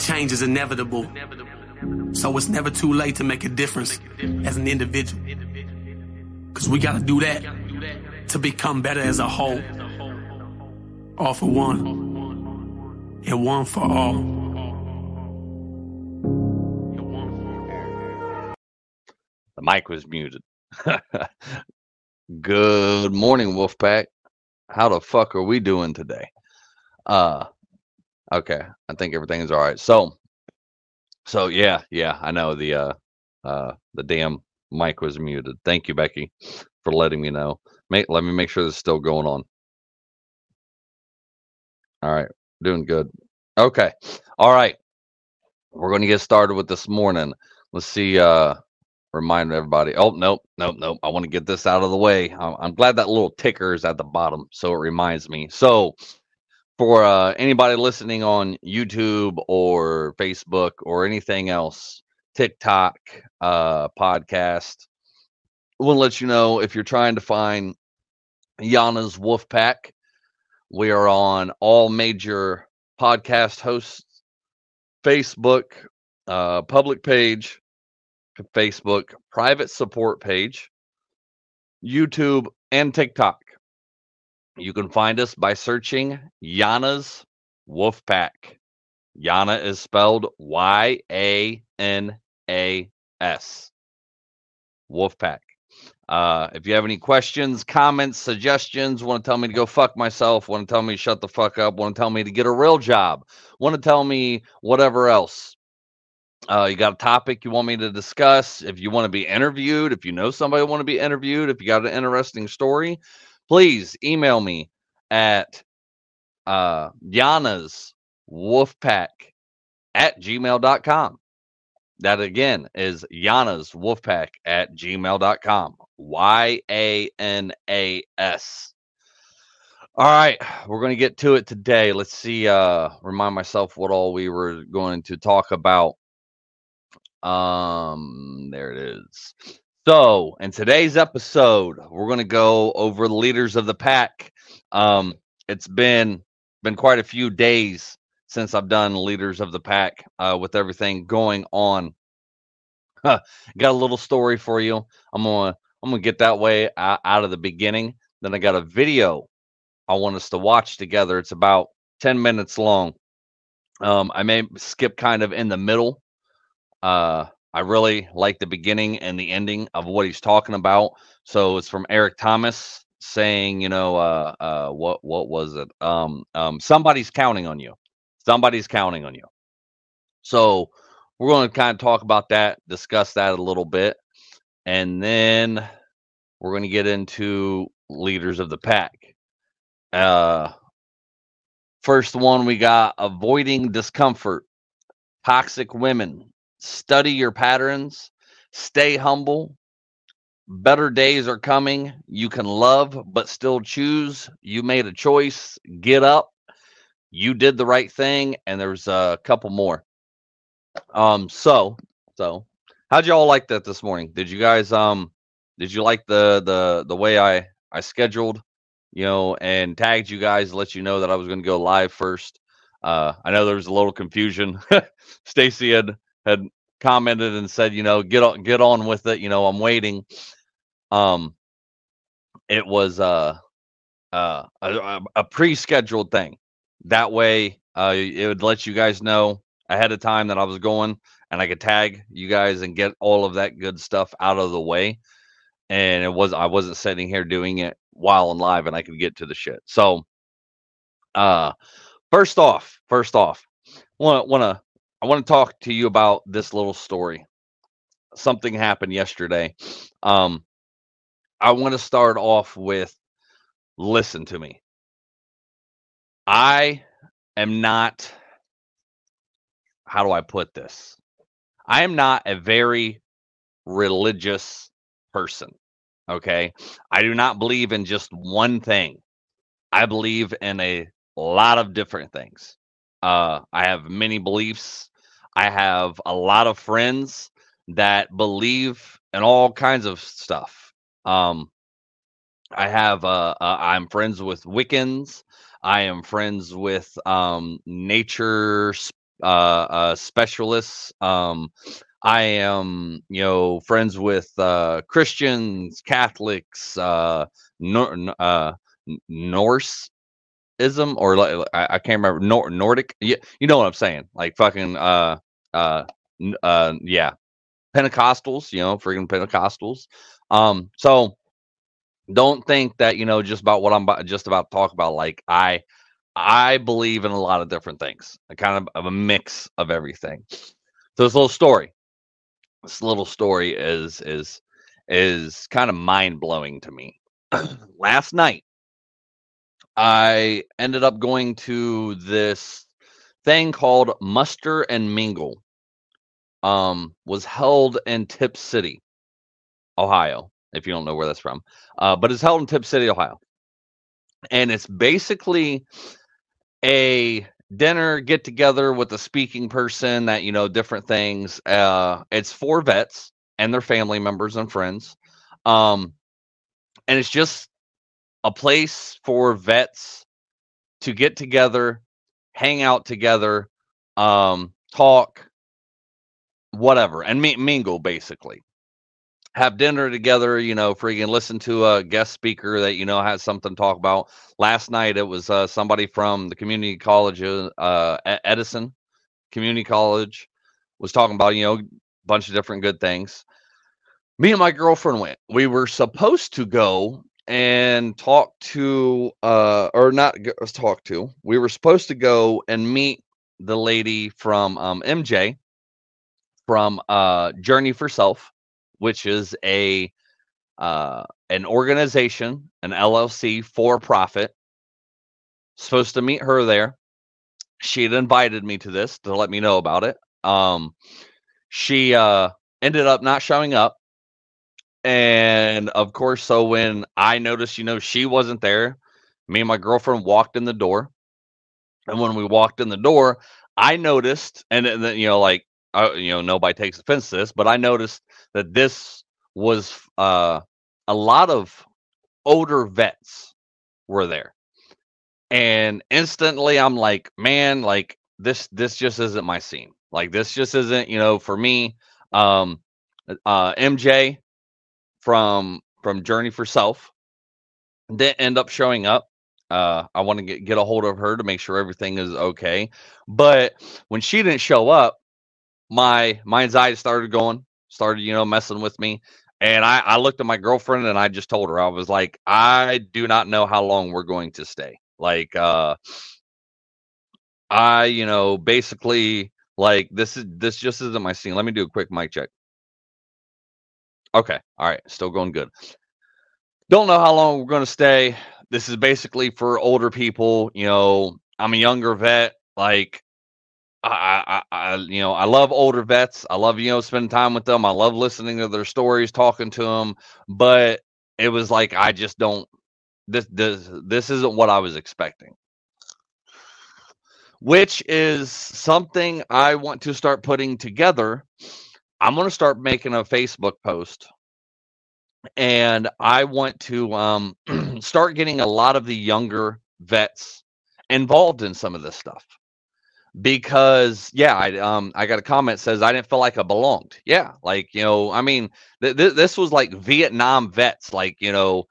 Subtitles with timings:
[0.00, 1.06] change is inevitable.
[2.12, 4.00] So it's never too late to make a difference
[4.44, 5.22] as an individual.
[6.54, 7.44] Cause we gotta do that
[8.28, 9.62] to become better as a whole.
[11.18, 11.86] All for one,
[13.26, 14.38] and one for all.
[19.56, 20.42] The mic was muted.
[22.40, 24.06] Good morning, Wolfpack.
[24.68, 26.30] How the fuck are we doing today?
[27.06, 27.46] Uh
[28.32, 28.62] okay.
[28.88, 29.78] I think everything is all right.
[29.78, 30.16] So
[31.26, 32.92] so yeah, yeah, I know the uh
[33.44, 34.38] uh the damn
[34.70, 35.56] mic was muted.
[35.64, 36.32] Thank you, Becky,
[36.84, 37.60] for letting me know.
[37.90, 39.42] Make, let me make sure this is still going on.
[42.02, 42.28] All right,
[42.62, 43.10] doing good.
[43.56, 43.92] Okay.
[44.38, 44.76] All right.
[45.72, 47.32] We're going to get started with this morning.
[47.72, 48.54] Let's see uh
[49.12, 49.94] remind everybody.
[49.96, 50.98] Oh, nope, nope, nope.
[51.02, 52.30] I want to get this out of the way.
[52.30, 55.48] I'm, I'm glad that little ticker is at the bottom, so it reminds me.
[55.50, 55.94] So,
[56.78, 62.02] for uh, anybody listening on YouTube or Facebook or anything else,
[62.36, 62.96] TikTok,
[63.40, 64.86] uh, podcast,
[65.80, 67.74] to let you know if you're trying to find
[68.60, 69.92] Yana's Wolf Pack,
[70.70, 72.68] we are on all major
[73.00, 74.04] podcast hosts,
[75.04, 75.64] Facebook,
[76.28, 77.60] uh, public page,
[78.54, 80.70] Facebook private support page,
[81.84, 83.47] YouTube, and TikTok.
[84.58, 87.24] You can find us by searching Yana's
[87.68, 88.58] Wolfpack.
[89.16, 92.18] Yana is spelled Y A N
[92.50, 93.70] A S.
[94.90, 95.38] Wolfpack.
[96.08, 99.96] Uh, if you have any questions, comments, suggestions, want to tell me to go fuck
[99.96, 102.30] myself, want to tell me to shut the fuck up, want to tell me to
[102.30, 103.24] get a real job,
[103.60, 105.56] want to tell me whatever else,
[106.48, 108.62] uh, you got a topic you want me to discuss?
[108.62, 111.60] If you want to be interviewed, if you know somebody want to be interviewed, if
[111.60, 112.98] you got an interesting story,
[113.48, 114.70] please email me
[115.10, 115.62] at
[116.46, 117.94] uh, Yana's
[118.30, 119.08] Wolfpack
[119.94, 121.18] at gmail.com.
[122.00, 125.76] That again is Yana's Wolfpack at gmail.com.
[125.96, 128.72] Y A N A S.
[129.96, 131.92] All right, we're going to get to it today.
[131.92, 135.94] Let's see, uh, remind myself what all we were going to talk about.
[137.24, 139.34] Um, there it is.
[139.88, 144.34] So, in today's episode, we're going to go over the leaders of the pack.
[144.70, 145.14] Um,
[145.48, 146.20] it's been
[146.62, 151.06] been quite a few days since I've done leaders of the pack uh, with everything
[151.06, 151.94] going on.
[153.02, 153.22] Got
[153.58, 154.84] a little story for you.
[155.14, 157.94] I'm gonna I'm gonna get that way out, out of the beginning.
[158.20, 159.26] Then I got a video
[159.88, 161.18] I want us to watch together.
[161.18, 161.68] It's about
[162.02, 162.92] 10 minutes long.
[163.80, 166.02] Um, I may skip kind of in the middle
[166.82, 167.24] uh,
[167.54, 170.92] I really like the beginning and the ending of what he's talking about.
[171.24, 175.68] So it's from Eric Thomas saying, you know, uh, uh, what what was it?
[175.80, 177.74] Um, um, somebody's counting on you.
[178.24, 179.24] Somebody's counting on you.
[180.22, 180.70] So
[181.18, 183.96] we're going to kind of talk about that, discuss that a little bit,
[184.66, 185.66] and then
[186.40, 189.14] we're going to get into leaders of the pack.
[189.92, 190.52] Uh,
[191.82, 194.44] first one we got avoiding discomfort,
[195.24, 198.10] toxic women, study your patterns,
[198.52, 199.56] stay humble.
[200.48, 201.92] Better days are coming.
[202.06, 204.30] You can love, but still choose.
[204.40, 205.58] You made a choice.
[205.80, 206.32] Get up.
[207.10, 208.36] You did the right thing.
[208.46, 209.84] And there's a couple more.
[210.94, 211.76] Um, so,
[212.16, 212.46] so
[212.90, 214.12] how'd y'all like that this morning?
[214.14, 215.10] Did you guys, um,
[215.58, 218.40] did you like the, the, the way I, I scheduled,
[218.92, 221.60] you know, and tagged you guys, let you know that I was going to go
[221.60, 222.40] live first?
[222.82, 224.58] Uh, I know there was a little confusion.
[225.24, 225.96] Stacy had
[226.28, 226.46] had
[226.80, 229.20] commented and said, you know, get on get on with it.
[229.20, 230.04] You know, I'm waiting.
[230.90, 231.34] Um,
[232.48, 233.38] it was uh,
[234.12, 236.38] uh, a, a pre-scheduled thing.
[236.84, 240.58] That way, uh, it would let you guys know ahead of time that I was
[240.58, 240.98] going,
[241.30, 244.50] and I could tag you guys and get all of that good stuff out of
[244.50, 245.00] the way.
[245.68, 248.98] And it was I wasn't sitting here doing it while in live, and I could
[248.98, 249.60] get to the shit.
[249.66, 250.06] So,
[251.14, 251.52] uh,
[252.10, 253.46] first off, first off,
[253.98, 254.62] want want to
[255.02, 257.24] I want to talk to you about this little story.
[258.16, 259.54] Something happened yesterday.
[260.02, 260.44] Um,
[261.40, 262.94] I want to start off with
[263.78, 264.62] listen to me.
[266.26, 266.84] I
[267.36, 268.12] am not,
[269.86, 270.96] how do I put this?
[271.66, 273.02] I am not a very
[273.66, 274.70] religious
[275.14, 275.52] person.
[276.10, 276.52] Okay.
[276.92, 278.98] I do not believe in just one thing,
[279.72, 282.57] I believe in a lot of different things.
[283.02, 284.90] Uh, I have many beliefs.
[285.36, 287.30] I have a lot of friends
[287.68, 290.72] that believe in all kinds of stuff.
[291.04, 291.50] Um,
[292.52, 295.22] I have uh, uh, I'm friends with Wiccans.
[295.62, 298.74] I am friends with um, nature
[299.22, 300.92] uh, uh, specialists.
[301.00, 301.50] Um,
[302.02, 307.26] I am, you know, friends with uh, Christians, Catholics, uh,
[307.60, 308.52] Nor- uh,
[310.58, 312.94] Norseism, or like, I, I can't remember Nor- Nordic.
[313.00, 314.08] Yeah, you know what I'm saying?
[314.14, 315.18] Like fucking, uh,
[315.54, 315.84] uh,
[316.42, 317.12] uh, yeah,
[317.76, 318.52] Pentecostals.
[318.52, 319.86] You know, freaking Pentecostals.
[320.30, 321.16] Um, so
[322.12, 324.94] don't think that you know just about what I'm about, just about to talk about.
[324.94, 325.62] Like I,
[326.16, 329.70] I believe in a lot of different things, a kind of, of a mix of
[329.70, 330.24] everything.
[330.30, 331.72] So this little story
[332.62, 334.40] this little story is is
[334.88, 337.00] is kind of mind blowing to me.
[337.78, 338.44] Last night,
[339.78, 342.66] I ended up going to this
[343.24, 345.42] thing called Muster and Mingle.
[346.42, 348.82] Um, was held in Tipp City,
[349.78, 350.30] Ohio.
[350.52, 351.42] If you don't know where that's from,
[351.78, 353.20] uh, but it's held in Tipp City, Ohio,
[354.30, 355.64] and it's basically
[356.64, 362.32] a dinner get together with a speaking person that you know different things uh it's
[362.32, 364.96] for vets and their family members and friends
[365.46, 365.94] um
[366.88, 367.48] and it's just
[368.24, 370.04] a place for vets
[370.82, 371.82] to get together
[372.32, 373.48] hang out together
[373.96, 375.28] um talk
[376.52, 378.42] whatever and mingle basically
[379.38, 383.22] have dinner together, you know, freaking listen to a guest speaker that you know has
[383.22, 384.08] something to talk about.
[384.38, 388.74] Last night it was uh, somebody from the community college, uh, Edison
[389.32, 390.28] Community College,
[390.78, 391.62] was talking about you know a
[392.04, 393.24] bunch of different good things.
[394.18, 395.18] Me and my girlfriend went.
[395.28, 400.16] We were supposed to go and talk to, uh, or not
[400.52, 401.10] talk to.
[401.22, 403.04] We were supposed to go and meet
[403.38, 405.36] the lady from um, MJ
[406.46, 408.32] from uh, Journey for Self
[408.78, 409.92] which is a
[410.56, 414.34] uh, an organization, an LLC for profit.
[415.56, 416.76] Supposed to meet her there.
[417.60, 419.96] She had invited me to this to let me know about it.
[420.22, 420.74] Um,
[421.48, 422.30] she uh,
[422.62, 423.76] ended up not showing up.
[424.84, 428.78] And of course, so when I noticed, you know, she wasn't there,
[429.28, 430.90] me and my girlfriend walked in the door.
[431.86, 433.18] And when we walked in the door,
[433.56, 437.32] I noticed, and then, you know, like, uh, you know, nobody takes offense to this,
[437.32, 438.02] but I noticed
[438.34, 439.04] that this
[439.34, 440.40] was uh,
[440.86, 441.66] a lot of
[442.24, 443.34] older vets
[443.88, 444.34] were there.
[445.30, 449.72] And instantly I'm like, man, like this this just isn't my scene.
[449.92, 451.76] Like this just isn't, you know, for me.
[452.12, 452.60] Um
[453.26, 454.18] uh MJ
[455.08, 456.92] from from Journey for Self
[457.88, 459.08] didn't end up showing up.
[459.48, 462.10] Uh I want to get get a hold of her to make sure everything is
[462.10, 462.68] okay.
[463.06, 463.54] But
[463.88, 464.98] when she didn't show up,
[465.70, 469.00] my my anxiety started going started, you know, messing with me.
[469.40, 472.20] And I, I looked at my girlfriend and I just told her, I was like,
[472.26, 474.78] I do not know how long we're going to stay.
[474.98, 475.76] Like, uh,
[477.48, 481.34] I, you know, basically like this is this just isn't my scene.
[481.34, 482.28] Let me do a quick mic check.
[484.14, 484.38] Okay.
[484.58, 484.80] All right.
[484.88, 485.50] Still going good.
[486.70, 488.16] Don't know how long we're going to stay.
[488.50, 490.50] This is basically for older people.
[490.54, 492.34] You know, I'm a younger vet.
[492.56, 493.02] Like,
[493.82, 496.26] I, I, I, you know, I love older vets.
[496.28, 497.64] I love, you know, spending time with them.
[497.64, 499.94] I love listening to their stories, talking to them.
[500.28, 500.80] But
[501.18, 502.48] it was like I just don't.
[503.06, 505.34] This, this, this isn't what I was expecting.
[507.40, 511.24] Which is something I want to start putting together.
[512.00, 514.08] I'm going to start making a Facebook post,
[515.36, 517.36] and I want to um,
[517.80, 520.44] start getting a lot of the younger vets
[520.90, 522.24] involved in some of this stuff.
[523.20, 526.98] Because yeah i um i got a comment says i didn't feel like i belonged.
[527.04, 528.50] Yeah like you know i mean
[528.82, 531.64] th- th- this was like vietnam vets like you know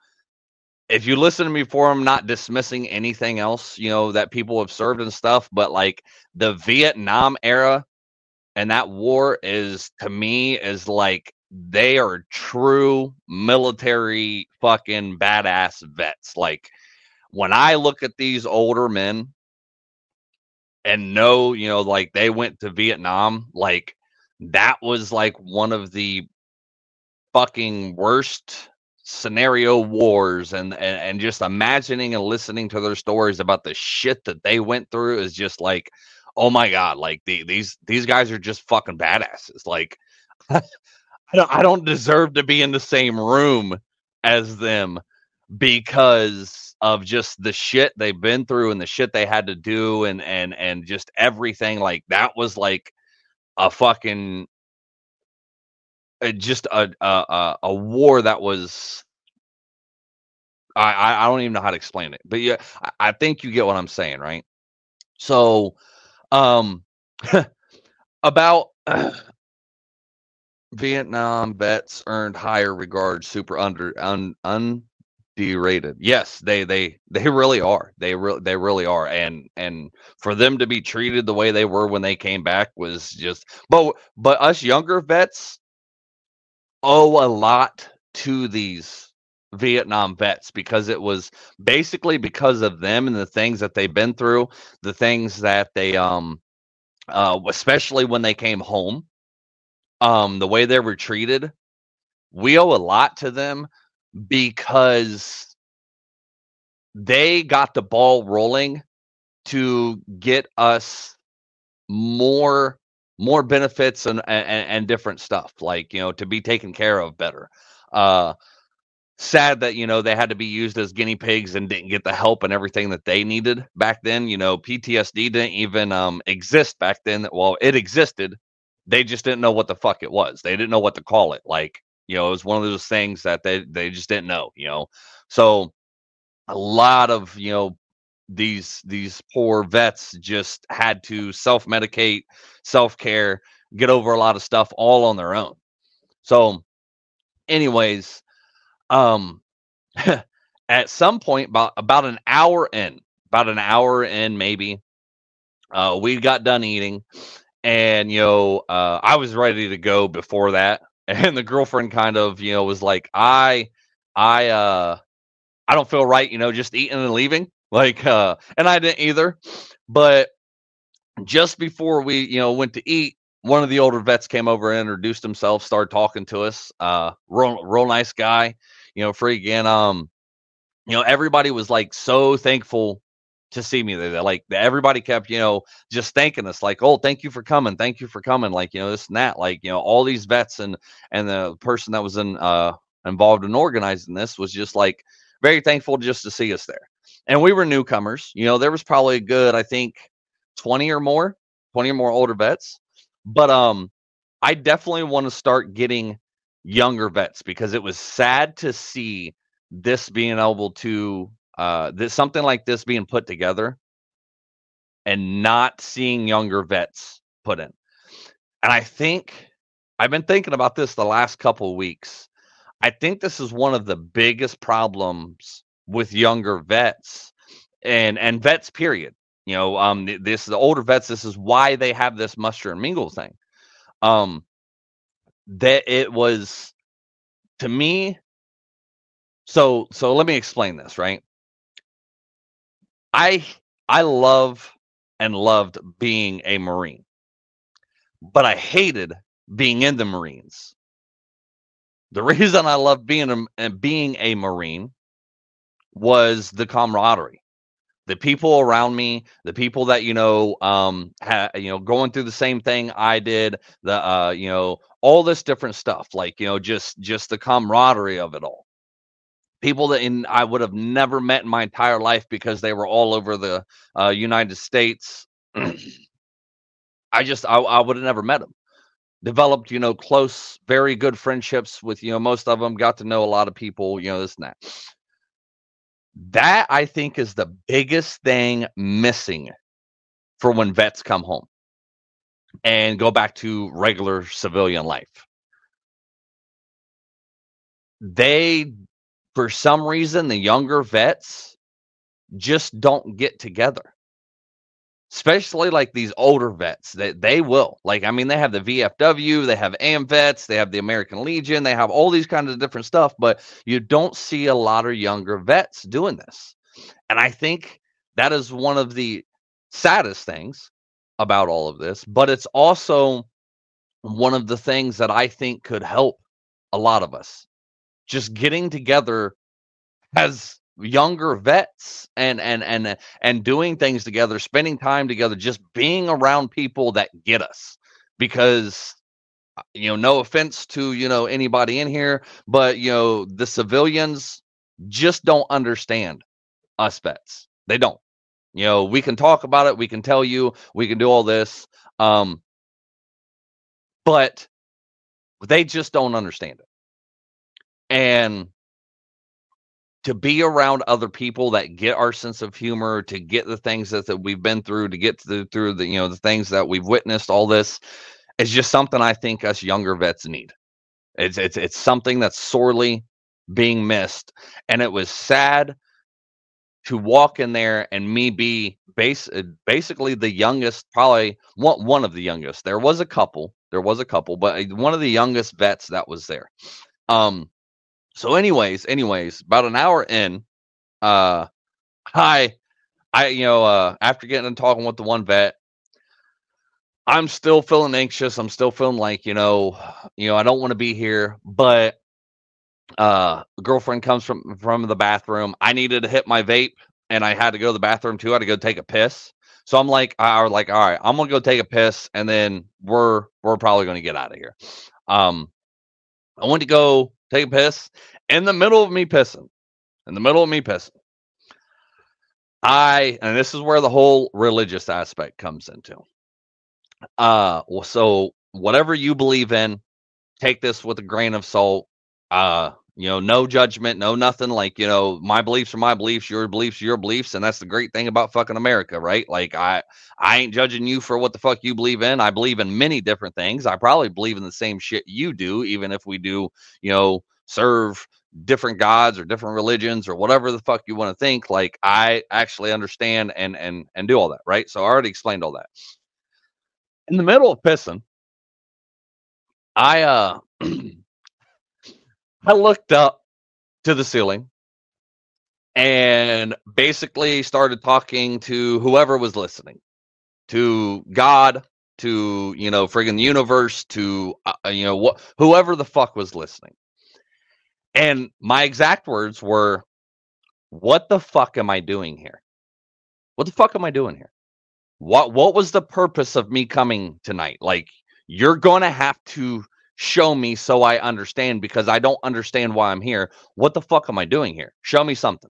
[0.89, 4.59] if you listen to me before i'm not dismissing anything else you know that people
[4.59, 6.03] have served and stuff but like
[6.35, 7.85] the vietnam era
[8.57, 16.35] and that war is to me is like they are true military fucking badass vets.
[16.35, 16.69] Like
[17.29, 19.31] when i look at these older men
[20.83, 23.95] and know, you know, like they went to Vietnam, like
[24.39, 26.27] that was like one of the
[27.33, 28.69] fucking worst
[29.03, 34.23] scenario wars and, and and just imagining and listening to their stories about the shit
[34.23, 35.91] that they went through is just like
[36.37, 39.97] oh my god like the, these these guys are just fucking badasses like
[40.49, 43.77] I don't I don't deserve to be in the same room
[44.23, 44.99] as them
[45.57, 50.05] because of just the shit they've been through and the shit they had to do
[50.05, 52.93] and and and just everything like that was like
[53.57, 54.47] a fucking
[56.21, 59.03] uh, just a, a a war that was
[60.75, 63.51] I I don't even know how to explain it but yeah I, I think you
[63.51, 64.45] get what I'm saying right?
[65.17, 65.75] So
[66.31, 66.83] um
[68.23, 68.67] about
[70.73, 75.97] Vietnam vets earned higher regard, super under un underrated.
[75.99, 77.93] Yes, they they they really are.
[77.97, 79.07] They really they really are.
[79.07, 82.71] And and for them to be treated the way they were when they came back
[82.75, 83.45] was just.
[83.69, 85.59] But but us younger vets
[86.83, 89.06] owe a lot to these
[89.55, 91.31] Vietnam vets because it was
[91.63, 94.49] basically because of them and the things that they've been through,
[94.83, 96.41] the things that they um
[97.09, 99.05] uh especially when they came home
[100.01, 101.51] um the way they were treated
[102.31, 103.67] we owe a lot to them
[104.27, 105.55] because
[106.95, 108.81] they got the ball rolling
[109.45, 111.15] to get us
[111.89, 112.79] more
[113.19, 117.17] more benefits and, and and different stuff like you know to be taken care of
[117.17, 117.49] better.
[117.91, 118.33] Uh
[119.17, 122.03] sad that you know they had to be used as guinea pigs and didn't get
[122.03, 126.21] the help and everything that they needed back then you know ptsd didn't even um
[126.27, 128.35] exist back then well it existed
[128.87, 130.41] they just didn't know what the fuck it was.
[130.41, 131.41] They didn't know what to call it.
[131.45, 134.51] Like, you know, it was one of those things that they they just didn't know,
[134.55, 134.87] you know.
[135.29, 135.73] So
[136.47, 137.77] a lot of, you know,
[138.29, 142.23] these these poor vets just had to self-medicate,
[142.63, 143.41] self-care,
[143.75, 145.53] get over a lot of stuff all on their own.
[146.23, 146.63] So
[147.47, 148.23] anyways,
[148.89, 149.41] um
[150.69, 154.79] at some point about about an hour in, about an hour in maybe,
[155.71, 157.03] uh we got done eating
[157.63, 162.17] and you know uh, i was ready to go before that and the girlfriend kind
[162.17, 163.69] of you know was like i
[164.15, 164.97] i uh
[165.67, 168.99] i don't feel right you know just eating and leaving like uh and i didn't
[168.99, 169.37] either
[169.89, 170.29] but
[171.23, 174.71] just before we you know went to eat one of the older vets came over
[174.71, 178.55] and introduced himself started talking to us uh real real nice guy
[178.97, 180.09] you know freaking um
[180.87, 183.01] you know everybody was like so thankful
[183.51, 184.21] to see me there.
[184.21, 185.61] Like everybody kept, you know,
[185.91, 188.81] just thanking us, like, "Oh, thank you for coming, thank you for coming." Like, you
[188.81, 189.39] know, this and that.
[189.39, 190.75] Like, you know, all these vets and
[191.11, 192.73] and the person that was in uh
[193.05, 195.03] involved in organizing this was just like
[195.41, 196.89] very thankful just to see us there.
[197.27, 198.31] And we were newcomers.
[198.33, 199.95] You know, there was probably a good, I think,
[200.57, 201.37] twenty or more,
[201.73, 202.79] twenty or more older vets.
[203.25, 203.91] But um,
[204.41, 206.19] I definitely want to start getting
[206.67, 209.33] younger vets because it was sad to see
[209.71, 213.77] this being able to uh, this something like this being put together
[215.05, 217.71] and not seeing younger vets put in.
[218.61, 219.47] And I think
[219.97, 222.27] I've been thinking about this the last couple weeks.
[222.81, 227.31] I think this is one of the biggest problems with younger vets
[227.81, 229.15] and and vets period.
[229.45, 232.81] You know, um this the older vets this is why they have this muster and
[232.81, 233.35] mingle thing.
[234.01, 234.43] Um
[235.47, 236.73] that it was
[237.59, 238.17] to me
[239.47, 241.23] so so let me explain this, right?
[243.13, 243.45] I
[243.89, 244.71] I love
[245.19, 247.05] and loved being a Marine,
[248.21, 249.13] but I hated
[249.53, 250.75] being in the Marines.
[252.11, 254.91] The reason I loved being a being a Marine
[255.93, 257.41] was the camaraderie,
[258.07, 262.23] the people around me, the people that you know, um, ha, you know, going through
[262.23, 264.77] the same thing I did, the uh, you know,
[265.07, 268.67] all this different stuff, like you know, just just the camaraderie of it all
[269.61, 272.87] people that in, I would have never met in my entire life because they were
[272.87, 273.63] all over the
[273.97, 275.27] uh, United States.
[275.55, 278.53] I just I, I would have never met them.
[279.23, 282.75] Developed, you know, close, very good friendships with you know most of them.
[282.75, 284.57] Got to know a lot of people, you know, this and that.
[286.31, 289.51] That I think is the biggest thing missing
[290.39, 291.47] for when vets come home
[292.63, 295.27] and go back to regular civilian life.
[298.01, 298.73] They
[299.37, 301.55] for some reason, the younger vets
[302.37, 303.93] just don't get together.
[305.13, 307.77] Especially like these older vets that they, they will.
[307.83, 311.61] Like, I mean, they have the VFW, they have AMVETS, they have the American Legion,
[311.61, 314.95] they have all these kinds of different stuff, but you don't see a lot of
[314.95, 316.55] younger vets doing this.
[317.07, 317.79] And I think
[318.15, 319.23] that is one of the
[319.69, 320.71] saddest things
[321.19, 323.27] about all of this, but it's also
[324.01, 326.17] one of the things that I think could help
[326.73, 327.47] a lot of us.
[328.07, 329.33] Just getting together
[330.15, 336.09] as younger vets and and and and doing things together spending time together just being
[336.09, 337.77] around people that get us
[338.19, 338.95] because
[339.57, 343.47] uh, you know no offense to you know anybody in here but you know the
[343.47, 344.43] civilians
[344.87, 346.23] just don't understand
[346.79, 347.47] us vets.
[347.67, 347.99] They don't
[348.53, 351.23] you know we can talk about it we can tell you we can do all
[351.23, 351.67] this
[351.99, 352.41] um
[354.05, 354.47] but
[355.47, 356.67] they just don't understand it
[357.89, 358.47] and
[360.07, 363.89] to be around other people that get our sense of humor, to get the things
[363.89, 366.67] that, that we've been through, to get the, through the you know the things that
[366.67, 367.79] we've witnessed, all this
[368.37, 370.53] is just something I think us younger vets need.
[371.15, 373.03] It's it's it's something that's sorely
[373.53, 374.31] being missed,
[374.69, 375.75] and it was sad
[376.87, 382.05] to walk in there and me be base uh, basically the youngest, probably one one
[382.05, 382.65] of the youngest.
[382.65, 385.87] There was a couple, there was a couple, but uh, one of the youngest vets
[385.87, 386.49] that was there.
[387.09, 387.49] Um,
[388.15, 390.43] so anyways, anyways, about an hour in,
[391.01, 391.47] uh,
[392.13, 392.53] I,
[393.13, 395.55] I, you know, uh, after getting and talking with the one vet,
[397.05, 398.37] I'm still feeling anxious.
[398.37, 399.77] I'm still feeling like, you know,
[400.17, 401.99] you know, I don't want to be here, but
[402.97, 405.55] uh girlfriend comes from from the bathroom.
[405.61, 406.73] I needed to hit my vape
[407.09, 408.31] and I had to go to the bathroom too.
[408.31, 409.33] I had to go take a piss.
[409.65, 412.27] So I'm like, I was like, all right, I'm gonna go take a piss, and
[412.27, 414.55] then we're we're probably gonna get out of here.
[415.09, 415.51] Um,
[416.41, 417.89] I went to go take a piss
[418.29, 419.49] in the middle of me pissing,
[420.07, 420.91] in the middle of me pissing.
[422.63, 425.97] I and this is where the whole religious aspect comes into.
[427.17, 429.81] Uh, so whatever you believe in,
[430.39, 431.87] take this with a grain of salt.
[432.31, 434.49] Uh, you know, no judgment, no nothing.
[434.49, 437.59] Like, you know, my beliefs are my beliefs, your beliefs are your beliefs, and that's
[437.59, 439.27] the great thing about fucking America, right?
[439.29, 439.83] Like, I
[440.19, 442.19] I ain't judging you for what the fuck you believe in.
[442.19, 443.67] I believe in many different things.
[443.67, 446.49] I probably believe in the same shit you do, even if we do,
[446.81, 448.07] you know, serve
[448.45, 451.49] different gods or different religions or whatever the fuck you want to think.
[451.51, 454.67] Like, I actually understand and and and do all that, right?
[454.69, 455.67] So I already explained all that.
[457.09, 458.01] In the middle of pissing,
[459.75, 460.39] I uh
[462.47, 463.23] I looked up
[463.83, 464.49] to the ceiling
[465.75, 469.81] and basically started talking to whoever was listening,
[470.47, 471.63] to God,
[471.97, 476.35] to you know, friggin' universe, to uh, uh you know what, whoever the fuck was
[476.35, 476.73] listening.
[477.93, 479.83] And my exact words were,
[480.69, 482.41] "What the fuck am I doing here?
[483.35, 484.31] What the fuck am I doing here?
[484.99, 487.57] What what was the purpose of me coming tonight?
[487.59, 487.89] Like,
[488.27, 489.65] you're gonna have to."
[489.97, 493.31] Show me so I understand because I don't understand why I'm here.
[493.55, 494.73] What the fuck am I doing here?
[494.83, 495.49] Show me something.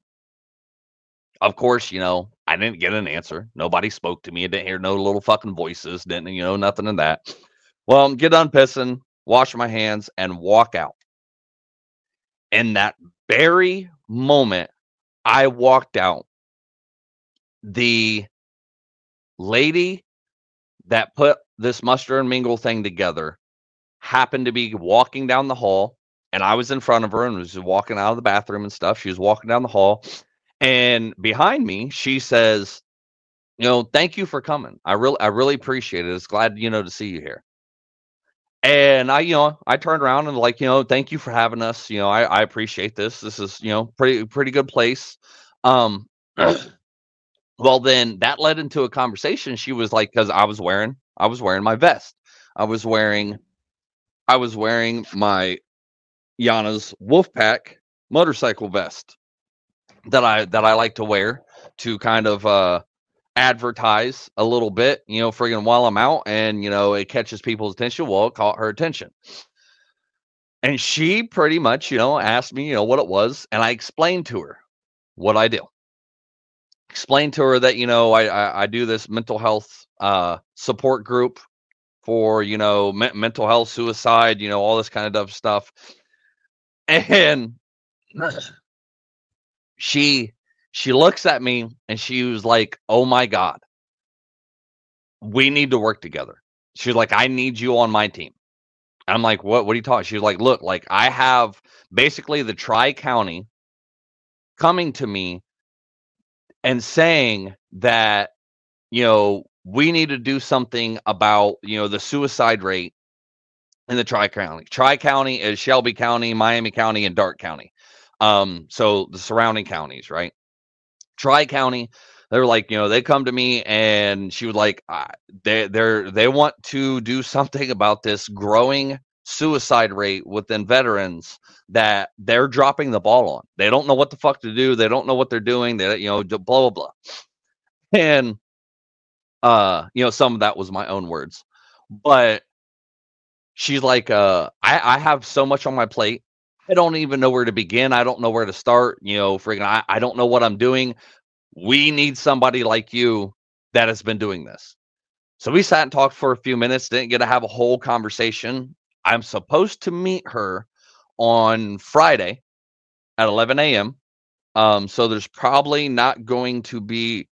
[1.41, 3.49] Of course, you know, I didn't get an answer.
[3.55, 4.45] Nobody spoke to me.
[4.45, 6.03] I didn't hear no little fucking voices.
[6.03, 7.35] Didn't, you know, nothing in that.
[7.85, 10.95] Well, get done pissing, wash my hands, and walk out.
[12.51, 12.95] In that
[13.29, 14.71] very moment,
[15.25, 16.25] I walked out.
[17.63, 18.25] The
[19.37, 20.05] lady
[20.85, 23.37] that put this muster and mingle thing together
[23.99, 25.97] happened to be walking down the hall
[26.33, 28.71] and I was in front of her and was walking out of the bathroom and
[28.71, 28.99] stuff.
[28.99, 30.03] She was walking down the hall
[30.61, 32.81] and behind me she says,
[33.57, 34.79] "You know, thank you for coming.
[34.85, 36.13] I really I really appreciate it.
[36.13, 37.43] It's glad you know to see you here."
[38.63, 41.61] And I, you know, I turned around and like, you know, thank you for having
[41.61, 41.89] us.
[41.89, 43.21] You know, I, I appreciate this.
[43.21, 45.17] This is, you know, pretty pretty good place.
[45.63, 46.07] Um
[47.59, 49.55] well then that led into a conversation.
[49.55, 52.15] She was like, because I was wearing I was wearing my vest.
[52.55, 53.37] I was wearing
[54.27, 55.59] I was wearing my
[56.41, 57.75] Yana's Wolfpack
[58.09, 59.17] motorcycle vest
[60.07, 61.43] that I that I like to wear
[61.79, 62.81] to kind of uh
[63.35, 67.41] advertise a little bit, you know, friggin' while I'm out and you know it catches
[67.41, 68.07] people's attention.
[68.07, 69.11] Well, it caught her attention.
[70.63, 73.71] And she pretty much, you know, asked me, you know, what it was, and I
[73.71, 74.59] explained to her
[75.15, 75.61] what I do.
[76.89, 81.03] Explained to her that, you know, I I, I do this mental health uh support
[81.03, 81.39] group
[82.07, 85.73] for you know me- mental health, suicide, you know all this kind of stuff.
[86.87, 87.55] And
[89.77, 90.33] she
[90.71, 93.59] she looks at me and she was like, "Oh my god,
[95.21, 96.41] we need to work together."
[96.77, 98.33] She's like, "I need you on my team."
[99.09, 99.65] I'm like, "What?
[99.65, 101.61] What are you talking?" She's like, "Look, like I have
[101.93, 103.47] basically the Tri County
[104.57, 105.43] coming to me
[106.63, 108.31] and saying that
[108.91, 112.93] you know we need to do something about you know the suicide rate
[113.89, 114.65] in the tri county.
[114.69, 117.73] Tri county is Shelby County, Miami County, and Darke County.
[118.21, 120.33] Um, so the surrounding counties, right?
[121.17, 121.89] Tri County,
[122.31, 124.83] they're like, you know, they come to me and she was like,
[125.43, 132.11] they they're they want to do something about this growing suicide rate within veterans that
[132.17, 133.41] they're dropping the ball on.
[133.57, 134.75] They don't know what the fuck to do.
[134.75, 135.75] They don't know what they're doing.
[135.75, 136.91] They, you know, blah blah blah.
[137.91, 138.37] And
[139.43, 141.43] uh, you know, some of that was my own words.
[141.89, 142.43] But
[143.53, 146.23] she's like, uh, I, I have so much on my plate.
[146.69, 147.93] I don't even know where to begin.
[147.93, 148.99] I don't know where to start.
[149.01, 150.95] You know, freaking, I, I don't know what I'm doing.
[151.55, 153.33] We need somebody like you
[153.73, 154.75] that has been doing this.
[155.39, 157.77] So we sat and talked for a few minutes, didn't get to have a whole
[157.77, 158.75] conversation.
[159.05, 160.67] I'm supposed to meet her
[161.17, 162.41] on Friday
[163.17, 163.95] at 11 a.m.
[164.55, 167.27] Um, so there's probably not going to be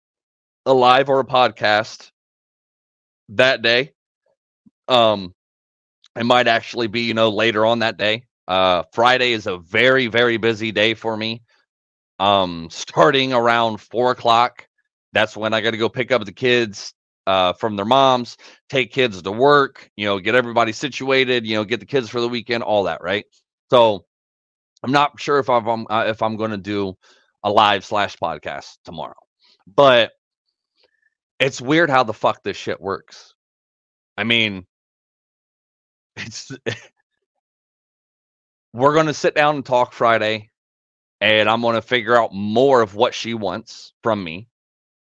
[0.65, 2.11] a live or a podcast
[3.29, 3.91] that day.
[4.87, 5.33] Um,
[6.15, 8.25] it might actually be, you know, later on that day.
[8.47, 11.41] Uh, Friday is a very, very busy day for me.
[12.19, 14.67] Um, starting around four o'clock,
[15.13, 16.93] that's when I got to go pick up the kids
[17.25, 18.37] uh, from their moms,
[18.69, 22.21] take kids to work, you know, get everybody situated, you know, get the kids for
[22.21, 23.25] the weekend, all that, right?
[23.69, 24.05] So
[24.83, 26.95] I'm not sure if I'm uh, if I'm going to do
[27.43, 29.15] a live slash podcast tomorrow,
[29.67, 30.11] but
[31.43, 33.33] it's weird how the fuck this shit works.
[34.17, 34.65] I mean,
[36.15, 36.51] it's
[38.73, 40.51] we're going to sit down and talk Friday,
[41.19, 44.47] and I'm going to figure out more of what she wants from me,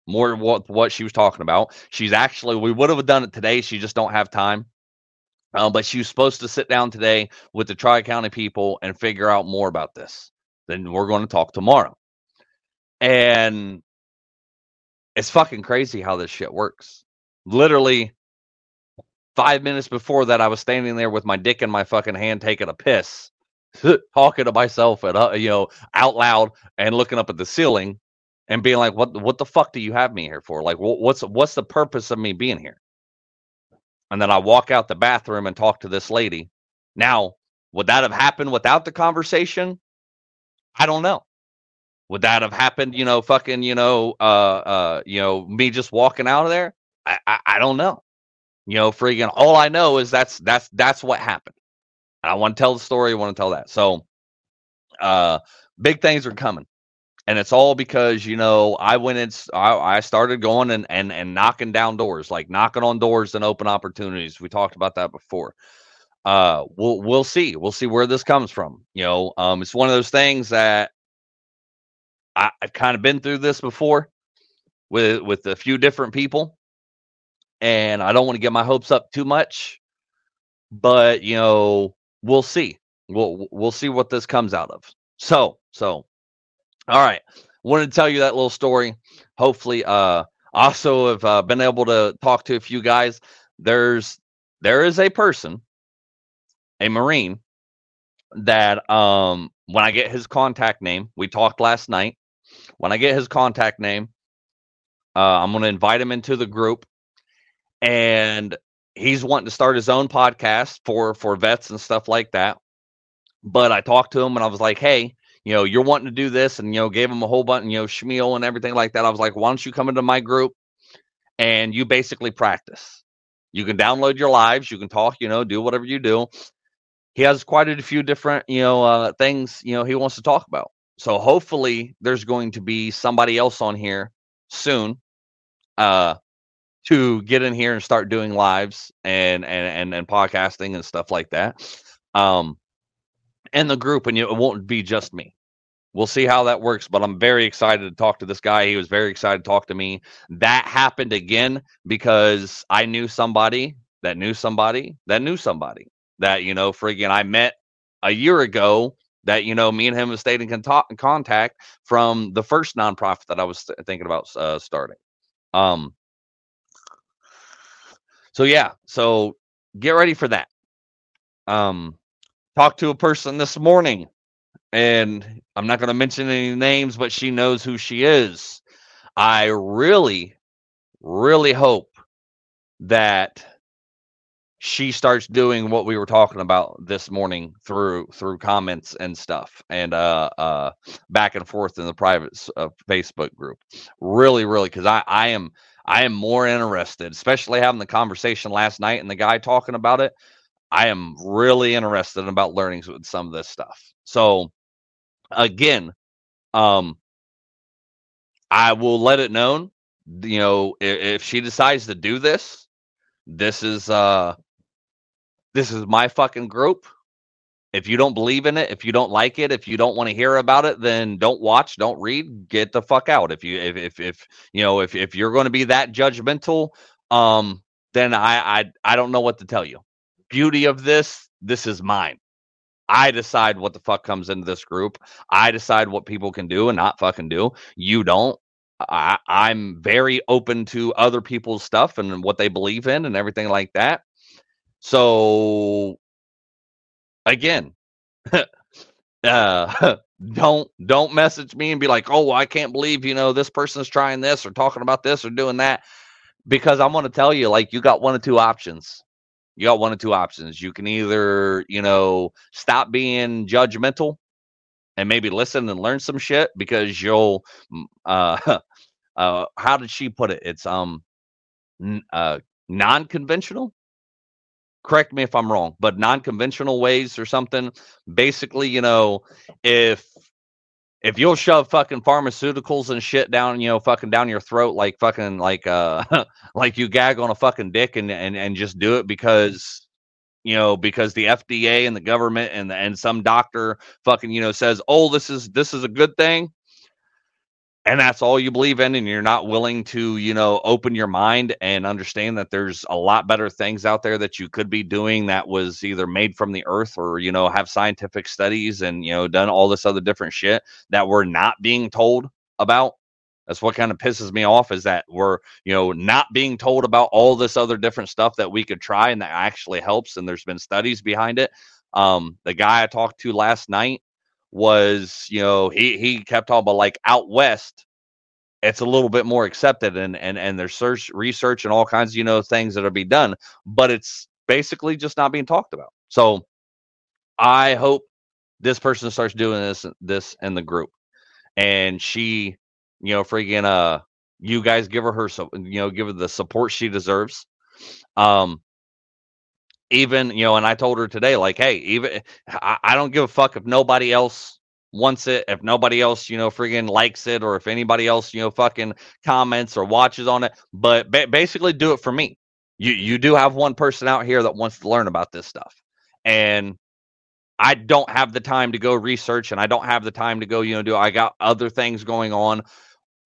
[0.08, 1.76] more what what she was talking about.
[1.92, 3.62] She's actually we would have done it today.
[3.62, 4.66] She just don't have time.
[5.54, 8.98] Um, but she was supposed to sit down today with the Tri County people and
[8.98, 10.32] figure out more about this.
[10.68, 11.98] Then we're going to talk tomorrow.
[13.02, 13.84] And
[15.16, 17.06] it's fucking crazy how this shit works.
[17.46, 18.14] Literally,
[19.36, 22.42] five minutes before that, I was standing there with my dick in my fucking hand
[22.42, 23.32] taking a piss,
[24.16, 28.00] talking to myself and uh, you know out loud and looking up at the ceiling
[28.50, 29.20] and being like, "What?
[29.22, 30.64] What the fuck do you have me here for?
[30.64, 32.78] Like, what's what's the purpose of me being here?"
[34.12, 36.50] and then I walk out the bathroom and talk to this lady.
[36.96, 37.34] Now,
[37.74, 39.80] would that have happened without the conversation?
[40.78, 41.24] I don't know.
[42.12, 45.94] Would that have happened, you know, fucking, you know, uh uh, you know, me just
[45.94, 46.76] walking out of there?
[47.06, 48.04] I I, I don't know.
[48.68, 51.56] You know, freaking all I know is that's that's that's what happened.
[52.24, 53.70] And I want to tell the story, I want to tell that.
[53.70, 54.06] So
[55.02, 55.40] uh
[55.82, 56.68] big things are coming
[57.28, 59.32] and it's all because you know I went in.
[59.54, 63.46] I, I started going and and and knocking down doors, like knocking on doors and
[63.46, 64.42] open opportunities.
[64.42, 65.56] We talked about that before.
[66.26, 67.56] Uh, we'll we'll see.
[67.56, 68.84] We'll see where this comes from.
[68.94, 70.92] You know, um, it's one of those things that
[72.36, 74.10] I, I've kind of been through this before
[74.90, 76.58] with with a few different people,
[77.62, 79.82] and I don't want to get my hopes up too much.
[80.72, 82.80] But you know, we'll see.
[83.10, 84.90] We'll we'll see what this comes out of.
[85.18, 86.06] So so
[86.88, 87.22] all right.
[87.64, 88.96] Wanted to tell you that little story.
[89.38, 93.22] Hopefully, uh, also have uh, been able to talk to a few guys.
[93.60, 94.20] There's
[94.62, 95.62] there is a person,
[96.80, 97.40] a Marine,
[98.36, 102.18] that um when I get his contact name, we talked last night.
[102.82, 104.10] When I get his contact name,
[105.16, 106.88] uh, I'm going to invite him into the group,
[107.80, 108.58] and
[108.96, 112.58] he's wanting to start his own podcast for for vets and stuff like that.
[113.44, 115.14] But I talked to him and I was like, hey,
[115.46, 117.66] you know, you're wanting to do this, and you know, gave him a whole bunch,
[117.66, 119.06] you know, schmeal and everything like that.
[119.06, 120.54] I was like, why don't you come into my group
[121.38, 123.04] and you basically practice?
[123.52, 126.26] You can download your lives, you can talk, you know, do whatever you do.
[127.14, 130.24] He has quite a few different, you know, uh, things, you know, he wants to
[130.24, 130.72] talk about.
[131.02, 134.12] So hopefully there's going to be somebody else on here
[134.52, 135.02] soon
[135.80, 136.14] uh
[136.86, 141.10] to get in here and start doing lives and and and, and podcasting and stuff
[141.10, 141.60] like that.
[142.14, 142.56] Um
[143.52, 145.34] and the group, and it won't be just me.
[145.94, 148.68] We'll see how that works, but I'm very excited to talk to this guy.
[148.68, 150.04] He was very excited to talk to me.
[150.30, 155.88] That happened again because I knew somebody that knew somebody that knew somebody
[156.20, 157.56] that, you know, friggin' I met
[158.04, 161.62] a year ago that, you know, me and him have stayed in, con- in contact
[161.84, 164.98] from the first nonprofit that I was th- thinking about uh, starting.
[165.54, 165.94] Um,
[168.34, 169.36] so yeah, so
[169.78, 170.48] get ready for that.
[171.48, 171.98] Um,
[172.56, 174.08] talked to a person this morning,
[174.72, 178.62] and I'm not going to mention any names, but she knows who she is.
[179.16, 180.36] I really,
[181.02, 181.90] really hope
[182.82, 183.46] that
[184.64, 189.64] she starts doing what we were talking about this morning through through comments and stuff
[189.72, 190.72] and uh uh
[191.10, 193.58] back and forth in the private uh, facebook group
[194.00, 195.52] really really because i i am
[195.86, 200.00] i am more interested especially having the conversation last night and the guy talking about
[200.00, 200.14] it
[200.72, 203.94] I am really interested about learning with some of this stuff.
[204.06, 204.52] So
[205.30, 205.92] again,
[206.54, 206.98] um,
[208.50, 209.72] I will let it known.
[210.22, 212.68] You know, if, if she decides to do this,
[213.28, 214.36] this is uh,
[215.54, 216.86] this is my fucking group.
[217.74, 220.10] If you don't believe in it, if you don't like it, if you don't want
[220.10, 223.32] to hear about it, then don't watch, don't read, get the fuck out.
[223.32, 226.70] If you if if, if you know if if you're going to be that judgmental,
[227.12, 229.80] um, then I I I don't know what to tell you
[230.32, 232.18] beauty of this, this is mine.
[232.90, 234.98] I decide what the fuck comes into this group.
[235.30, 237.52] I decide what people can do and not fucking do.
[237.76, 238.40] You don't.
[238.80, 243.48] I, I'm very open to other people's stuff and what they believe in and everything
[243.48, 244.02] like that.
[244.82, 246.00] So,
[247.26, 247.74] again,
[249.24, 249.98] uh,
[250.34, 253.90] don't don't message me and be like, "Oh, I can't believe you know this person's
[253.90, 255.84] trying this or talking about this or doing that,"
[256.48, 259.04] because I'm going to tell you, like, you got one of two options.
[259.58, 260.62] You got one of two options.
[260.62, 264.18] You can either, you know, stop being judgmental
[264.98, 267.44] and maybe listen and learn some shit because you'll,
[268.06, 268.60] uh,
[269.18, 270.42] uh, how did she put it?
[270.44, 271.04] It's um,
[271.84, 272.40] n- uh,
[272.70, 273.74] non-conventional
[274.84, 277.72] correct me if I'm wrong, but non-conventional ways or something.
[278.12, 279.24] Basically, you know,
[279.64, 280.06] if
[281.02, 285.00] if you'll shove fucking pharmaceuticals and shit down, you know, fucking down your throat like
[285.00, 286.04] fucking like uh
[286.56, 289.88] like you gag on a fucking dick and and and just do it because
[290.44, 294.52] you know because the FDA and the government and and some doctor fucking you know
[294.52, 296.50] says, "Oh, this is this is a good thing."
[297.86, 301.08] And that's all you believe in and you're not willing to you know open your
[301.08, 304.84] mind and understand that there's a lot better things out there that you could be
[304.84, 309.06] doing that was either made from the earth or you know have scientific studies and
[309.06, 312.28] you know done all this other different shit that we're not being told
[312.60, 312.94] about.
[313.48, 316.86] That's what kind of pisses me off is that we're you know not being told
[316.86, 320.28] about all this other different stuff that we could try and that actually helps and
[320.30, 321.52] there's been studies behind it.
[321.94, 324.02] Um the guy i talked to last night
[324.52, 327.86] was, you know, he he kept talking about like out west,
[328.62, 332.12] it's a little bit more accepted and and and there's search research and all kinds
[332.12, 333.36] of you know things that'll be done,
[333.66, 335.94] but it's basically just not being talked about.
[336.10, 336.46] So
[337.40, 338.04] I hope
[338.60, 340.92] this person starts doing this this in the group,
[341.58, 342.58] and she,
[343.02, 344.02] you know, freaking uh,
[344.40, 347.46] you guys give her her you know give her the support she deserves.
[348.18, 348.62] Um,
[349.92, 353.24] even you know and i told her today like hey even I, I, don't give
[353.24, 354.60] a fuck if nobody else
[354.94, 358.42] wants it if nobody else you know friggin likes it or if anybody else you
[358.42, 362.38] know fucking comments or watches on it but ba- basically do it for me.
[362.78, 365.76] You you do have one person out here that wants to learn about this stuff
[366.26, 366.76] and
[367.60, 370.46] i don't have the time to go research and i don't have the time to
[370.46, 372.64] go you know do i got other things going on.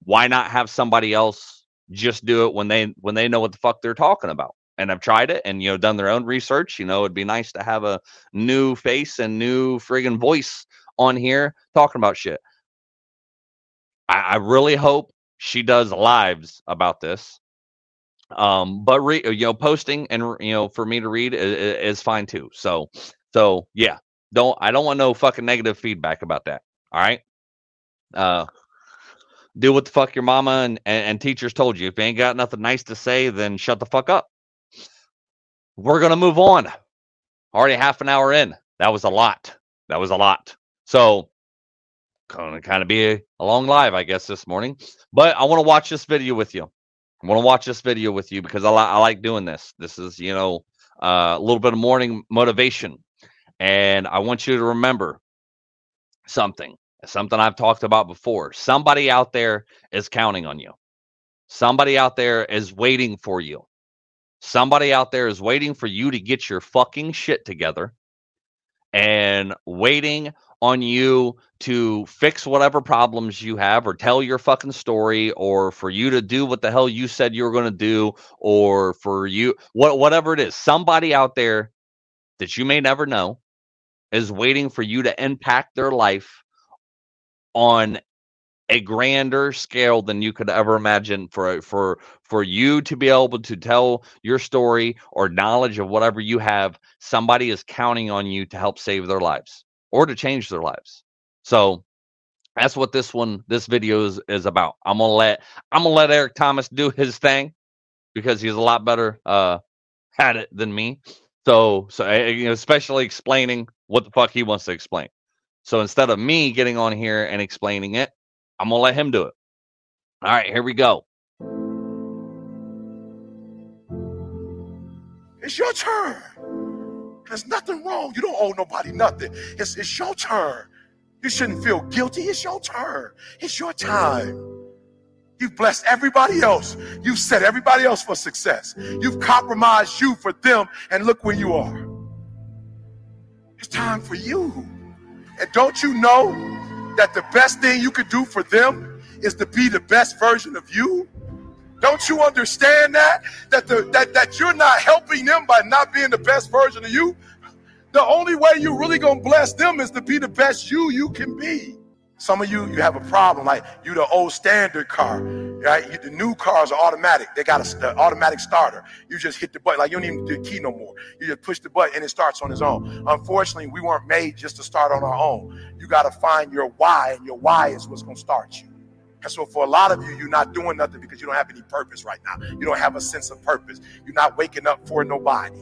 [0.04, 3.58] Why not have somebody else just do it when they when they know what the
[3.58, 6.80] fuck they're talking about and have tried it and you know done their own research.
[6.80, 8.00] You know, it'd be nice to have a
[8.34, 10.66] new face and new friggin' voice
[10.98, 12.40] on here talking about shit.
[14.10, 17.40] I, I really hope she does lives about this.
[18.32, 22.02] Um, but re, you know, posting and you know, for me to read is, is
[22.02, 22.50] fine too.
[22.54, 22.90] So,
[23.34, 23.98] so yeah,
[24.34, 26.64] don't I don't want no fucking negative feedback about that.
[26.92, 27.22] All right.
[28.14, 28.46] Uh,
[29.58, 31.88] do what the fuck your mama and, and, and, teachers told you.
[31.88, 34.28] If you ain't got nothing nice to say, then shut the fuck up
[35.78, 36.68] we're going to move on.
[37.54, 38.56] Already half an hour in.
[38.80, 39.56] That was a lot.
[39.90, 40.56] That was a lot.
[40.86, 41.30] So,
[42.30, 44.78] going to kind of be a, a long live, I guess, this morning.
[45.14, 46.64] But I want to watch this video with you.
[47.24, 49.74] I want to watch this video with you because I, li- I like doing this.
[49.80, 50.66] This is, you know,
[51.02, 52.98] uh, a little bit of morning motivation.
[53.60, 55.20] And I want you to remember
[56.28, 58.54] something, something I've talked about before.
[58.54, 60.74] Somebody out there is counting on you.
[61.48, 63.66] Somebody out there is waiting for you.
[64.46, 67.94] Somebody out there is waiting for you to get your fucking shit together
[68.94, 75.32] and waiting on you to fix whatever problems you have or tell your fucking story
[75.32, 78.14] or for you to do what the hell you said you were going to do
[78.38, 80.56] or for you what whatever it is.
[80.56, 81.72] Somebody out there
[82.38, 83.40] that you may never know
[84.12, 86.44] is waiting for you to impact their life
[87.56, 87.98] on
[88.70, 93.40] a grander scale than you could ever imagine for for for you to be able
[93.40, 98.46] to tell your story or knowledge of whatever you have somebody is counting on you
[98.48, 101.04] to help save their lives or to change their lives.
[101.44, 101.84] So
[102.56, 104.76] that's what this one this video is, is about.
[104.86, 107.54] I'm gonna let i'm gonna let eric thomas do his thing
[108.14, 109.60] because he's a lot better uh
[110.18, 111.00] at it than me.
[111.46, 115.10] So so eh, know, especially explaining what the fuck he wants to explain.
[115.64, 118.12] So instead of me getting on here and explaining it
[118.60, 119.34] I'm gonna let him do it.
[120.22, 121.06] All right, here we go.
[125.42, 126.22] It's your turn.
[127.28, 128.14] There's nothing wrong.
[128.16, 129.32] You don't owe nobody nothing.
[129.60, 130.68] It's, it's your turn.
[131.24, 132.24] You shouldn't feel guilty.
[132.24, 133.12] It's your turn.
[133.40, 134.56] It's your time.
[135.40, 136.78] You've blessed everybody else.
[137.04, 138.74] You've set everybody else for success.
[138.78, 141.88] You've compromised you for them, and look where you are.
[143.58, 144.66] It's time for you.
[145.40, 146.32] And don't you know
[146.98, 150.56] that the best thing you could do for them is to be the best version
[150.56, 151.08] of you?
[151.82, 153.24] Don't you understand that?
[153.52, 156.92] That the that, that you're not helping them by not being the best version of
[156.92, 157.16] you?
[157.92, 161.10] The only way you're really gonna bless them is to be the best you you
[161.10, 161.78] can be.
[162.18, 163.46] Some of you, you have a problem.
[163.46, 165.86] Like you, the old standard car, right?
[165.92, 167.28] You, the new cars are automatic.
[167.36, 168.86] They got a automatic starter.
[169.10, 169.80] You just hit the button.
[169.80, 170.94] Like you don't even do the key no more.
[171.20, 173.04] You just push the button and it starts on its own.
[173.06, 175.75] Unfortunately, we weren't made just to start on our own.
[175.86, 178.68] You got to find your why, and your why is what's going to start you.
[179.22, 181.48] And so, for a lot of you, you're not doing nothing because you don't have
[181.52, 182.44] any purpose right now.
[182.48, 183.82] You don't have a sense of purpose.
[184.04, 185.62] You're not waking up for nobody.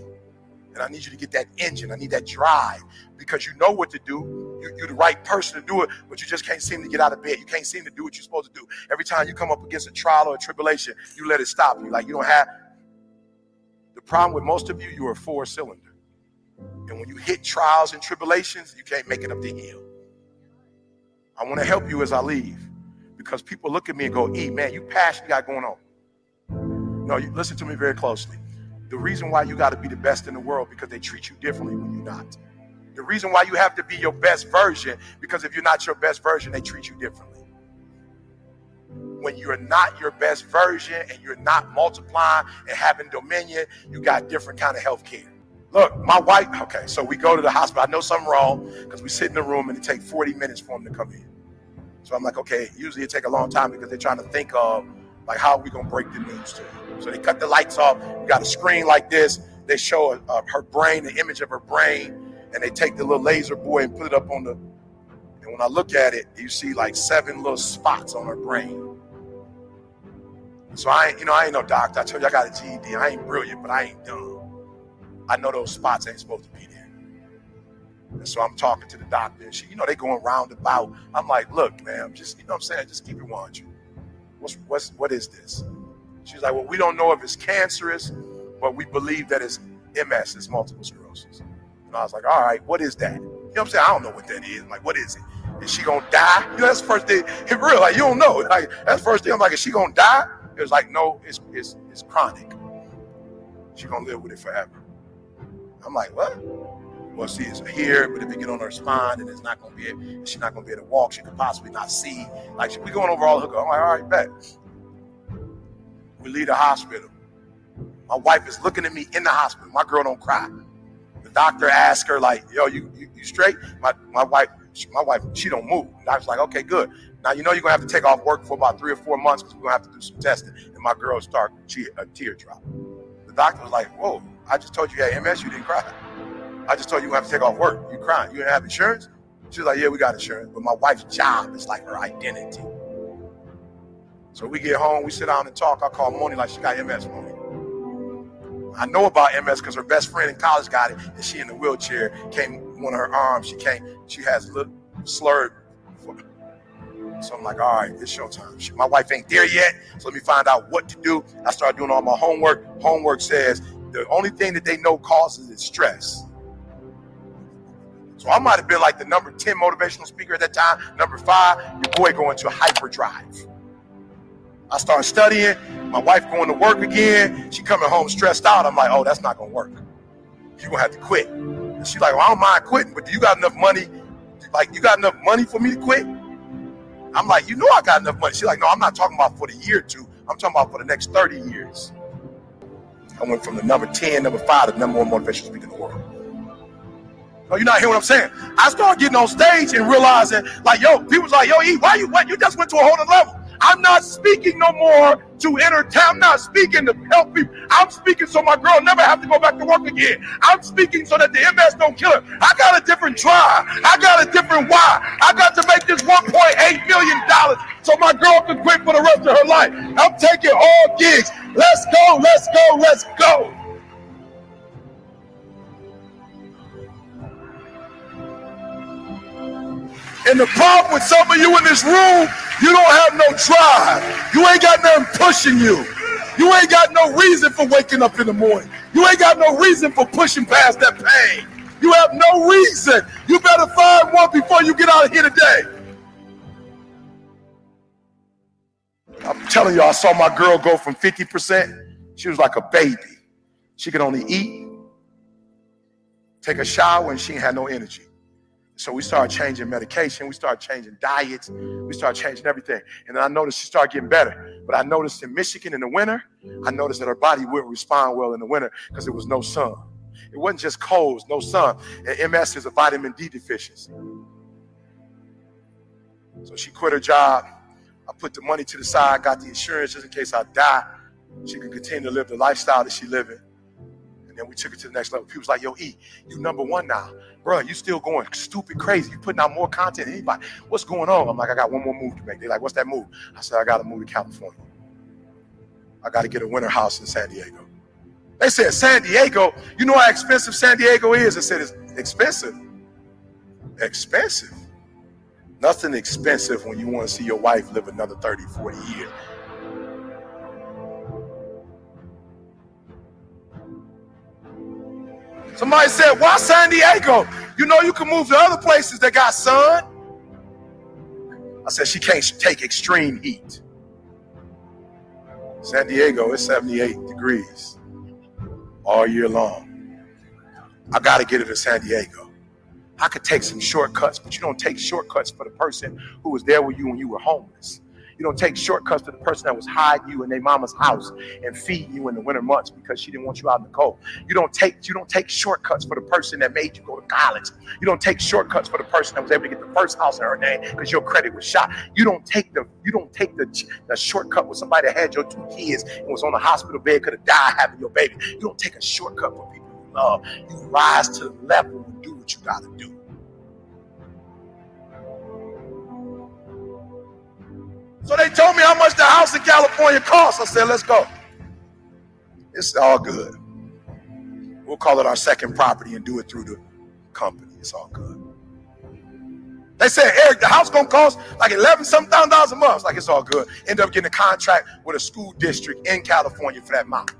[0.74, 1.92] And I need you to get that engine.
[1.92, 2.82] I need that drive
[3.18, 4.62] because you know what to do.
[4.62, 7.02] You, are the right person to do it, but you just can't seem to get
[7.02, 7.38] out of bed.
[7.38, 8.66] You can't seem to do what you're supposed to do.
[8.94, 11.80] Every time you come up against a trial or a tribulation, you let it stop
[11.82, 11.92] you.
[11.92, 12.48] Like you don't have.
[13.94, 15.96] The problem with most of you, you are four cylinder.
[16.88, 19.82] And when you hit trials and tribulations, you can't make it up the hill.
[21.38, 22.60] I want to help you as I leave
[23.18, 25.78] because people look at me and go, E, man, you passionate got going on.
[27.08, 28.38] No, you listen to me very closely.
[28.90, 31.30] The reason why you got to be the best in the world because they treat
[31.30, 32.38] you differently when you're not.
[32.96, 35.96] The reason why you have to be your best version because if you're not your
[35.96, 37.44] best version, they treat you differently.
[38.90, 44.30] When you're not your best version and you're not multiplying and having dominion, you got
[44.30, 45.32] different kind of health care.
[45.74, 47.84] Look, my wife, okay, so we go to the hospital.
[47.88, 50.62] I know something wrong because we sit in the room and it takes 40 minutes
[50.62, 51.26] for them to come in.
[52.04, 54.54] So I'm like, okay, usually it take a long time because they're trying to think
[54.56, 54.86] of
[55.28, 57.02] like how are we gonna break the news to her.
[57.02, 57.98] So they cut the lights off.
[58.22, 59.40] You got a screen like this.
[59.66, 63.24] They show uh, her brain, the image of her brain, and they take the little
[63.24, 64.52] laser boy and put it up on the.
[64.52, 69.00] And when I look at it, you see like seven little spots on her brain.
[70.76, 72.00] So I, you know, I ain't no doctor.
[72.02, 72.96] I told you I got a GED.
[72.96, 74.33] I ain't brilliant, but I ain't dumb.
[75.30, 76.90] I know those spots ain't supposed to be there.
[78.12, 80.94] And so I'm talking to the doctor, and she, you know, they going round about.
[81.14, 83.66] I'm like, look, man, just you know what I'm saying, just keep it 100.
[84.40, 85.64] What's what's what is this?
[86.24, 88.12] She's like, well, we don't know if it's cancerous,
[88.62, 89.60] but we believe that it's
[89.96, 91.40] MS, it's multiple sclerosis.
[91.40, 93.16] And I was like, all right, what is that?
[93.16, 93.86] You know what I'm saying?
[93.88, 94.62] I don't know what that is.
[94.62, 95.22] I'm like, what is it?
[95.64, 96.46] Is she gonna die?
[96.54, 97.24] You know, that's the first thing.
[97.50, 98.40] In real, like you don't know.
[98.50, 99.34] Like that's the first thing.
[99.34, 100.28] I'm like, is she gonna die?
[100.56, 102.52] It was like, no, it's it's it's chronic.
[103.76, 104.83] She gonna live with it forever.
[105.86, 106.38] I'm like, what?
[107.16, 109.76] Well, see, it's here, but if it get on her spine, then it's not gonna
[109.76, 109.88] be.
[109.88, 111.14] Able, she's not gonna be able to walk.
[111.14, 112.26] She could possibly not see.
[112.56, 113.56] Like we going over all the hook.
[113.58, 114.30] I'm like, all right, bet.
[116.20, 117.10] We leave the hospital.
[118.08, 119.70] My wife is looking at me in the hospital.
[119.72, 120.50] My girl don't cry.
[121.22, 123.58] The doctor asks her, like, yo, you you, you straight?
[123.80, 125.88] My my wife, she, my wife, she don't move.
[126.00, 126.90] The doctor's like, okay, good.
[127.24, 129.18] Now you know you're gonna have to take off work for about three or four
[129.18, 130.54] months because we're gonna have to do some testing.
[130.74, 131.54] And my girl start
[131.98, 132.64] a tear drop.
[133.28, 135.84] The doctor was like, whoa, I just told you you had MS, you didn't cry.
[136.68, 137.92] I just told you you have to take off work.
[137.92, 138.32] You crying.
[138.32, 139.10] You didn't have insurance?
[139.50, 140.50] She's like, yeah, we got insurance.
[140.54, 142.62] But my wife's job is like her identity.
[144.34, 145.82] So we get home, we sit down and talk.
[145.84, 147.32] I call Moni like she got MS, Moni.
[148.76, 151.48] I know about MS because her best friend in college got it, and she in
[151.48, 152.10] the wheelchair.
[152.32, 153.48] Came one of her arms.
[153.48, 153.86] She came.
[154.08, 155.54] She has a little slurred.
[157.22, 158.60] So I'm like, all right, it's showtime.
[158.60, 161.24] She, my wife ain't there yet, so let me find out what to do.
[161.46, 162.66] I start doing all my homework.
[162.82, 163.62] Homework says
[163.94, 166.26] the only thing that they know causes is stress.
[168.18, 170.80] So I might have been like the number 10 motivational speaker at that time.
[170.98, 173.48] Number five, your boy going to hyperdrive.
[174.72, 175.56] I start studying.
[175.92, 177.52] My wife going to work again.
[177.52, 178.66] She coming home stressed out.
[178.66, 179.72] I'm like, oh, that's not gonna work.
[180.60, 181.28] You're gonna have to quit.
[181.30, 183.88] And she's like, well, I don't mind quitting, but do you got enough money?
[184.52, 186.06] Like, you got enough money for me to quit?
[187.16, 188.34] I'm like, you know I got enough money.
[188.34, 190.08] She's like, no, I'm not talking about for the year or two.
[190.28, 191.92] I'm talking about for the next 30 years.
[193.22, 195.76] I went from the number 10, number five, to number one motivational speaker in the
[195.76, 196.02] world.
[197.52, 198.32] Oh, you're not hearing what I'm saying?
[198.58, 202.08] I started getting on stage and realizing, like, yo, people's like, yo, E, why you
[202.08, 202.28] what?
[202.28, 203.40] You just went to a whole other level.
[203.64, 206.04] I'm not speaking no more to entertain.
[206.06, 207.56] I'm not speaking to help people.
[207.72, 210.24] I'm speaking so my girl never have to go back to work again.
[210.42, 212.24] I'm speaking so that the MS don't kill her.
[212.42, 213.66] I got a different drive.
[213.86, 215.18] I got a different why.
[215.22, 219.02] I got to make this 1.8 million dollars so my girl can quit for the
[219.02, 219.72] rest of her life.
[219.74, 221.32] I'm taking all gigs.
[221.56, 222.20] Let's go.
[222.22, 222.76] Let's go.
[222.78, 223.63] Let's go.
[230.30, 232.28] And the problem with some of you in this room,
[232.62, 234.34] you don't have no drive.
[234.34, 235.86] You ain't got nothing pushing you.
[236.38, 238.70] You ain't got no reason for waking up in the morning.
[238.94, 241.48] You ain't got no reason for pushing past that pain.
[241.82, 243.02] You have no reason.
[243.28, 245.62] You better find one before you get out of here today.
[249.26, 251.96] I'm telling you, I saw my girl go from 50%.
[252.16, 252.96] She was like a baby.
[253.76, 254.68] She could only eat,
[256.42, 258.04] take a shower, and she had no energy.
[258.76, 262.82] So we started changing medication, we started changing diets, we started changing everything.
[263.08, 264.62] And then I noticed she started getting better.
[264.66, 266.24] But I noticed in Michigan in the winter,
[266.66, 269.42] I noticed that her body wouldn't respond well in the winter because there was no
[269.42, 269.76] sun.
[270.32, 271.78] It wasn't just colds, no sun.
[272.08, 273.92] And MS is a vitamin D deficiency.
[276.44, 277.46] So she quit her job.
[278.10, 280.84] I put the money to the side, got the insurance just in case I die.
[281.46, 283.40] She could continue to live the lifestyle that she living.
[284.34, 285.28] And then we took it to the next level.
[285.28, 285.96] People was like, yo, E,
[286.28, 287.12] you number one now.
[287.44, 289.12] Bro, you still going stupid crazy.
[289.12, 290.44] You putting out more content than anybody.
[290.70, 291.30] What's going on?
[291.30, 292.40] I'm like, I got one more move to make.
[292.40, 293.06] They're like, what's that move?
[293.38, 294.60] I said, I got to move to California.
[296.04, 297.64] I got to get a winter house in San Diego.
[298.40, 301.38] They said, San Diego, you know how expensive San Diego is?
[301.38, 302.60] I said, it's expensive.
[303.82, 304.58] Expensive.
[305.62, 309.12] Nothing expensive when you want to see your wife live another 30, 40 years.
[315.56, 317.28] Somebody said, Why San Diego?
[317.58, 319.84] You know, you can move to other places that got sun.
[321.66, 323.62] I said, She can't take extreme heat.
[325.62, 327.78] San Diego is 78 degrees
[328.84, 329.70] all year long.
[330.92, 332.32] I got to get her to San Diego.
[333.00, 336.44] I could take some shortcuts, but you don't take shortcuts for the person who was
[336.44, 337.82] there with you when you were homeless.
[338.24, 341.12] You don't take shortcuts to the person that was hiding you in their mama's house
[341.44, 343.70] and feeding you in the winter months because she didn't want you out in the
[343.72, 343.98] cold.
[344.30, 347.06] You don't take you don't take shortcuts for the person that made you go to
[347.08, 347.50] college.
[347.82, 350.20] You don't take shortcuts for the person that was able to get the first house
[350.20, 351.70] in her name because your credit was shot.
[351.96, 353.46] You don't take the you don't take the,
[353.90, 357.04] the shortcut with somebody that had your two kids and was on a hospital bed
[357.04, 358.16] could have died having your baby.
[358.30, 360.26] You don't take a shortcut for people you love.
[360.50, 363.03] You rise to the level and do what you got to do.
[368.04, 370.42] So they told me how much the house in California costs.
[370.42, 371.08] I said, let's go.
[372.54, 373.36] It's all good.
[374.66, 376.58] We'll call it our second property and do it through the
[377.14, 377.54] company.
[377.60, 378.22] It's all good.
[379.78, 382.84] They said, Eric, the house gonna cost like eleven some thousand dollars a month.
[382.84, 383.48] Like it's all good.
[383.68, 387.12] End up getting a contract with a school district in California for that amount.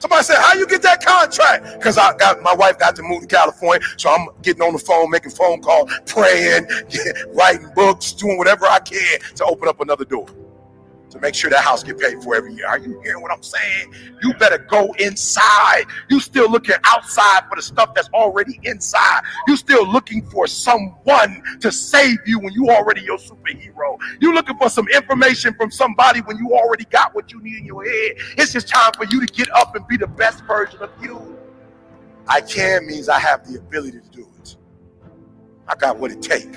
[0.00, 3.22] Somebody said, "How you get that contract?" Because I got my wife got to move
[3.22, 6.68] to California, so I'm getting on the phone, making phone calls, praying,
[7.34, 10.26] writing books, doing whatever I can to open up another door
[11.10, 12.66] to make sure that house get paid for every year.
[12.66, 13.92] Are you hearing what I'm saying?
[14.22, 15.84] You better go inside.
[16.08, 19.22] You still looking outside for the stuff that's already inside.
[19.48, 23.98] You still looking for someone to save you when you already your superhero.
[24.20, 27.66] You looking for some information from somebody when you already got what you need in
[27.66, 28.12] your head.
[28.38, 31.38] It's just time for you to get up and be the best version of you.
[32.28, 34.56] I can means I have the ability to do it.
[35.66, 36.54] I got what it take.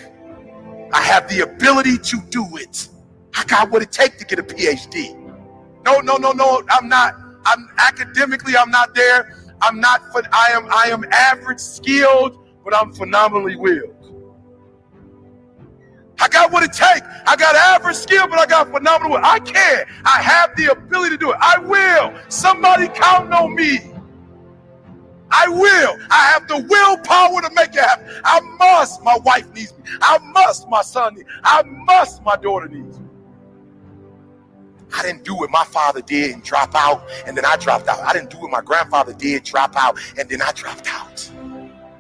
[0.94, 2.90] I have the ability to do it.
[3.36, 5.16] I got what it takes to get a PhD.
[5.86, 6.64] No, no, no, no.
[6.70, 7.16] I'm not.
[7.46, 8.56] I'm academically.
[8.58, 9.36] I'm not there.
[9.62, 10.02] I'm not.
[10.32, 10.68] I am.
[10.72, 13.96] I am average skilled, but I'm phenomenally willed.
[16.20, 17.08] I got what it takes.
[17.28, 19.18] I got average skill, but I got phenomenal.
[19.24, 19.86] I can.
[20.06, 21.38] I have the ability to do it.
[21.42, 22.14] I will.
[22.30, 23.80] Somebody count on me.
[25.32, 25.98] I will.
[26.12, 28.08] I have the willpower to make it happen.
[28.24, 29.04] I must.
[29.04, 29.84] My wife needs me.
[30.02, 30.70] I must.
[30.70, 31.30] My son needs.
[31.44, 32.24] I must.
[32.24, 32.93] My daughter needs.
[34.94, 38.00] I didn't do what my father did and drop out, and then I dropped out.
[38.02, 41.30] I didn't do what my grandfather did, drop out, and then I dropped out.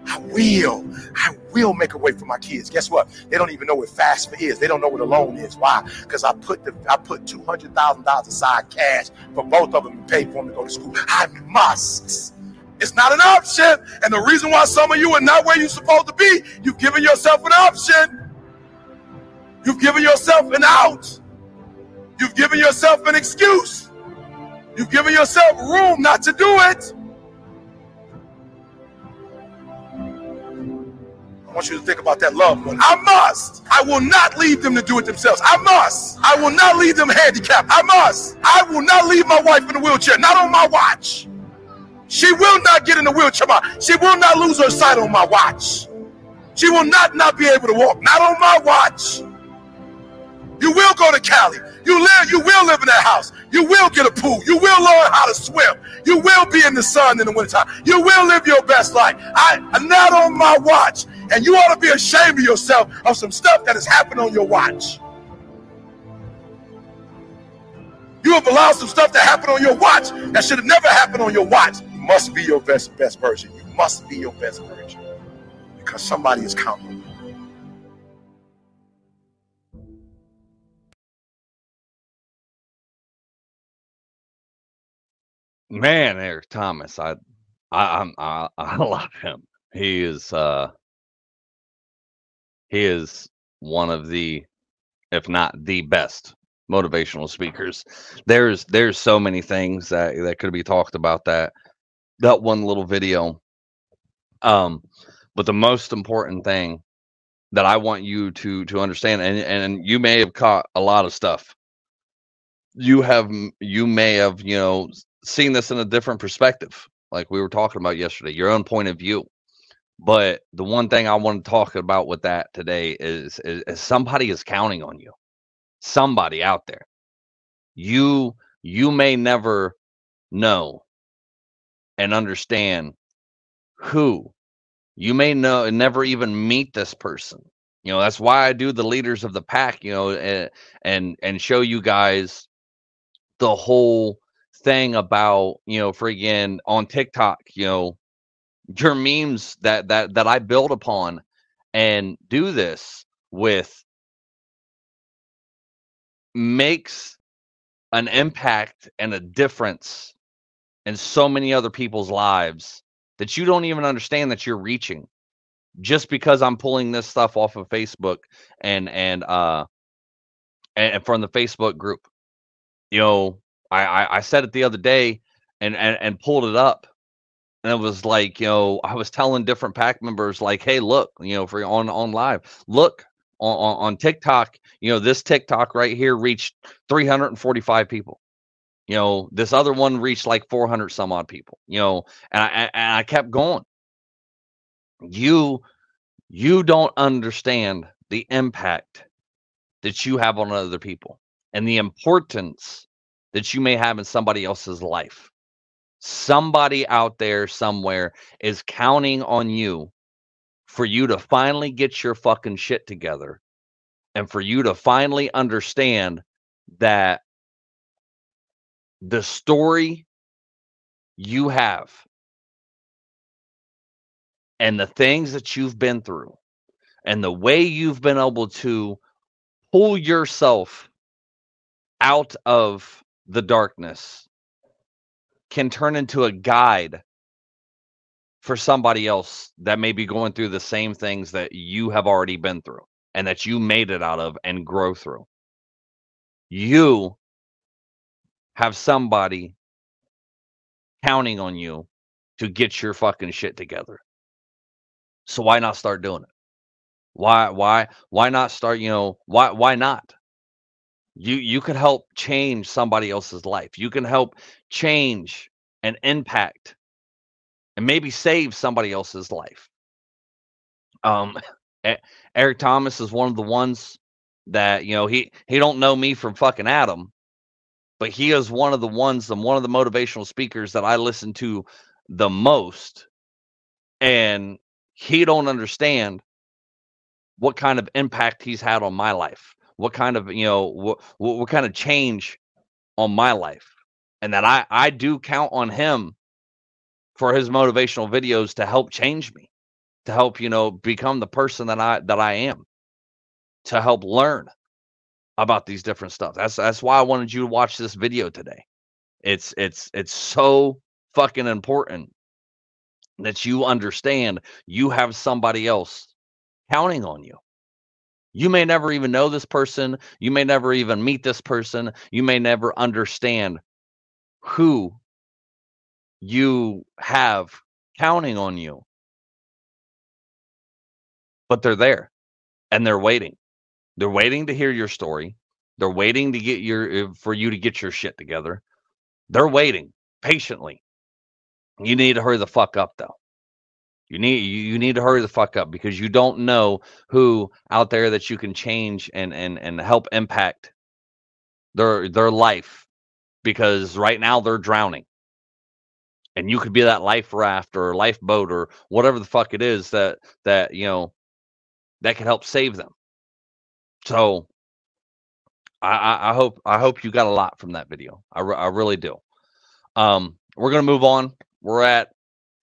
[0.05, 0.85] I will.
[1.15, 2.69] I will make a way for my kids.
[2.69, 3.07] Guess what?
[3.29, 4.59] They don't even know what FAFSA is.
[4.59, 5.55] They don't know what a loan is.
[5.57, 5.81] Why?
[6.01, 9.85] Because I put the I put two hundred thousand dollars aside cash for both of
[9.85, 10.93] them to pay for them to go to school.
[10.95, 12.33] I must.
[12.79, 13.77] It's not an option.
[14.03, 16.77] And the reason why some of you are not where you're supposed to be, you've
[16.79, 18.29] given yourself an option.
[19.65, 21.19] You've given yourself an out.
[22.20, 23.89] You've given yourself an excuse.
[24.78, 26.93] You've given yourself room not to do it.
[31.49, 32.80] I want you to think about that loved one.
[32.82, 33.64] I must.
[33.72, 35.41] I will not leave them to do it themselves.
[35.43, 36.20] I must.
[36.24, 37.70] I will not leave them handicapped.
[37.72, 38.38] I must.
[38.43, 40.18] I will not leave my wife in a wheelchair.
[40.20, 41.28] Not on my watch.
[42.07, 43.47] She will not get in a wheelchair.
[43.82, 45.88] She will not lose her sight on my watch.
[46.55, 48.01] She will not not be able to walk.
[48.03, 49.22] Not on my watch.
[50.62, 51.60] You will go to Cali.
[51.86, 53.32] You live, you will live in that house.
[53.51, 54.41] You will get a pool.
[54.45, 55.76] You will learn how to swim.
[56.06, 57.70] You will be in the sun in the wintertime.
[57.86, 59.16] You will live your best life.
[59.36, 61.06] I am not on my watch.
[61.32, 64.34] And you ought to be ashamed of yourself of some stuff that has happened on
[64.34, 64.99] your watch.
[68.24, 71.24] You have allowed some stuff to happen on your watch that should have never happened
[71.24, 71.82] on your watch.
[71.82, 73.51] You must be your best best version.
[73.56, 75.01] You must be your best version.
[75.78, 77.03] Because somebody is counting
[85.74, 87.15] Man, Eric Thomas, I,
[87.71, 89.43] I, I, I love him.
[89.74, 90.69] He is, uh,
[92.69, 93.28] he is
[93.59, 94.43] one of the,
[95.11, 96.36] if not the best
[96.71, 97.84] motivational speakers.
[98.28, 101.53] There's, there's so many things that that could be talked about that,
[102.19, 103.41] that one little video.
[104.43, 104.84] Um,
[105.36, 106.84] but the most important thing
[107.51, 111.05] that I want you to to understand, and and you may have caught a lot
[111.05, 111.55] of stuff.
[112.76, 114.89] You have, you may have, you know,
[115.24, 118.88] seeing this in a different perspective like we were talking about yesterday, your own point
[118.88, 119.26] of view.
[119.99, 123.80] But the one thing I want to talk about with that today is, is, is
[123.80, 125.11] somebody is counting on you.
[125.80, 126.82] Somebody out there.
[127.76, 129.76] You you may never
[130.32, 130.84] know
[131.97, 132.93] and understand
[133.76, 134.34] who
[134.95, 137.39] you may know and never even meet this person
[137.84, 140.49] you know that's why i do the leaders of the pack you know and
[140.84, 142.47] and, and show you guys
[143.39, 144.17] the whole
[144.64, 147.97] thing about you know friggin on tiktok you know
[148.80, 151.22] your memes that that that i build upon
[151.74, 153.84] and do this with
[156.34, 157.18] makes
[157.91, 160.14] an impact and a difference
[160.86, 162.84] in so many other people's lives
[163.20, 165.07] that you don't even understand that you're reaching
[165.82, 168.20] just because I'm pulling this stuff off of Facebook
[168.61, 169.66] and and uh
[170.76, 172.07] and from the Facebook group.
[172.91, 173.42] You know,
[173.74, 175.21] I, I I said it the other day
[175.59, 176.88] and and and pulled it up.
[177.63, 181.11] And it was like you know i was telling different pack members like hey look
[181.21, 183.05] you know for on on live look
[183.39, 186.55] on, on, tiktok you know this tiktok right here reached
[186.89, 188.19] 345 people.
[188.88, 192.69] You know this other one reached like 400 some odd people you know and i
[192.74, 193.63] and i kept going.
[195.01, 195.61] You
[196.30, 199.05] you don't understand the impact
[199.84, 201.19] that you have on other people
[201.53, 202.88] and the importance
[203.34, 205.31] that you may have in somebody else's life.
[205.99, 209.91] Somebody out there somewhere is counting on you
[210.65, 213.39] for you to finally get your fucking shit together
[214.15, 216.21] and for you to finally understand
[216.79, 217.21] that
[219.01, 220.05] the story
[221.17, 221.91] you have
[224.59, 226.34] and the things that you've been through
[227.05, 228.97] and the way you've been able to
[229.71, 230.89] pull yourself
[231.99, 234.28] out of the darkness
[235.49, 237.01] can turn into a guide
[238.41, 242.38] for somebody else that may be going through the same things that you have already
[242.38, 245.26] been through and that you made it out of and grow through.
[246.49, 247.17] You
[248.55, 249.55] have somebody
[251.05, 251.88] counting on you
[252.39, 253.99] to get your fucking shit together.
[255.26, 256.30] So why not start doing it?
[257.13, 260.13] Why why why not start, you know, why why not?
[261.16, 263.78] You you could help change somebody else's life.
[263.78, 264.36] You can help
[264.70, 265.51] change
[265.84, 266.76] and impact
[267.78, 269.70] and maybe save somebody else's life.
[271.03, 271.38] Um
[272.36, 273.97] Eric Thomas is one of the ones
[274.47, 277.11] that, you know, he he don't know me from fucking Adam,
[277.99, 280.95] but he is one of the ones and one of the motivational speakers that I
[280.95, 281.66] listen to
[282.09, 283.07] the most.
[284.01, 284.57] And
[284.93, 286.22] he don't understand
[287.39, 291.01] what kind of impact he's had on my life, what kind of, you know, what,
[291.17, 292.39] what kind of change
[292.95, 293.69] on my life.
[294.21, 296.15] And that I, I do count on him
[297.17, 299.49] for his motivational videos to help change me,
[300.05, 302.63] to help, you know, become the person that I that I am,
[303.65, 304.47] to help learn
[305.38, 306.34] about these different stuff.
[306.34, 308.63] That's that's why I wanted you to watch this video today.
[309.19, 310.79] It's it's it's so
[311.13, 312.09] fucking important
[313.19, 316.07] that you understand you have somebody else
[316.71, 317.38] counting on you.
[318.34, 322.23] You may never even know this person, you may never even meet this person, you
[322.23, 323.59] may never understand
[324.41, 324.93] who
[326.21, 327.51] you have
[327.99, 328.84] counting on you.
[331.49, 332.11] But they're there
[332.71, 333.38] and they're waiting.
[333.97, 335.36] They're waiting to hear your story.
[335.77, 338.61] They're waiting to get your eh, for you to get your shit together.
[339.29, 340.81] They're waiting patiently.
[341.79, 343.15] You need to hurry the fuck up though.
[344.14, 347.89] You need you need to hurry the fuck up because you don't know who out
[347.89, 350.72] there that you can change and and and help impact
[351.74, 352.86] their their life
[353.41, 355.05] because right now they're drowning.
[356.36, 359.89] And you could be that life raft or lifeboat or whatever the fuck it is
[359.89, 361.11] that that you know
[362.01, 362.91] that can help save them.
[364.05, 364.47] So
[365.82, 368.24] I, I hope I hope you got a lot from that video.
[368.32, 369.16] I, re- I really do.
[369.95, 371.34] Um, we're gonna move on.
[371.64, 372.09] We're at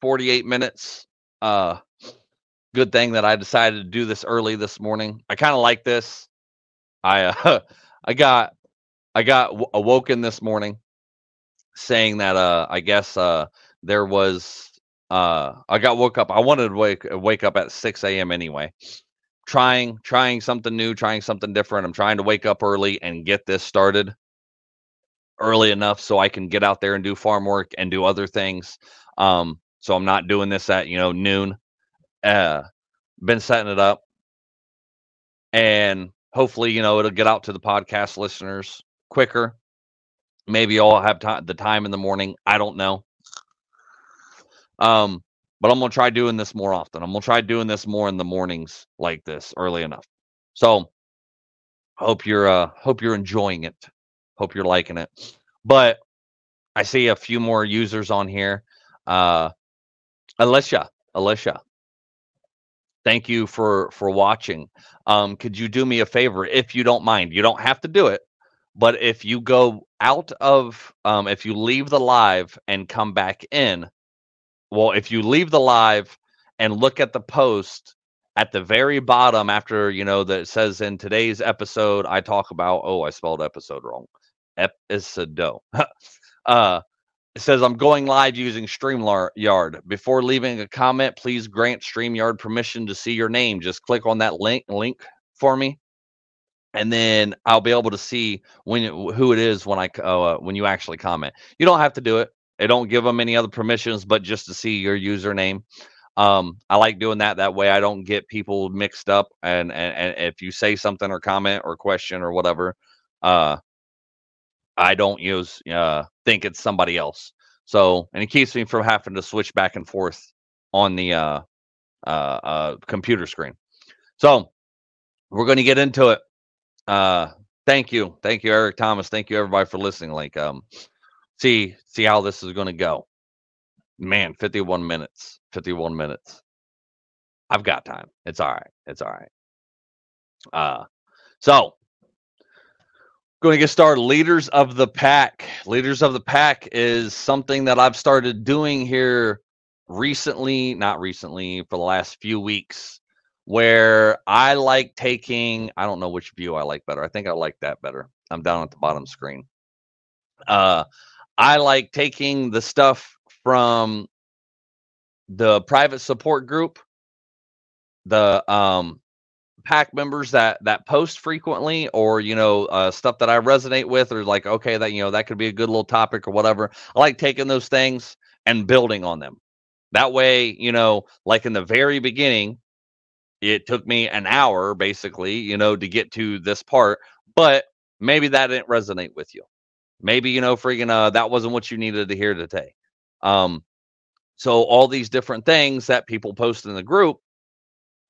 [0.00, 1.08] 48 minutes.
[1.42, 1.78] Uh,
[2.74, 5.22] good thing that I decided to do this early this morning.
[5.30, 6.28] I kind of like this.
[7.04, 7.60] I uh,
[8.04, 8.54] I got
[9.14, 10.78] I got w- awoken this morning
[11.76, 13.46] saying that uh I guess uh
[13.82, 14.70] there was
[15.10, 16.30] uh I got woke up.
[16.30, 18.32] I wanted to wake wake up at 6 a.m.
[18.32, 18.72] anyway
[19.46, 21.86] trying trying something new, trying something different.
[21.86, 24.14] I'm trying to wake up early and get this started
[25.40, 28.26] early enough so I can get out there and do farm work and do other
[28.26, 28.78] things.
[29.18, 31.56] Um, so I'm not doing this at you know noon.
[32.22, 32.62] Uh,
[33.22, 34.02] been setting it up,
[35.52, 39.56] and hopefully you know it'll get out to the podcast listeners quicker.
[40.46, 42.36] Maybe I'll have time the time in the morning.
[42.46, 43.04] I don't know.
[44.78, 45.22] Um,
[45.60, 47.02] but I'm gonna try doing this more often.
[47.02, 50.06] I'm gonna try doing this more in the mornings like this early enough.
[50.54, 50.90] So
[51.94, 53.76] hope you're uh hope you're enjoying it.
[54.36, 55.10] Hope you're liking it.
[55.64, 55.98] But
[56.74, 58.64] I see a few more users on here.
[59.06, 59.50] Uh
[60.40, 61.60] Alicia, Alicia.
[63.04, 64.68] Thank you for for watching.
[65.06, 67.32] Um could you do me a favor if you don't mind?
[67.32, 68.22] You don't have to do it,
[68.76, 73.44] but if you go out of um if you leave the live and come back
[73.52, 73.88] in,
[74.70, 76.18] well, if you leave the live
[76.58, 77.96] and look at the post
[78.36, 82.82] at the very bottom after you know that says in today's episode i talk about
[82.84, 84.06] oh i spelled episode wrong
[84.56, 85.38] episode
[86.46, 86.80] uh
[87.34, 92.86] it says i'm going live using streamyard before leaving a comment please grant streamyard permission
[92.86, 95.00] to see your name just click on that link link
[95.34, 95.78] for me
[96.74, 100.56] and then i'll be able to see when who it is when i uh, when
[100.56, 103.48] you actually comment you don't have to do it they don't give them any other
[103.48, 105.62] permissions, but just to see your username.
[106.18, 107.38] Um, I like doing that.
[107.38, 109.28] That way, I don't get people mixed up.
[109.42, 112.76] And, and and if you say something or comment or question or whatever,
[113.22, 113.56] uh,
[114.76, 117.32] I don't use uh think it's somebody else.
[117.66, 120.32] So and it keeps me from having to switch back and forth
[120.72, 121.40] on the uh
[122.06, 123.54] uh, uh computer screen.
[124.18, 124.52] So
[125.30, 126.20] we're going to get into it.
[126.88, 127.28] Uh,
[127.66, 129.08] thank you, thank you, Eric Thomas.
[129.08, 130.12] Thank you, everybody, for listening.
[130.12, 130.62] Like, um,
[131.40, 133.06] see see how this is going to go.
[133.98, 135.40] Man, 51 minutes.
[135.52, 136.42] 51 minutes.
[137.50, 138.08] I've got time.
[138.26, 138.70] It's all right.
[138.86, 139.28] It's all right.
[140.52, 140.84] Uh
[141.40, 141.74] so
[143.40, 144.02] going to get started.
[144.02, 145.48] Leaders of the pack.
[145.66, 149.40] Leaders of the pack is something that I've started doing here
[149.88, 153.00] recently, not recently, for the last few weeks,
[153.46, 157.02] where I like taking, I don't know which view I like better.
[157.02, 158.08] I think I like that better.
[158.30, 159.44] I'm down at the bottom screen.
[160.46, 160.84] Uh,
[161.38, 164.06] I like taking the stuff from
[165.30, 166.78] the private support group,
[168.04, 168.99] the um
[169.64, 174.12] pack members that that post frequently or you know uh, stuff that i resonate with
[174.12, 176.70] or like okay that you know that could be a good little topic or whatever.
[176.96, 179.38] I like taking those things and building on them.
[179.92, 182.58] That way you know like in the very beginning
[183.40, 187.00] it took me an hour basically you know to get to this part
[187.34, 187.64] but
[188.00, 189.42] maybe that didn't resonate with you.
[190.02, 192.74] Maybe you know, freaking uh, that wasn't what you needed to hear today.
[193.22, 193.64] Um,
[194.36, 197.18] so all these different things that people post in the group,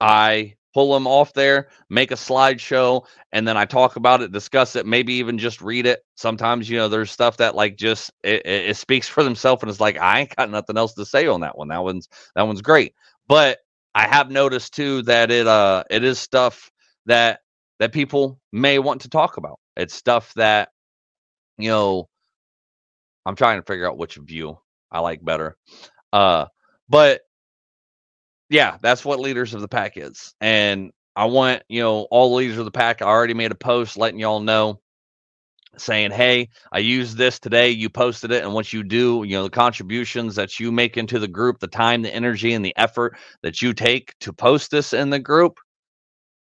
[0.01, 4.77] I pull them off there, make a slideshow, and then I talk about it, discuss
[4.77, 6.05] it, maybe even just read it.
[6.17, 9.81] Sometimes, you know, there's stuff that like just it, it, speaks for themselves, and it's
[9.81, 11.69] like I ain't got nothing else to say on that one.
[11.69, 12.95] That one's that one's great.
[13.29, 13.59] But
[13.95, 16.71] I have noticed too that it uh it is stuff
[17.07, 17.41] that
[17.79, 19.59] that people may want to talk about.
[19.77, 20.71] It's stuff that
[21.59, 22.09] you know,
[23.27, 24.59] I'm trying to figure out which view
[24.91, 25.57] I like better.
[26.13, 26.47] Uh,
[26.89, 27.21] but
[28.51, 30.35] yeah, that's what leaders of the pack is.
[30.41, 33.03] And I want, you know, all leaders of the pack.
[33.03, 34.81] I already made a post letting y'all know
[35.79, 37.71] saying, Hey, I used this today.
[37.71, 38.45] You posted it.
[38.45, 41.69] And what you do, you know, the contributions that you make into the group, the
[41.69, 45.59] time, the energy, and the effort that you take to post this in the group,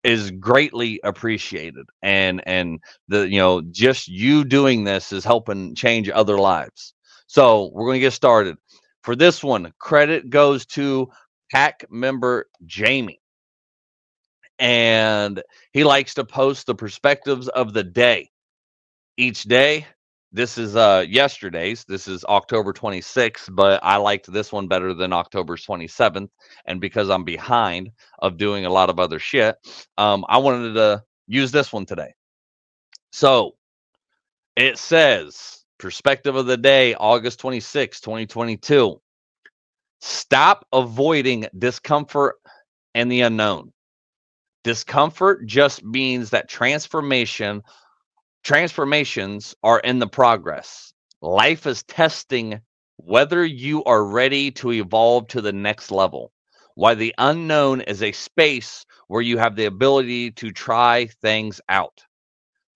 [0.04, 2.80] is greatly appreciated and and
[3.10, 6.96] the you know just you doing this is helping change other lives
[7.28, 8.58] so we're going to get started
[9.04, 11.08] for this one credit goes to
[11.52, 13.22] pack member jamie
[14.60, 15.44] and
[15.74, 18.30] he likes to post the perspectives of the day
[19.18, 19.86] each day
[20.32, 21.86] this is uh yesterday's.
[21.86, 26.28] This is October 26th, but I liked this one better than October 27th.
[26.66, 29.56] And because I'm behind of doing a lot of other shit,
[29.98, 32.16] um, I wanted to use this one today.
[33.12, 33.56] So
[34.56, 39.02] it says perspective of the day, August 26, 2022.
[40.02, 42.36] Stop avoiding discomfort
[42.94, 43.72] and the unknown.
[44.64, 47.62] Discomfort just means that transformation
[48.44, 50.94] transformations are in the progress.
[51.22, 52.62] Life is testing
[52.98, 56.32] whether you are ready to evolve to the next level.
[56.76, 62.04] Why the unknown is a space where you have the ability to try things out.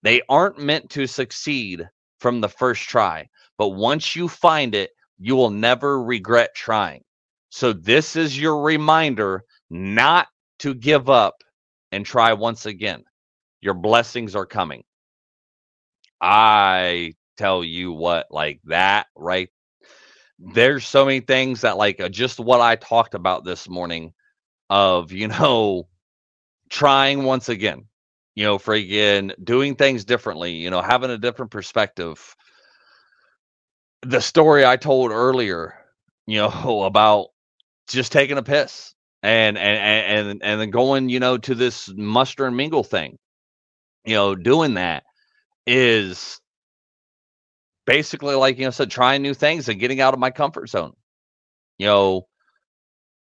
[0.02, 1.88] They aren't meant to succeed
[2.20, 7.04] from the first try, but once you find it, you will never regret trying.
[7.50, 10.28] So, this is your reminder not
[10.60, 11.44] to give up
[11.92, 13.04] and try once again.
[13.62, 14.84] Your blessings are coming.
[16.22, 19.50] I tell you what, like that, right?
[20.40, 24.14] There's so many things that, like, uh, just what I talked about this morning
[24.70, 25.90] of, you know,
[26.70, 27.86] trying once again,
[28.36, 32.36] you know, freaking doing things differently, you know, having a different perspective.
[34.02, 35.74] The story I told earlier,
[36.28, 37.30] you know, about
[37.94, 42.46] just taking a piss and and and and then going, you know, to this muster
[42.46, 43.18] and mingle thing.
[44.06, 45.04] You know, doing that
[45.68, 46.40] is
[47.86, 50.94] basically like you know said trying new things and getting out of my comfort zone.
[51.78, 52.28] You know,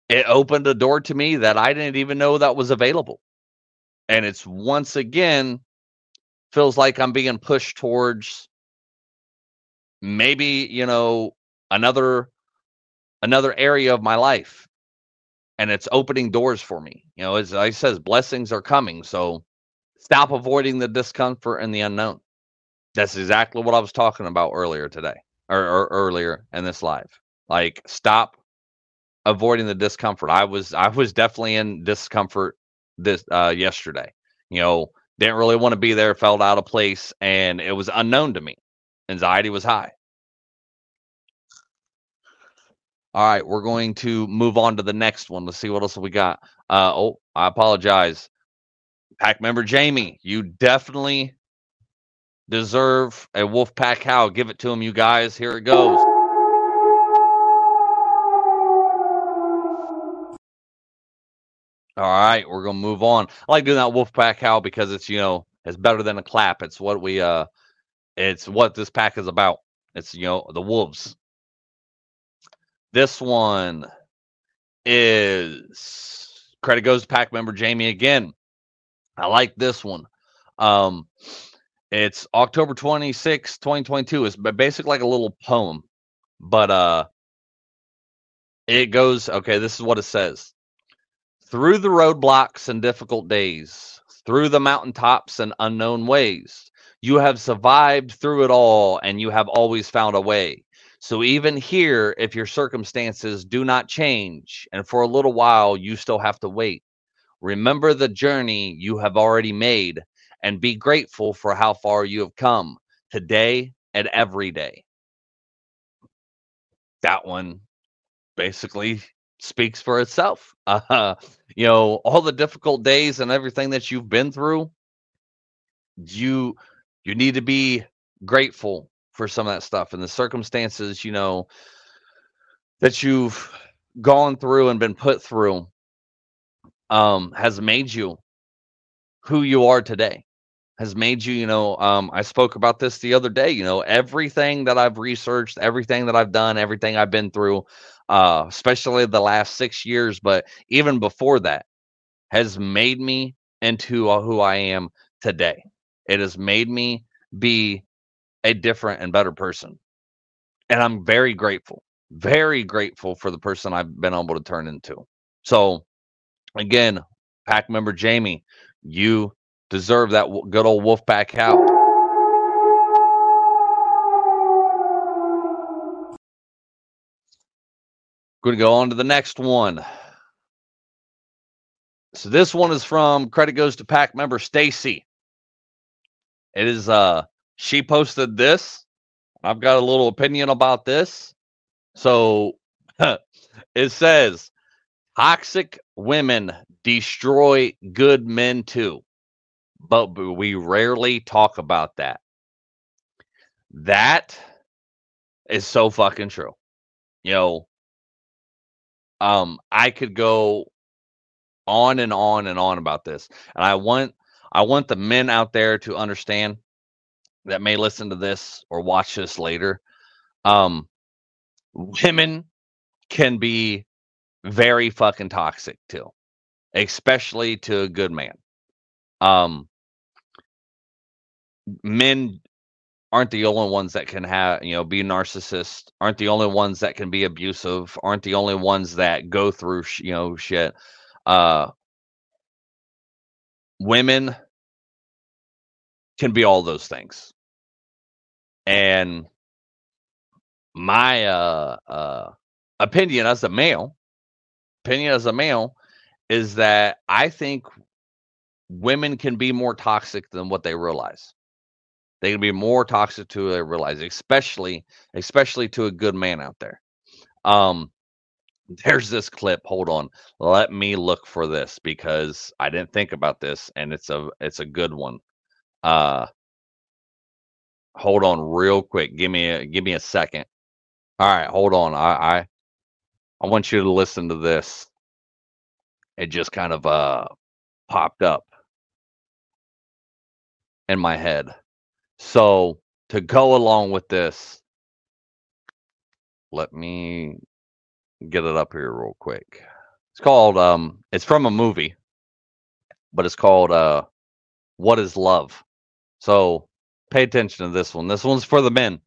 [0.09, 3.19] it opened a door to me that I didn't even know that was available.
[4.09, 5.59] And it's once again
[6.51, 8.47] feels like I'm being pushed towards
[10.01, 11.31] maybe, you know,
[11.71, 12.29] another
[13.23, 14.67] another area of my life
[15.57, 17.05] and it's opening doors for me.
[17.15, 19.03] You know, as I says, blessings are coming.
[19.03, 19.45] So
[19.97, 22.19] stop avoiding the discomfort and the unknown.
[22.95, 25.15] That's exactly what I was talking about earlier today
[25.49, 27.09] or, or earlier in this live.
[27.47, 28.35] Like stop
[29.25, 30.29] avoiding the discomfort.
[30.29, 32.57] I was I was definitely in discomfort
[32.97, 34.11] this uh yesterday.
[34.49, 37.89] You know, didn't really want to be there, felt out of place, and it was
[37.93, 38.57] unknown to me.
[39.09, 39.91] Anxiety was high.
[43.15, 45.45] All right, we're going to move on to the next one.
[45.45, 46.39] Let's see what else we got.
[46.67, 48.27] Uh, oh, I apologize.
[49.19, 51.35] Pack member Jamie, you definitely
[52.49, 54.29] deserve a wolf pack cow.
[54.29, 55.37] Give it to him, you guys.
[55.37, 55.99] Here it goes.
[61.95, 63.27] All right, we're gonna move on.
[63.47, 66.23] I like doing that wolf pack cow because it's you know it's better than a
[66.23, 66.63] clap.
[66.63, 67.45] It's what we uh,
[68.17, 69.59] it's what this pack is about.
[69.93, 71.15] It's you know the wolves.
[72.93, 73.85] This one
[74.85, 78.33] is credit goes to pack member Jamie again.
[79.17, 80.05] I like this one.
[80.59, 81.07] Um,
[81.91, 84.25] it's October 26, 2022.
[84.25, 85.83] It's basically like a little poem,
[86.39, 87.05] but uh,
[88.67, 89.59] it goes okay.
[89.59, 90.53] This is what it says
[91.49, 96.71] through the roadblocks and difficult days, through the mountaintops and unknown ways.
[97.01, 100.63] You have survived through it all and you have always found a way.
[101.03, 105.97] So even here, if your circumstances do not change, and for a little while you
[105.97, 106.81] still have to wait,
[107.41, 110.01] remember the journey you have already made
[110.43, 112.77] and be grateful for how far you have come
[113.11, 114.85] today and every day.
[117.01, 117.59] That one
[118.37, 119.01] basically
[119.39, 120.55] speaks for itself.
[120.65, 121.15] Uh,
[121.57, 124.71] you know, all the difficult days and everything that you've been through,
[125.97, 126.55] you
[127.03, 127.83] you need to be
[128.23, 131.47] grateful for some of that stuff and the circumstances, you know,
[132.81, 133.51] that you've
[134.01, 135.67] gone through and been put through
[136.89, 138.17] um has made you
[139.25, 140.25] who you are today
[140.79, 143.81] has made you you know um i spoke about this the other day you know
[143.81, 147.63] everything that i've researched everything that i've done everything i've been through
[148.09, 151.65] uh especially the last 6 years but even before that
[152.31, 154.89] has made me into who i am
[155.21, 155.63] today.
[156.07, 157.05] It has made me
[157.39, 157.83] be
[158.43, 159.79] a different and better person.
[160.69, 165.05] And I'm very grateful, very grateful for the person I've been able to turn into.
[165.43, 165.85] So,
[166.55, 167.01] again,
[167.47, 168.43] pack member Jamie,
[168.83, 169.33] you
[169.69, 171.55] deserve that good old Wolfpack cow.
[178.43, 179.83] Going to go on to the next one.
[182.15, 185.05] So this one is from credit goes to pack member Stacy.
[186.55, 187.23] It is uh
[187.63, 188.85] she posted this.
[189.41, 191.33] I've got a little opinion about this.
[191.95, 192.57] So
[193.73, 194.51] it says
[195.15, 196.51] toxic women
[196.83, 198.99] destroy good men too.
[199.79, 202.19] But we rarely talk about that.
[203.71, 204.37] That
[205.49, 206.51] is so fucking true.
[207.23, 207.67] You know,
[209.21, 210.65] um, I could go
[211.65, 213.29] on and on and on about this.
[213.55, 214.15] And I want
[214.51, 216.57] I want the men out there to understand
[217.45, 219.81] that may listen to this or watch this later,
[220.45, 220.87] um,
[221.73, 222.45] women
[223.09, 223.85] can be
[224.45, 226.09] very fucking toxic too,
[226.73, 228.33] especially to a good man.
[229.21, 229.69] Um,
[231.83, 232.39] men
[233.13, 236.81] aren't the only ones that can have you know be narcissists aren't the only ones
[236.81, 240.75] that can be abusive aren't the only ones that go through you know shit
[241.27, 241.69] uh
[243.79, 244.35] women
[246.23, 247.33] can be all those things
[248.65, 249.25] and
[250.73, 252.31] my uh, uh,
[252.79, 253.95] opinion as a male,
[254.85, 255.75] opinion as a male,
[256.29, 257.65] is that I think
[258.69, 261.33] women can be more toxic than what they realize.
[262.21, 266.55] They can be more toxic to they realize, especially especially to a good man out
[266.59, 266.81] there.
[267.43, 267.91] Um,
[268.85, 269.59] there's this clip.
[269.65, 270.09] Hold on,
[270.39, 274.61] let me look for this because I didn't think about this, and it's a it's
[274.61, 275.19] a good one.
[275.83, 276.27] Uh,
[277.95, 279.15] hold on real quick.
[279.17, 280.45] Give me a give me a second.
[281.19, 281.93] All right, hold on.
[281.95, 281.99] I
[282.39, 282.47] I
[283.41, 284.87] I want you to listen to this.
[286.17, 287.27] It just kind of uh
[287.89, 288.45] popped up
[290.89, 291.49] in my head.
[292.19, 292.79] So
[293.09, 294.61] to go along with this,
[296.51, 297.37] let me
[298.29, 299.63] get it up here real quick.
[300.13, 301.95] It's called um it's from a movie,
[303.13, 304.03] but it's called uh
[304.77, 305.63] What is Love?
[306.23, 306.69] So
[307.09, 308.07] pay attention to this one.
[308.07, 309.01] This one's for the men.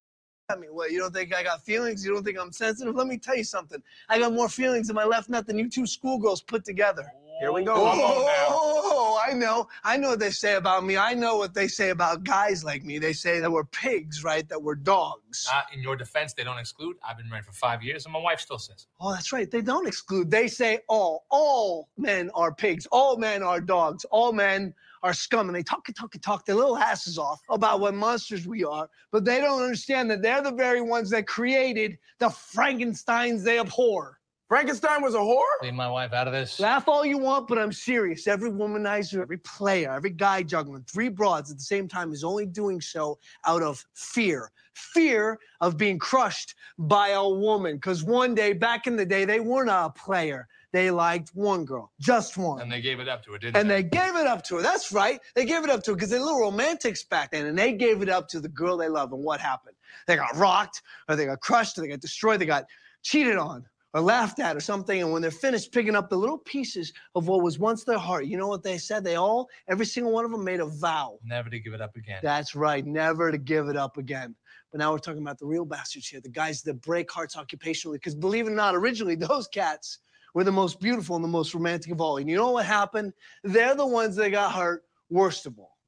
[0.51, 2.05] I mean, What, you don't think I got feelings?
[2.05, 2.95] You don't think I'm sensitive?
[2.95, 3.83] Let me tell you something.
[4.11, 7.11] I got more feelings in my left nut than you two schoolgirls put together.
[7.41, 7.73] Here we go.
[7.75, 9.67] Oh, I know.
[9.83, 10.99] I know what they say about me.
[10.99, 12.99] I know what they say about guys like me.
[12.99, 14.47] They say that we're pigs, right?
[14.51, 15.49] That we're dogs.
[15.51, 16.97] Uh, in your defense, they don't exclude.
[17.07, 18.89] I've been married for five years, and my wife still says.
[19.01, 19.51] Oh, that's right.
[19.51, 20.31] They don't exclude.
[20.31, 21.25] They say all.
[21.31, 22.87] All men are pigs.
[22.93, 24.05] All men are dogs.
[24.11, 24.75] All men
[25.07, 25.49] are scum.
[25.49, 28.65] And they talk and talk and talk their little asses off about what monsters we
[28.65, 28.89] are.
[29.13, 34.19] But they don't understand that they're the very ones that created the Frankensteins they abhor.
[34.49, 35.43] Frankenstein was a whore?
[35.61, 36.61] Leave my wife out of this.
[36.61, 38.29] Laugh all you want, but I'm serious.
[38.29, 42.47] Every womanizer, every player, every guy juggling three broads at the same time is only
[42.47, 44.53] doing so out of fear.
[44.75, 47.75] Fear of being crushed by a woman.
[47.77, 50.47] Because one day, back in the day, they weren't a player.
[50.73, 52.61] They liked one girl, just one.
[52.61, 53.77] And they gave it up to her, didn't And they?
[53.77, 54.63] And they gave it up to her.
[54.63, 55.21] That's right.
[55.35, 57.47] They gave it up to her because they're little romantics back then.
[57.47, 59.13] And they gave it up to the girl they love.
[59.13, 59.77] And what happened?
[60.07, 62.67] They got rocked, or they got crushed, or they got destroyed, they got
[63.03, 63.65] cheated on,
[63.95, 65.01] or laughed at, or something.
[65.01, 68.27] And when they're finished picking up the little pieces of what was once their heart,
[68.27, 69.05] you know what they said?
[69.05, 71.19] They all, every single one of them made a vow.
[71.25, 72.21] Never to give it up again.
[72.23, 74.35] That's right, never to give it up again.
[74.73, 77.95] But now we're talking about the real bastards here, the guys that break hearts occupationally.
[77.95, 79.99] Because believe it or not, originally those cats
[80.37, 82.19] were the most beautiful and the most romantic of all.
[82.19, 83.15] And you know what happened?
[83.43, 85.79] They're the ones that got hurt worst of all.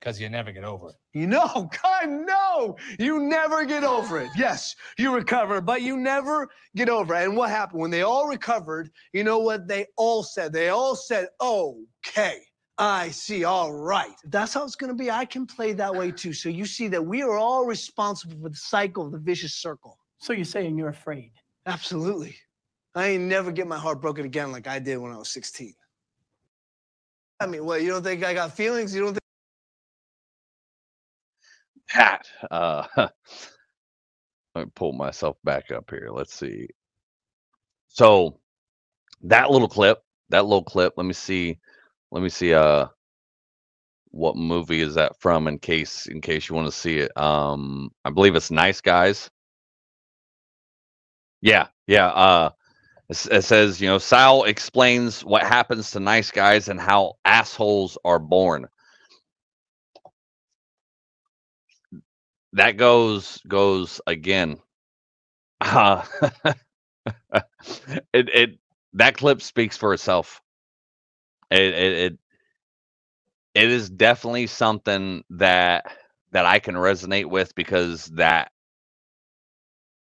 [0.00, 0.94] Because you never get over it.
[1.12, 4.30] You know, God, no, you never get over it.
[4.34, 7.24] Yes, you recover, but you never get over it.
[7.24, 7.82] And what happened?
[7.82, 10.54] When they all recovered, you know what they all said?
[10.54, 12.38] They all said, okay.
[12.78, 13.44] I see.
[13.44, 14.14] All right.
[14.24, 16.32] That's how it's going to be, I can play that way too.
[16.32, 19.98] So you see that we are all responsible for the cycle of the vicious circle.
[20.18, 21.32] So you're saying you're afraid?
[21.66, 22.36] Absolutely.
[22.94, 25.74] I ain't never get my heart broken again like I did when I was 16.
[27.40, 28.94] I mean, what, you don't think I got feelings?
[28.94, 29.20] You don't think
[31.88, 32.28] Pat.
[32.50, 33.12] uh let
[34.66, 36.10] me pull myself back up here.
[36.12, 36.68] Let's see.
[37.88, 38.40] So
[39.22, 41.58] that little clip, that little clip, let me see.
[42.12, 42.86] Let me see uh
[44.10, 47.16] what movie is that from in case in case you want to see it.
[47.16, 49.30] Um I believe it's Nice Guys.
[51.42, 52.50] Yeah, yeah, uh
[53.10, 58.18] it, says, you know, Sal explains what happens to nice guys and how assholes are
[58.20, 58.66] born.
[62.54, 64.58] that goes goes again.
[65.60, 66.04] Uh,
[68.14, 68.58] it it
[68.94, 70.42] that clip speaks for itself.
[71.50, 72.18] It it it,
[73.54, 75.86] it is definitely something that
[76.32, 78.52] that I can resonate with because that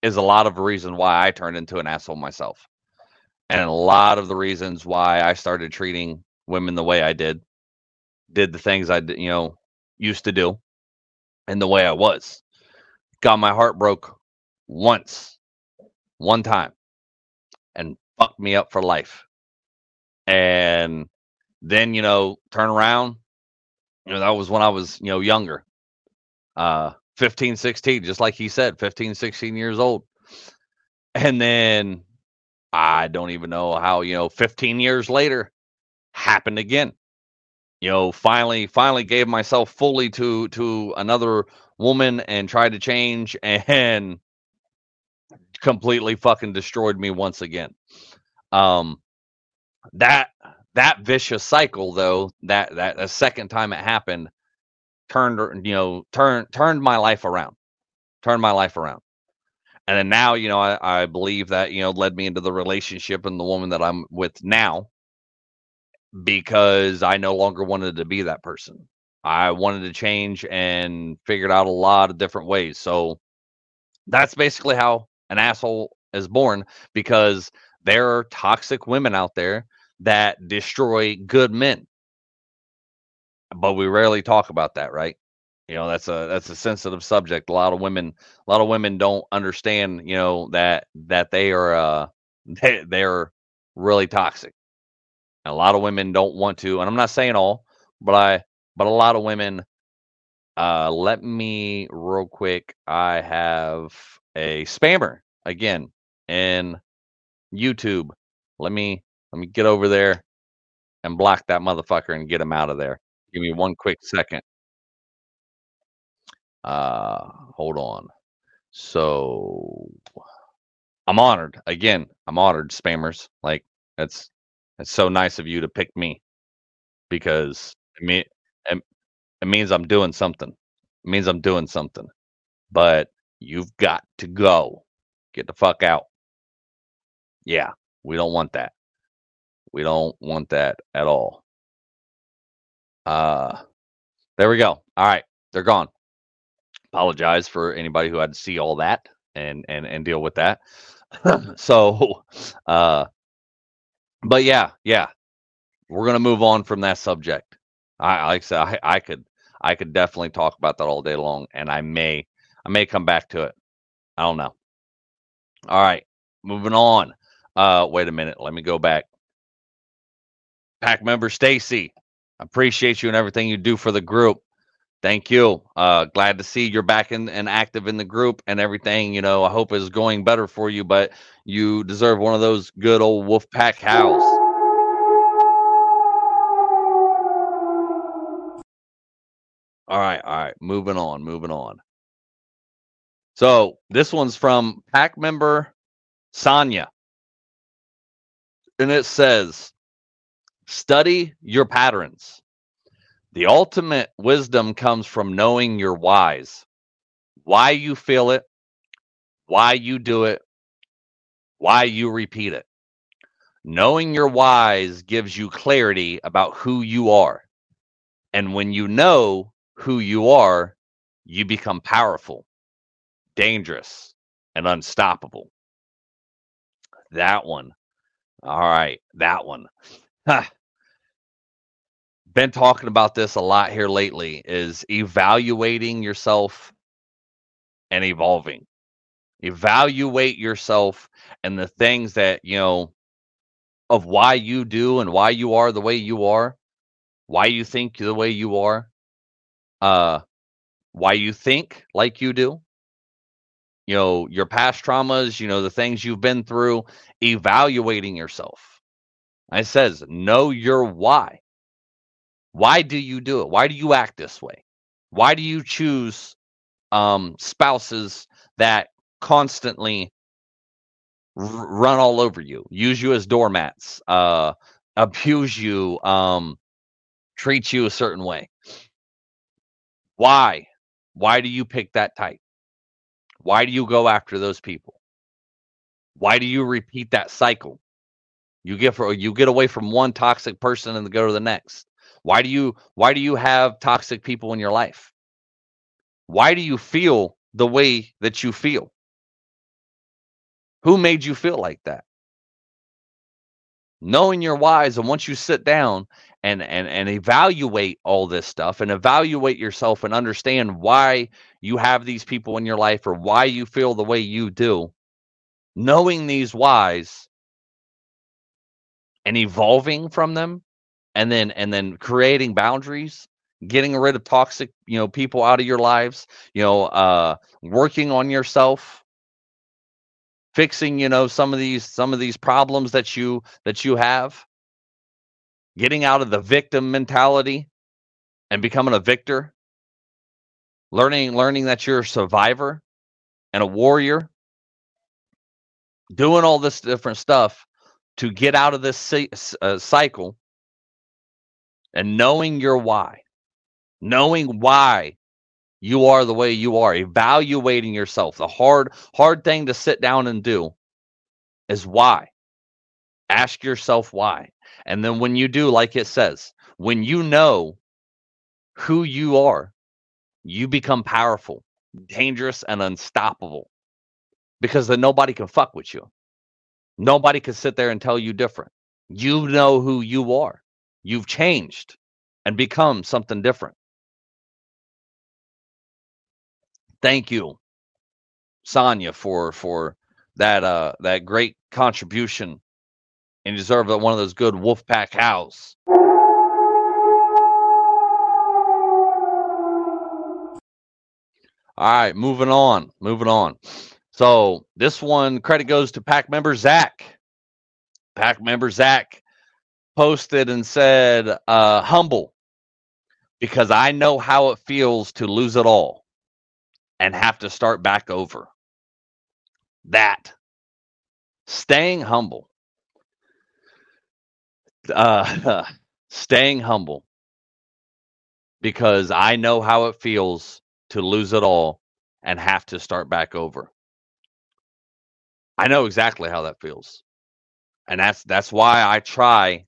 [0.04, 2.68] is a lot of reason why I turned into an asshole myself.
[3.52, 7.42] And a lot of the reasons why I started treating women the way I did,
[8.32, 9.58] did the things I, you know
[9.98, 10.60] used to do
[11.48, 12.42] and the way I was.
[13.22, 14.18] Got my heart broke
[14.68, 15.38] once,
[16.18, 16.72] one time,
[17.76, 19.26] and fucked me up for life.
[20.26, 21.08] And
[21.62, 23.18] then, you know, turn around.
[24.06, 25.66] You know, that was when I was, you know, younger.
[26.56, 30.04] Uh 15, 16, just like he said, 15, 16 years old.
[31.14, 32.04] And then
[32.74, 35.52] I don't even know how, you know, 15 years later
[36.14, 36.94] happened again.
[37.82, 41.46] You know finally finally gave myself fully to to another
[41.80, 44.20] woman and tried to change and
[45.62, 47.74] completely fucking destroyed me once again.
[48.52, 49.02] Um
[49.94, 50.30] that
[50.76, 54.30] that vicious cycle though that that the second time it happened
[55.10, 57.56] turned you know turned turned my life around.
[58.24, 59.02] Turned my life around
[59.88, 62.54] and then now you know I, I believe that you know led me into the
[62.54, 64.90] relationship and the woman that i'm with now
[66.24, 68.88] because I no longer wanted to be that person.
[69.24, 72.78] I wanted to change and figured out a lot of different ways.
[72.78, 73.20] So
[74.08, 77.52] that's basically how an asshole is born because
[77.84, 79.68] there are toxic women out there
[80.02, 81.88] that destroy good men.
[83.56, 85.16] But we rarely talk about that, right?
[85.72, 87.50] You know, that's a that's a sensitive subject.
[87.50, 88.14] A lot of women
[88.46, 92.08] a lot of women don't understand, you know, that that they are uh
[92.46, 93.32] they, they're
[93.78, 94.54] really toxic.
[95.46, 97.64] And a lot of women don't want to, and I'm not saying all,
[98.02, 98.44] but I
[98.76, 99.64] but a lot of women
[100.58, 102.76] uh let me real quick.
[102.86, 103.96] I have
[104.36, 105.90] a spammer again
[106.28, 106.82] in
[107.56, 108.10] YouTube.
[108.60, 110.22] Let me let me get over there
[111.06, 113.00] and block that motherfucker and get him out of there.
[113.34, 114.42] Give me one quick second.
[116.64, 118.08] Uh, hold on.
[118.72, 119.90] So
[121.08, 121.60] I'm honored.
[121.68, 123.28] Again, I'm honored, spammers.
[123.44, 123.66] Like
[123.98, 124.30] that's
[124.80, 126.22] it's so nice of you to pick me
[127.10, 128.26] because it mean
[128.70, 128.84] it,
[129.42, 130.50] it means I'm doing something.
[130.52, 132.08] It means I'm doing something.
[132.72, 133.10] But
[133.40, 134.84] you've got to go.
[135.34, 136.06] Get the fuck out.
[137.46, 137.72] Yeah,
[138.04, 138.74] we don't want that.
[139.74, 141.44] We don't want that at all.
[143.06, 143.60] Uh
[144.38, 144.82] there we go.
[144.98, 145.88] All right, they're gone.
[146.94, 150.62] Apologize for anybody who had to see all that and and and deal with that.
[151.58, 152.24] so
[152.68, 153.06] uh
[154.24, 155.08] but yeah, yeah.
[155.90, 157.58] We're gonna move on from that subject.
[158.00, 159.26] I like I said I, I could
[159.62, 162.28] I could definitely talk about that all day long and I may
[162.66, 163.56] I may come back to it.
[164.18, 164.56] I don't know.
[165.70, 166.06] All right,
[166.44, 167.14] moving on.
[167.56, 169.06] Uh wait a minute, let me go back.
[170.82, 171.94] Pack member Stacy,
[172.40, 174.42] I appreciate you and everything you do for the group.
[175.02, 175.64] Thank you.
[175.76, 179.16] Uh, glad to see you're back in, and active in the group and everything.
[179.16, 181.12] You know, I hope is going better for you, but
[181.44, 184.24] you deserve one of those good old Wolfpack howls.
[189.88, 190.54] All right, all right.
[190.62, 191.82] Moving on, moving on.
[193.36, 195.74] So this one's from pack member
[196.32, 196.90] Sonia.
[198.80, 199.74] And it says,
[200.68, 202.40] study your patterns.
[203.34, 206.66] The ultimate wisdom comes from knowing your whys,
[207.44, 208.44] why you feel it,
[209.46, 210.42] why you do it,
[211.60, 212.66] why you repeat it.
[213.64, 217.44] Knowing your whys gives you clarity about who you are.
[218.34, 220.76] And when you know who you are,
[221.26, 222.46] you become powerful,
[223.36, 224.14] dangerous,
[224.56, 225.52] and unstoppable.
[227.12, 227.72] That one.
[228.44, 229.68] All right, that one.
[232.34, 236.74] been talking about this a lot here lately is evaluating yourself
[237.92, 238.66] and evolving.
[239.42, 241.10] Evaluate yourself
[241.44, 242.94] and the things that you know
[243.90, 246.56] of why you do and why you are the way you are
[247.28, 248.90] why you think the way you are
[249.82, 250.20] uh
[250.94, 252.62] why you think like you do.
[253.88, 256.86] You know your past traumas you know the things you've been through
[257.22, 258.82] evaluating yourself.
[259.52, 261.41] It says know your why
[262.54, 263.50] why do you do it?
[263.50, 264.64] Why do you act this way?
[265.12, 266.36] Why do you choose
[266.92, 268.28] um, spouses
[268.58, 268.90] that
[269.22, 270.12] constantly
[271.38, 274.54] r- run all over you, use you as doormats, uh,
[274.96, 276.58] abuse you, um,
[277.38, 278.50] treat you a certain way?
[280.18, 280.68] Why?
[281.14, 282.40] Why do you pick that type?
[283.40, 284.96] Why do you go after those people?
[286.18, 287.80] Why do you repeat that cycle?
[288.64, 291.88] You get for you get away from one toxic person and go to the next.
[292.24, 295.12] Why do you why do you have toxic people in your life?
[296.28, 298.92] Why do you feel the way that you feel?
[300.84, 302.06] Who made you feel like that?
[304.02, 306.08] Knowing your whys and once you sit down
[306.44, 312.06] and and and evaluate all this stuff and evaluate yourself and understand why you have
[312.06, 314.92] these people in your life or why you feel the way you do,
[315.76, 317.28] knowing these whys
[319.26, 320.64] and evolving from them
[321.16, 323.28] and then and then creating boundaries
[323.68, 328.12] getting rid of toxic you know people out of your lives you know uh working
[328.12, 329.04] on yourself.
[330.54, 334.46] Fixing you know some of these some of these problems that you that you have.
[335.78, 337.70] Getting out of the victim mentality
[338.50, 339.54] and becoming a victor.
[340.92, 342.82] Learning learning that you're a survivor
[343.54, 344.30] and a warrior.
[346.14, 347.66] Doing all this different stuff
[348.18, 349.14] to get out of this
[349.62, 350.36] uh, cycle
[351.94, 353.22] and knowing your why,
[354.02, 355.18] knowing why
[355.82, 358.38] you are the way you are, evaluating yourself.
[358.38, 360.74] The hard, hard thing to sit down and do
[361.68, 362.30] is why.
[363.30, 364.50] Ask yourself why.
[364.86, 367.78] And then when you do, like it says, when you know
[368.76, 369.74] who you are,
[370.44, 371.64] you become powerful,
[372.08, 373.70] dangerous, and unstoppable
[374.60, 376.10] because then nobody can fuck with you.
[376.98, 378.72] Nobody can sit there and tell you different.
[379.10, 380.62] You know who you are.
[381.04, 381.98] You've changed
[382.46, 383.76] and become something different.
[387.02, 387.58] Thank you,
[388.64, 389.96] Sonia, for for
[390.36, 392.62] that uh that great contribution
[393.46, 395.76] and you deserve one of those good Wolfpack howls.
[401.78, 403.56] All right, moving on, moving on.
[404.12, 407.18] So this one credit goes to pack member Zach.
[408.16, 409.21] Pack member Zach
[409.96, 412.34] posted and said, uh, humble
[413.42, 416.06] because I know how it feels to lose it all
[417.00, 418.50] and have to start back over.
[419.86, 420.34] That
[421.48, 422.50] staying humble,
[424.94, 425.66] uh,
[426.10, 427.06] staying humble
[428.62, 430.62] because I know how it feels
[430.92, 431.82] to lose it all
[432.24, 433.72] and have to start back over.
[435.58, 437.04] I know exactly how that feels.
[437.88, 439.66] And that's that's why I try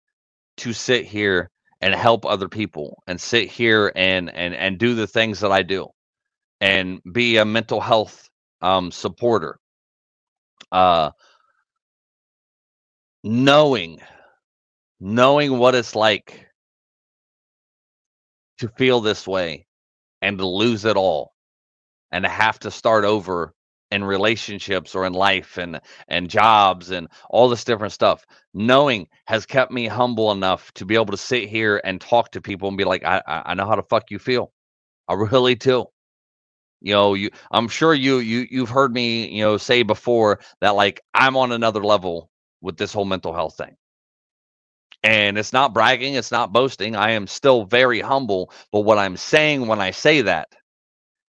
[0.57, 1.49] to sit here
[1.81, 5.63] and help other people and sit here and and and do the things that I
[5.63, 5.89] do
[6.61, 8.29] and be a mental health
[8.61, 9.59] um supporter.
[10.71, 11.11] Uh
[13.23, 13.99] knowing
[14.99, 16.47] knowing what it's like
[18.59, 19.65] to feel this way
[20.21, 21.33] and to lose it all
[22.11, 23.53] and to have to start over
[23.93, 28.25] in relationships or in life and and jobs and all this different stuff.
[28.55, 32.41] Knowing has kept me humble enough to be able to sit here and talk to
[32.41, 34.53] people and be like i i know how the fuck you feel.
[35.09, 35.87] I really do.
[36.81, 40.71] You know you i'm sure you you you've heard me you know say before that
[40.71, 42.29] like i'm on another level
[42.61, 43.77] with this whole mental health thing.
[45.03, 49.17] And it's not bragging it's not boasting i am still very humble but what i'm
[49.17, 50.49] saying when i say that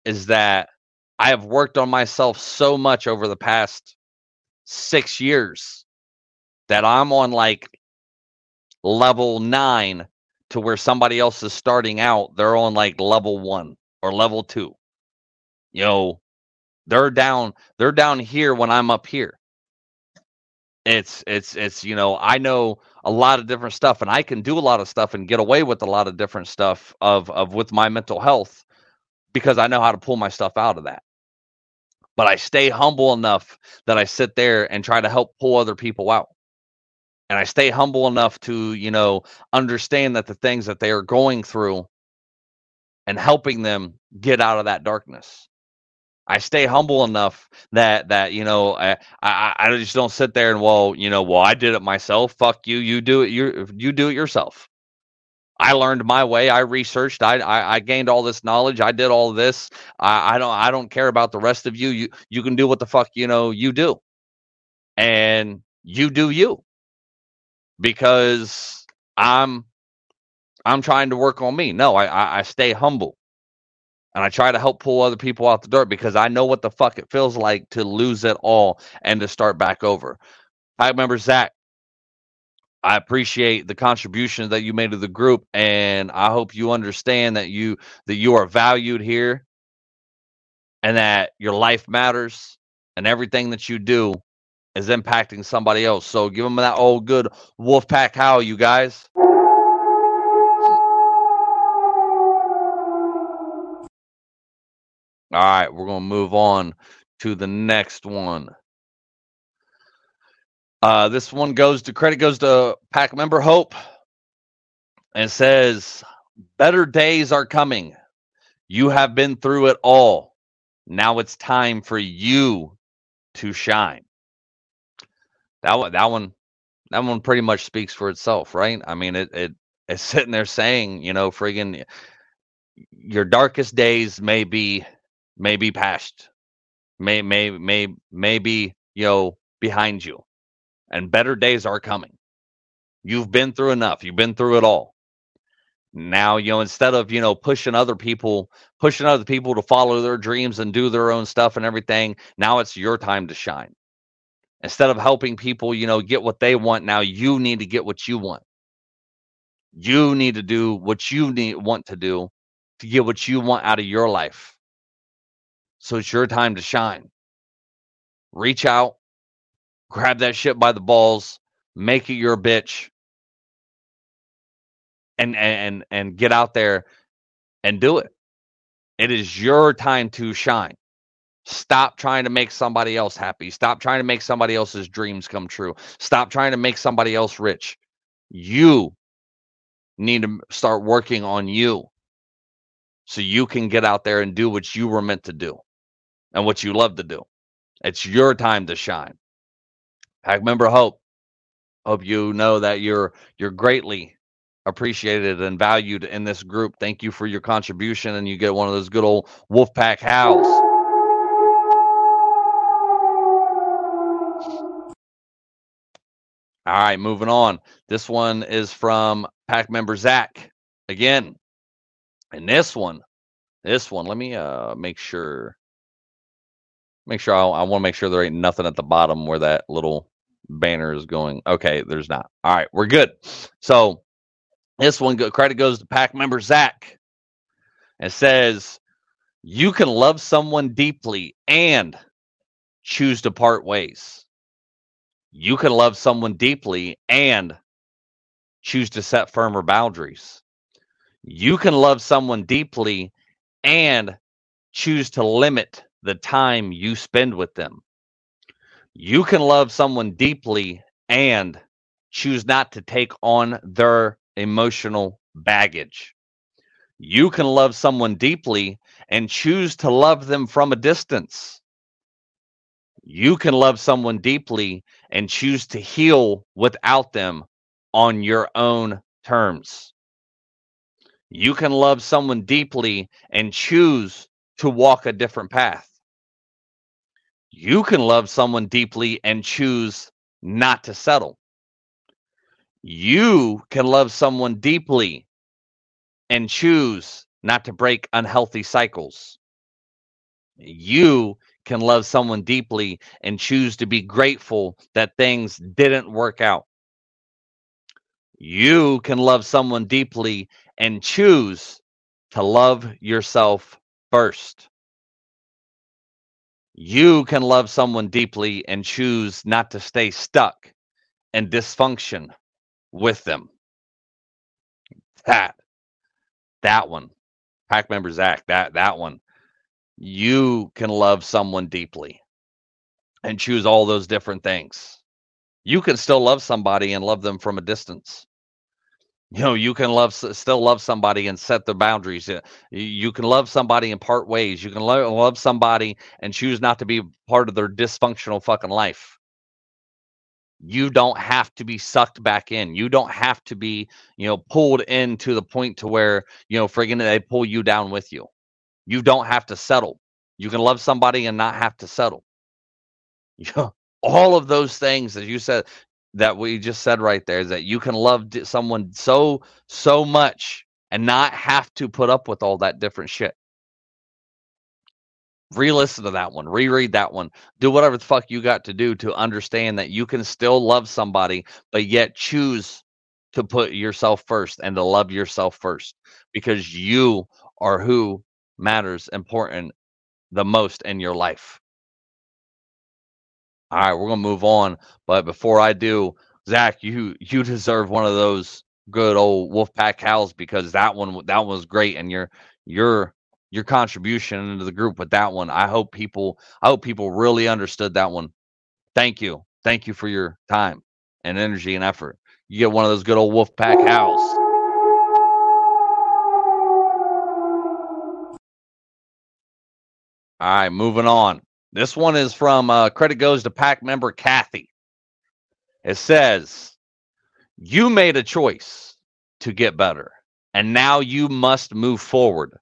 [0.06, 0.70] is that
[1.18, 3.96] I have worked on myself so much over the past
[4.64, 5.84] six years
[6.68, 7.78] that I'm on like
[8.82, 10.06] level nine
[10.50, 12.36] to where somebody else is starting out.
[12.36, 14.74] They're on like level one or level two.
[15.72, 16.20] You know,
[16.86, 19.38] they're down, they're down here when I'm up here.
[20.84, 24.42] It's, it's, it's, you know, I know a lot of different stuff and I can
[24.42, 27.30] do a lot of stuff and get away with a lot of different stuff of,
[27.30, 28.63] of with my mental health
[29.34, 31.02] because I know how to pull my stuff out of that.
[32.16, 35.74] But I stay humble enough that I sit there and try to help pull other
[35.74, 36.28] people out.
[37.28, 39.22] And I stay humble enough to, you know,
[39.52, 41.86] understand that the things that they are going through
[43.06, 45.48] and helping them get out of that darkness.
[46.26, 50.52] I stay humble enough that that you know I, I I just don't sit there
[50.52, 52.32] and well you know well I did it myself.
[52.38, 52.78] Fuck you.
[52.78, 53.30] You do it.
[53.30, 54.68] You you do it yourself.
[55.64, 56.50] I learned my way.
[56.50, 57.22] I researched.
[57.22, 58.82] I, I, I gained all this knowledge.
[58.82, 59.70] I did all this.
[59.98, 61.88] I, I don't I don't care about the rest of you.
[61.88, 63.96] You you can do what the fuck you know you do,
[64.98, 66.62] and you do you,
[67.80, 68.86] because
[69.16, 69.64] I'm
[70.66, 71.72] I'm trying to work on me.
[71.72, 73.16] No, I I, I stay humble,
[74.14, 76.62] and I try to help pull other people out the dirt because I know what
[76.62, 80.18] the fuck it feels like to lose it all and to start back over.
[80.78, 81.52] I remember Zach
[82.84, 87.38] I appreciate the contribution that you made to the group, and I hope you understand
[87.38, 89.46] that you that you are valued here,
[90.82, 92.58] and that your life matters,
[92.94, 94.14] and everything that you do
[94.74, 96.04] is impacting somebody else.
[96.04, 97.28] So give them that old good
[97.58, 99.08] Wolfpack howl, you guys.
[105.32, 106.74] All right, we're gonna move on
[107.20, 108.50] to the next one.
[110.84, 113.74] Uh, this one goes to credit goes to pack member Hope
[115.14, 116.04] and says,
[116.58, 117.96] Better days are coming.
[118.68, 120.34] You have been through it all.
[120.86, 122.76] Now it's time for you
[123.36, 124.04] to shine.
[125.62, 126.34] That one, that one,
[126.90, 128.82] that one pretty much speaks for itself, right?
[128.86, 129.52] I mean, it, it
[129.88, 131.82] it's sitting there saying, you know, friggin'
[132.92, 134.84] your darkest days may be
[135.38, 136.28] may be past,
[136.98, 140.22] may may may may be you know behind you
[140.94, 142.16] and better days are coming.
[143.02, 144.04] You've been through enough.
[144.04, 144.94] You've been through it all.
[145.92, 148.48] Now, you know, instead of, you know, pushing other people,
[148.80, 152.60] pushing other people to follow their dreams and do their own stuff and everything, now
[152.60, 153.74] it's your time to shine.
[154.62, 157.84] Instead of helping people, you know, get what they want, now you need to get
[157.84, 158.42] what you want.
[159.76, 162.28] You need to do what you need want to do
[162.78, 164.56] to get what you want out of your life.
[165.80, 167.10] So it's your time to shine.
[168.32, 168.94] Reach out,
[169.94, 171.38] grab that shit by the balls,
[171.76, 172.90] make it your bitch,
[175.16, 176.84] and and and get out there
[177.62, 178.10] and do it.
[178.98, 180.74] It is your time to shine.
[181.46, 183.50] Stop trying to make somebody else happy.
[183.50, 185.76] Stop trying to make somebody else's dreams come true.
[185.98, 187.76] Stop trying to make somebody else rich.
[188.30, 188.94] You
[189.96, 191.84] need to start working on you
[193.04, 195.58] so you can get out there and do what you were meant to do
[196.32, 197.22] and what you love to do.
[197.84, 199.14] It's your time to shine.
[200.24, 201.00] Pack member Hope.
[201.86, 204.16] Hope you know that you're you're greatly
[204.66, 206.76] appreciated and valued in this group.
[206.80, 210.46] Thank you for your contribution, and you get one of those good old Wolfpack howls.
[216.66, 217.58] All right, moving on.
[217.88, 220.50] This one is from pack member Zach
[220.88, 221.36] again.
[222.32, 223.02] And this one,
[223.62, 225.56] this one, let me uh make sure.
[227.06, 229.40] Make sure I, I want to make sure there ain't nothing at the bottom where
[229.40, 230.08] that little
[230.48, 231.42] banner is going.
[231.46, 232.30] Okay, there's not.
[232.44, 233.12] All right, we're good.
[233.60, 234.02] So
[234.78, 236.98] this one go, credit goes to pack member Zach.
[238.00, 238.80] It says
[239.42, 241.96] you can love someone deeply and
[242.82, 244.26] choose to part ways.
[245.32, 247.56] You can love someone deeply and
[248.62, 250.42] choose to set firmer boundaries.
[251.22, 253.12] You can love someone deeply
[253.64, 254.16] and
[254.72, 257.83] choose to limit the time you spend with them.
[258.94, 261.60] You can love someone deeply and
[262.12, 266.14] choose not to take on their emotional baggage.
[266.98, 271.60] You can love someone deeply and choose to love them from a distance.
[273.02, 277.44] You can love someone deeply and choose to heal without them
[277.92, 279.92] on your own terms.
[281.30, 285.88] You can love someone deeply and choose to walk a different path.
[287.56, 290.10] You can love someone deeply and choose
[290.42, 291.38] not to settle.
[292.82, 295.26] You can love someone deeply
[296.30, 299.38] and choose not to break unhealthy cycles.
[300.56, 306.66] You can love someone deeply and choose to be grateful that things didn't work out.
[308.38, 311.80] You can love someone deeply and choose
[312.32, 313.78] to love yourself
[314.10, 314.68] first.
[316.74, 320.72] You can love someone deeply and choose not to stay stuck
[321.34, 322.30] in dysfunction
[322.92, 323.50] with them.
[325.26, 325.56] That,
[326.62, 327.10] that one,
[327.70, 329.20] pack member Zach, that that one.
[329.98, 332.20] You can love someone deeply
[333.24, 335.00] and choose all those different things.
[335.64, 338.26] You can still love somebody and love them from a distance
[339.34, 342.40] you know you can love still love somebody and set the boundaries uh,
[342.72, 344.64] you can love somebody in part ways.
[344.64, 348.70] You can lo- love somebody and choose not to be part of their dysfunctional fucking
[348.70, 349.18] life.
[350.64, 352.74] You don't have to be sucked back in.
[352.76, 353.88] You don't have to be
[354.18, 357.62] you know pulled in to the point to where you know friggin they pull you
[357.64, 358.26] down with you.
[358.86, 360.00] You don't have to settle.
[360.38, 362.24] You can love somebody and not have to settle.
[364.02, 365.66] All of those things as you said
[366.14, 370.64] that we just said right there is that you can love someone so so much
[370.90, 373.34] and not have to put up with all that different shit.
[375.52, 377.30] Re-listen to that one reread that one.
[377.60, 380.88] Do whatever the fuck you got to do to understand that you can still love
[380.88, 382.82] somebody but yet choose
[383.34, 385.94] to put yourself first and to love yourself first
[386.32, 387.26] because you
[387.60, 388.22] are who
[388.58, 389.72] matters important
[390.32, 391.60] the most in your life
[393.74, 394.78] all right, we're gonna move on.
[395.04, 396.14] But before I do,
[396.48, 401.38] Zach, you you deserve one of those good old Wolfpack cows because that one that
[401.38, 402.30] one was great, and your
[402.66, 403.14] your
[403.50, 405.50] your contribution into the group with that one.
[405.50, 408.32] I hope people I hope people really understood that one.
[408.94, 410.84] Thank you, thank you for your time
[411.24, 412.16] and energy and effort.
[412.48, 414.20] You get one of those good old Wolfpack howls.
[420.38, 421.40] All right, moving on.
[421.74, 424.70] This one is from uh, credit goes to pack member Kathy.
[425.82, 426.70] It says,
[427.56, 428.96] You made a choice
[429.40, 430.12] to get better,
[430.54, 432.56] and now you must move forward.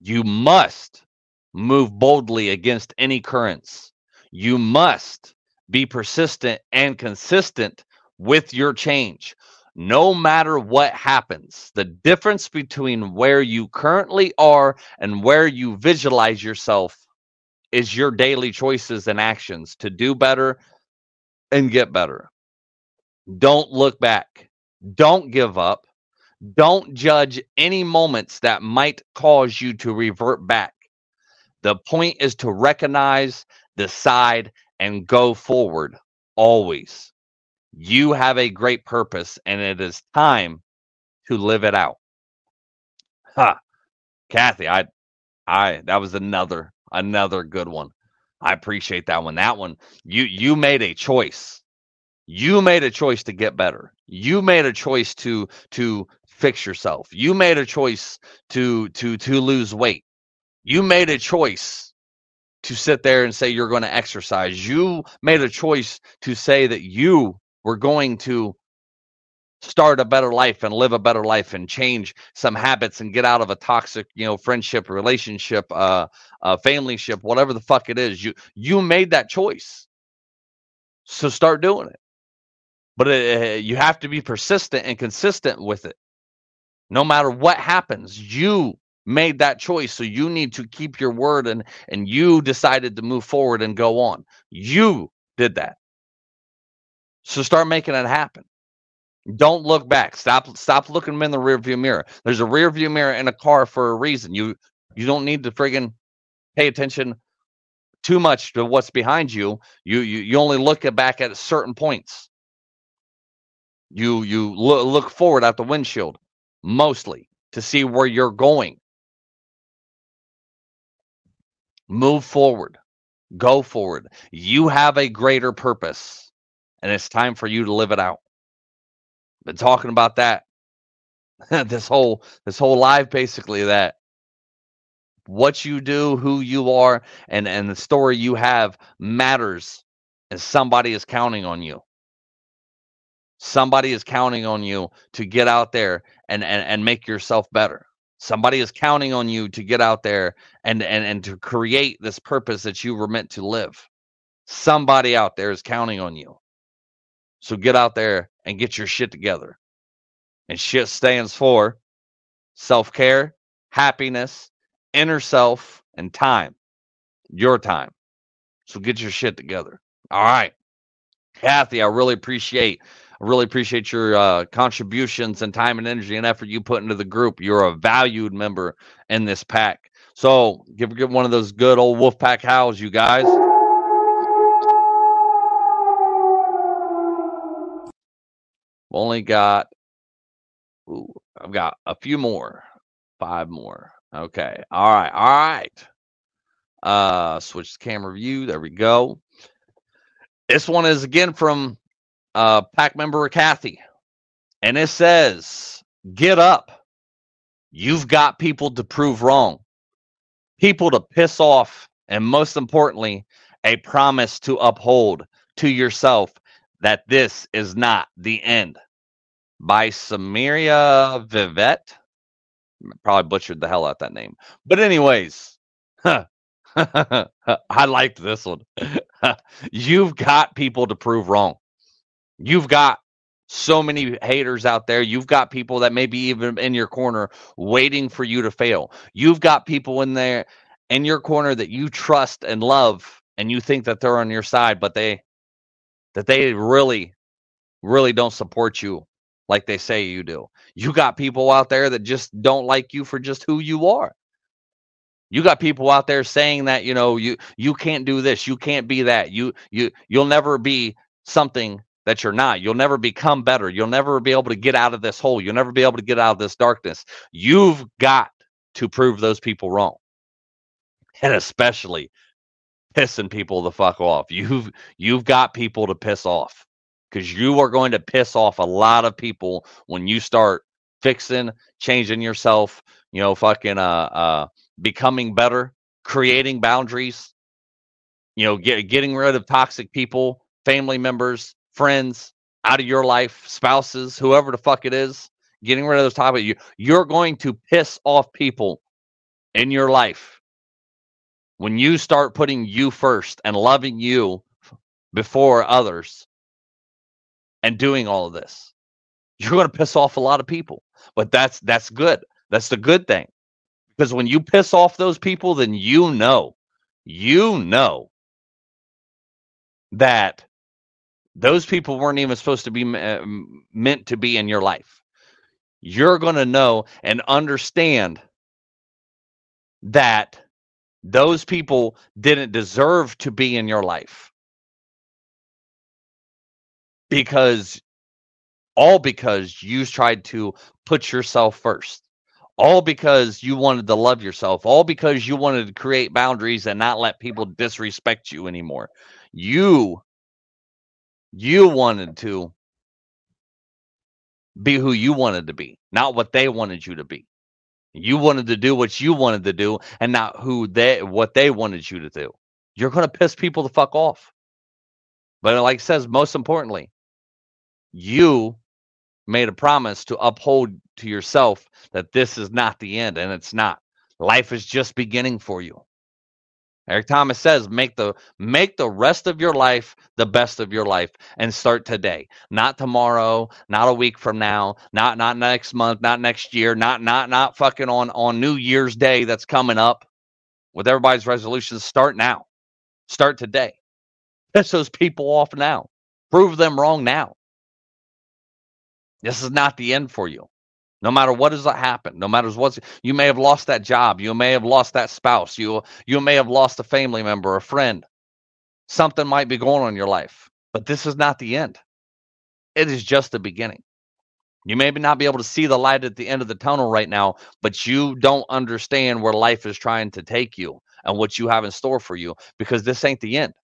[0.00, 1.04] You must
[1.52, 3.92] move boldly against any currents.
[4.30, 5.34] You must
[5.68, 7.84] be persistent and consistent
[8.16, 9.36] with your change.
[9.74, 16.42] No matter what happens, the difference between where you currently are and where you visualize
[16.42, 17.05] yourself
[17.72, 20.58] is your daily choices and actions to do better
[21.50, 22.30] and get better.
[23.38, 24.48] Don't look back.
[24.94, 25.86] Don't give up.
[26.54, 30.74] Don't judge any moments that might cause you to revert back.
[31.62, 35.96] The point is to recognize, decide, and go forward
[36.36, 37.12] always.
[37.76, 40.62] You have a great purpose, and it is time
[41.28, 41.96] to live it out.
[43.34, 43.58] Ha.
[44.28, 44.86] Kathy, I,
[45.46, 47.90] I, that was another another good one.
[48.40, 49.36] I appreciate that one.
[49.36, 51.62] That one, you you made a choice.
[52.26, 53.92] You made a choice to get better.
[54.06, 57.08] You made a choice to to fix yourself.
[57.12, 58.18] You made a choice
[58.50, 60.04] to to to lose weight.
[60.64, 61.92] You made a choice
[62.64, 64.66] to sit there and say you're going to exercise.
[64.68, 68.54] You made a choice to say that you were going to
[69.66, 73.24] start a better life and live a better life and change some habits and get
[73.24, 76.06] out of a toxic you know friendship relationship uh,
[76.42, 79.86] uh family ship whatever the fuck it is you you made that choice
[81.04, 82.00] so start doing it
[82.96, 85.96] but uh, you have to be persistent and consistent with it.
[86.88, 91.46] No matter what happens, you made that choice, so you need to keep your word
[91.46, 94.24] and and you decided to move forward and go on.
[94.50, 95.76] You did that.
[97.24, 98.44] So start making it happen.
[99.34, 100.16] Don't look back.
[100.16, 102.04] Stop stop looking in the rearview mirror.
[102.24, 104.34] There's a rearview mirror in a car for a reason.
[104.34, 104.56] You
[104.94, 105.94] you don't need to friggin'
[106.56, 107.16] pay attention
[108.02, 109.60] too much to what's behind you.
[109.84, 112.30] You you, you only look at back at certain points.
[113.90, 116.18] You you lo- look forward out the windshield
[116.62, 118.78] mostly to see where you're going.
[121.88, 122.78] Move forward.
[123.36, 124.08] Go forward.
[124.32, 126.32] You have a greater purpose
[126.82, 128.20] and it's time for you to live it out.
[129.46, 130.42] Been talking about that
[131.50, 133.94] this whole this whole live basically that
[135.26, 139.84] what you do, who you are, and and the story you have matters,
[140.30, 141.80] and somebody is counting on you.
[143.38, 147.86] Somebody is counting on you to get out there and and, and make yourself better.
[148.18, 152.18] Somebody is counting on you to get out there and, and and to create this
[152.18, 153.88] purpose that you were meant to live.
[154.46, 156.38] Somebody out there is counting on you.
[157.40, 159.58] So get out there and get your shit together.
[160.48, 161.78] And shit stands for
[162.54, 163.34] self care,
[163.70, 164.50] happiness,
[164.94, 166.54] inner self, and time.
[167.28, 167.90] Your time.
[168.66, 169.80] So get your shit together.
[170.10, 170.52] All right.
[171.34, 172.80] Kathy, I really appreciate
[173.20, 176.94] I really appreciate your uh, contributions and time and energy and effort you put into
[176.94, 177.40] the group.
[177.40, 178.76] You're a valued member
[179.08, 179.90] in this pack.
[180.14, 183.24] So give give one of those good old Wolfpack howls, you guys.
[188.90, 189.68] Only got,
[190.88, 192.64] ooh, I've got a few more,
[193.18, 193.92] five more.
[194.14, 195.88] Okay, all right, all right.
[196.82, 198.46] Uh, switch the camera view.
[198.46, 199.20] There we go.
[200.48, 201.76] This one is again from
[202.34, 203.80] uh, pack member Kathy,
[204.62, 205.82] and it says,
[206.14, 206.70] "Get up.
[207.72, 209.58] You've got people to prove wrong,
[210.60, 213.26] people to piss off, and most importantly,
[213.64, 215.26] a promise to uphold
[215.56, 216.32] to yourself
[216.86, 218.78] that this is not the end."
[219.60, 221.94] By Samaria Vivette.
[223.04, 224.36] Probably butchered the hell out that name,
[224.66, 225.58] but anyways.
[226.76, 228.62] I liked this one.
[229.72, 231.54] You've got people to prove wrong.
[232.38, 232.98] You've got
[233.48, 235.02] so many haters out there.
[235.02, 238.92] You've got people that may be even in your corner waiting for you to fail.
[239.14, 240.46] You've got people in there
[240.90, 244.42] in your corner that you trust and love and you think that they're on your
[244.42, 245.22] side, but they
[246.16, 247.14] that they really
[247.82, 249.06] really don't support you
[249.48, 250.48] like they say you do.
[250.74, 254.12] You got people out there that just don't like you for just who you are.
[255.30, 258.56] You got people out there saying that, you know, you you can't do this, you
[258.56, 259.32] can't be that.
[259.32, 262.60] You you you'll never be something that you're not.
[262.60, 263.68] You'll never become better.
[263.68, 265.40] You'll never be able to get out of this hole.
[265.40, 267.04] You'll never be able to get out of this darkness.
[267.32, 268.30] You've got
[268.76, 269.96] to prove those people wrong.
[271.22, 272.10] And especially
[272.96, 274.26] pissing people the fuck off.
[274.30, 276.66] You've you've got people to piss off
[277.10, 280.62] because you are going to piss off a lot of people when you start
[281.02, 282.82] fixing, changing yourself,
[283.12, 284.46] you know, fucking uh uh
[284.80, 285.74] becoming better,
[286.04, 287.34] creating boundaries,
[288.34, 292.32] you know, get, getting rid of toxic people, family members, friends
[292.64, 295.30] out of your life, spouses, whoever the fuck it is,
[295.62, 296.44] getting rid of those topics.
[296.44, 298.80] You, you're going to piss off people
[299.54, 300.35] in your life
[301.58, 304.42] when you start putting you first and loving you
[305.12, 306.26] before others
[307.62, 308.72] and doing all of this.
[309.38, 310.82] You're going to piss off a lot of people,
[311.14, 312.24] but that's that's good.
[312.50, 313.26] That's the good thing.
[313.96, 316.56] Because when you piss off those people, then you know,
[317.04, 318.10] you know
[319.92, 320.44] that
[321.34, 323.24] those people weren't even supposed to be uh,
[323.72, 325.02] meant to be in your life.
[325.80, 328.20] You're going to know and understand
[329.82, 330.40] that
[331.12, 334.32] those people didn't deserve to be in your life
[337.10, 337.80] because
[338.76, 340.54] all because you tried to
[340.84, 342.06] put yourself first
[342.58, 346.78] all because you wanted to love yourself, all because you wanted to create boundaries and
[346.78, 348.88] not let people disrespect you anymore.
[349.32, 350.02] You
[351.32, 352.52] you wanted to
[354.62, 357.26] be who you wanted to be, not what they wanted you to be.
[357.96, 361.50] You wanted to do what you wanted to do and not who they what they
[361.50, 362.32] wanted you to do.
[362.76, 364.32] You're going to piss people the fuck off.
[365.42, 366.90] But like it says most importantly,
[367.92, 368.56] you
[369.26, 373.54] made a promise to uphold to yourself that this is not the end and it's
[373.54, 373.80] not.
[374.20, 375.85] Life is just beginning for you.
[376.88, 380.84] Eric Thomas says, make the make the rest of your life the best of your
[380.86, 382.28] life and start today.
[382.50, 387.02] Not tomorrow, not a week from now, not not next month, not next year, not
[387.02, 390.06] not not fucking on on New Year's Day that's coming up
[390.74, 391.84] with everybody's resolutions.
[391.84, 392.46] Start now.
[393.08, 393.74] Start today.
[394.54, 395.88] Piss those people off now.
[396.30, 397.36] Prove them wrong now.
[399.22, 400.48] This is not the end for you.
[401.02, 404.34] No matter what has happened, no matter what you may have lost that job, you
[404.34, 408.04] may have lost that spouse, you you may have lost a family member, a friend.
[408.88, 411.78] Something might be going on in your life, but this is not the end.
[412.74, 413.82] It is just the beginning.
[414.64, 416.90] You may not be able to see the light at the end of the tunnel
[416.90, 421.38] right now, but you don't understand where life is trying to take you and what
[421.38, 423.54] you have in store for you because this ain't the end.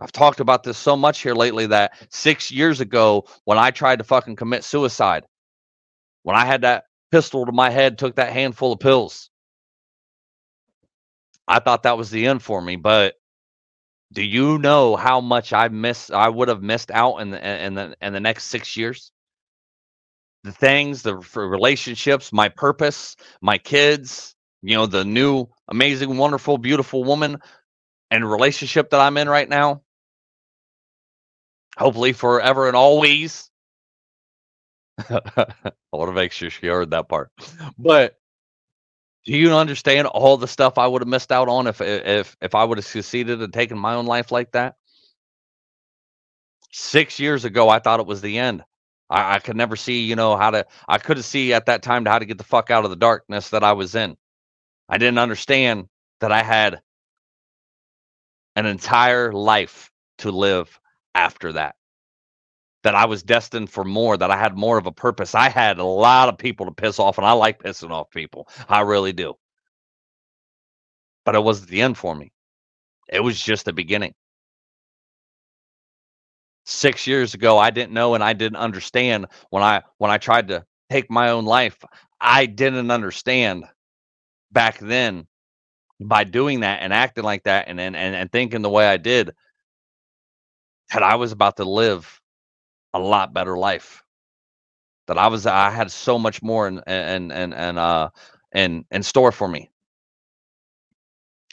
[0.00, 3.98] I've talked about this so much here lately that six years ago, when I tried
[3.98, 5.24] to fucking commit suicide,
[6.22, 9.30] when I had that pistol to my head, took that handful of pills.
[11.48, 13.14] I thought that was the end for me, but
[14.12, 17.74] do you know how much I miss I would have missed out in the in
[17.74, 19.12] the in the next 6 years?
[20.44, 27.04] The things, the relationships, my purpose, my kids, you know, the new amazing wonderful beautiful
[27.04, 27.38] woman
[28.10, 29.82] and relationship that I'm in right now.
[31.76, 33.50] Hopefully forever and always.
[35.10, 37.30] I want to make sure she heard that part.
[37.78, 38.16] But
[39.24, 42.54] do you understand all the stuff I would have missed out on if if if
[42.54, 44.76] I would have succeeded and taken my own life like that?
[46.72, 48.62] Six years ago, I thought it was the end.
[49.10, 50.66] I, I could never see, you know, how to.
[50.88, 53.50] I couldn't see at that time how to get the fuck out of the darkness
[53.50, 54.16] that I was in.
[54.88, 55.88] I didn't understand
[56.20, 56.80] that I had
[58.56, 60.80] an entire life to live
[61.14, 61.76] after that
[62.82, 65.34] that I was destined for more, that I had more of a purpose.
[65.34, 68.48] I had a lot of people to piss off, and I like pissing off people.
[68.68, 69.34] I really do.
[71.24, 72.32] But it wasn't the end for me,
[73.08, 74.14] it was just the beginning.
[76.64, 80.48] Six years ago, I didn't know and I didn't understand when I when I tried
[80.48, 81.84] to take my own life.
[82.20, 83.64] I didn't understand
[84.52, 85.26] back then
[86.00, 89.32] by doing that and acting like that and and, and thinking the way I did
[90.92, 92.19] that I was about to live
[92.94, 94.02] a lot better life.
[95.06, 98.10] That I was I had so much more and and and and uh
[98.52, 99.70] and in store for me.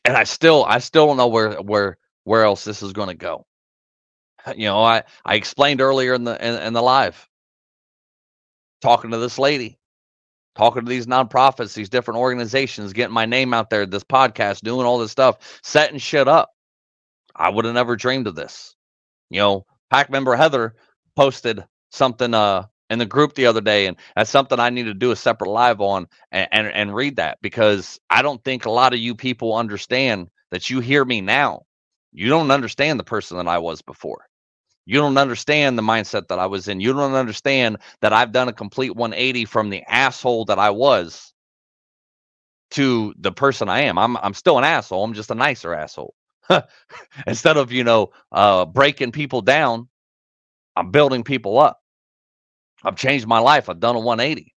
[0.05, 3.15] And I still I still don't know where where where else this is going to
[3.15, 3.45] go.
[4.55, 7.27] You know, I I explained earlier in the in, in the live
[8.81, 9.77] talking to this lady,
[10.55, 14.85] talking to these nonprofits, these different organizations, getting my name out there, this podcast, doing
[14.85, 16.51] all this stuff, setting shit up.
[17.35, 18.75] I would have never dreamed of this.
[19.29, 20.75] You know, pack member Heather
[21.17, 24.95] posted something uh in the group the other day, and that's something I need to
[24.95, 28.71] do a separate live on and, and, and read that because I don't think a
[28.71, 31.63] lot of you people understand that you hear me now.
[32.13, 34.27] You don't understand the person that I was before.
[34.85, 36.81] You don't understand the mindset that I was in.
[36.81, 41.33] You don't understand that I've done a complete 180 from the asshole that I was
[42.71, 43.97] to the person I am.
[43.97, 45.03] I'm I'm still an asshole.
[45.03, 46.15] I'm just a nicer asshole.
[47.27, 49.89] Instead of, you know, uh breaking people down,
[50.77, 51.79] I'm building people up.
[52.83, 53.67] I've changed my life.
[53.67, 54.53] I've done a 180.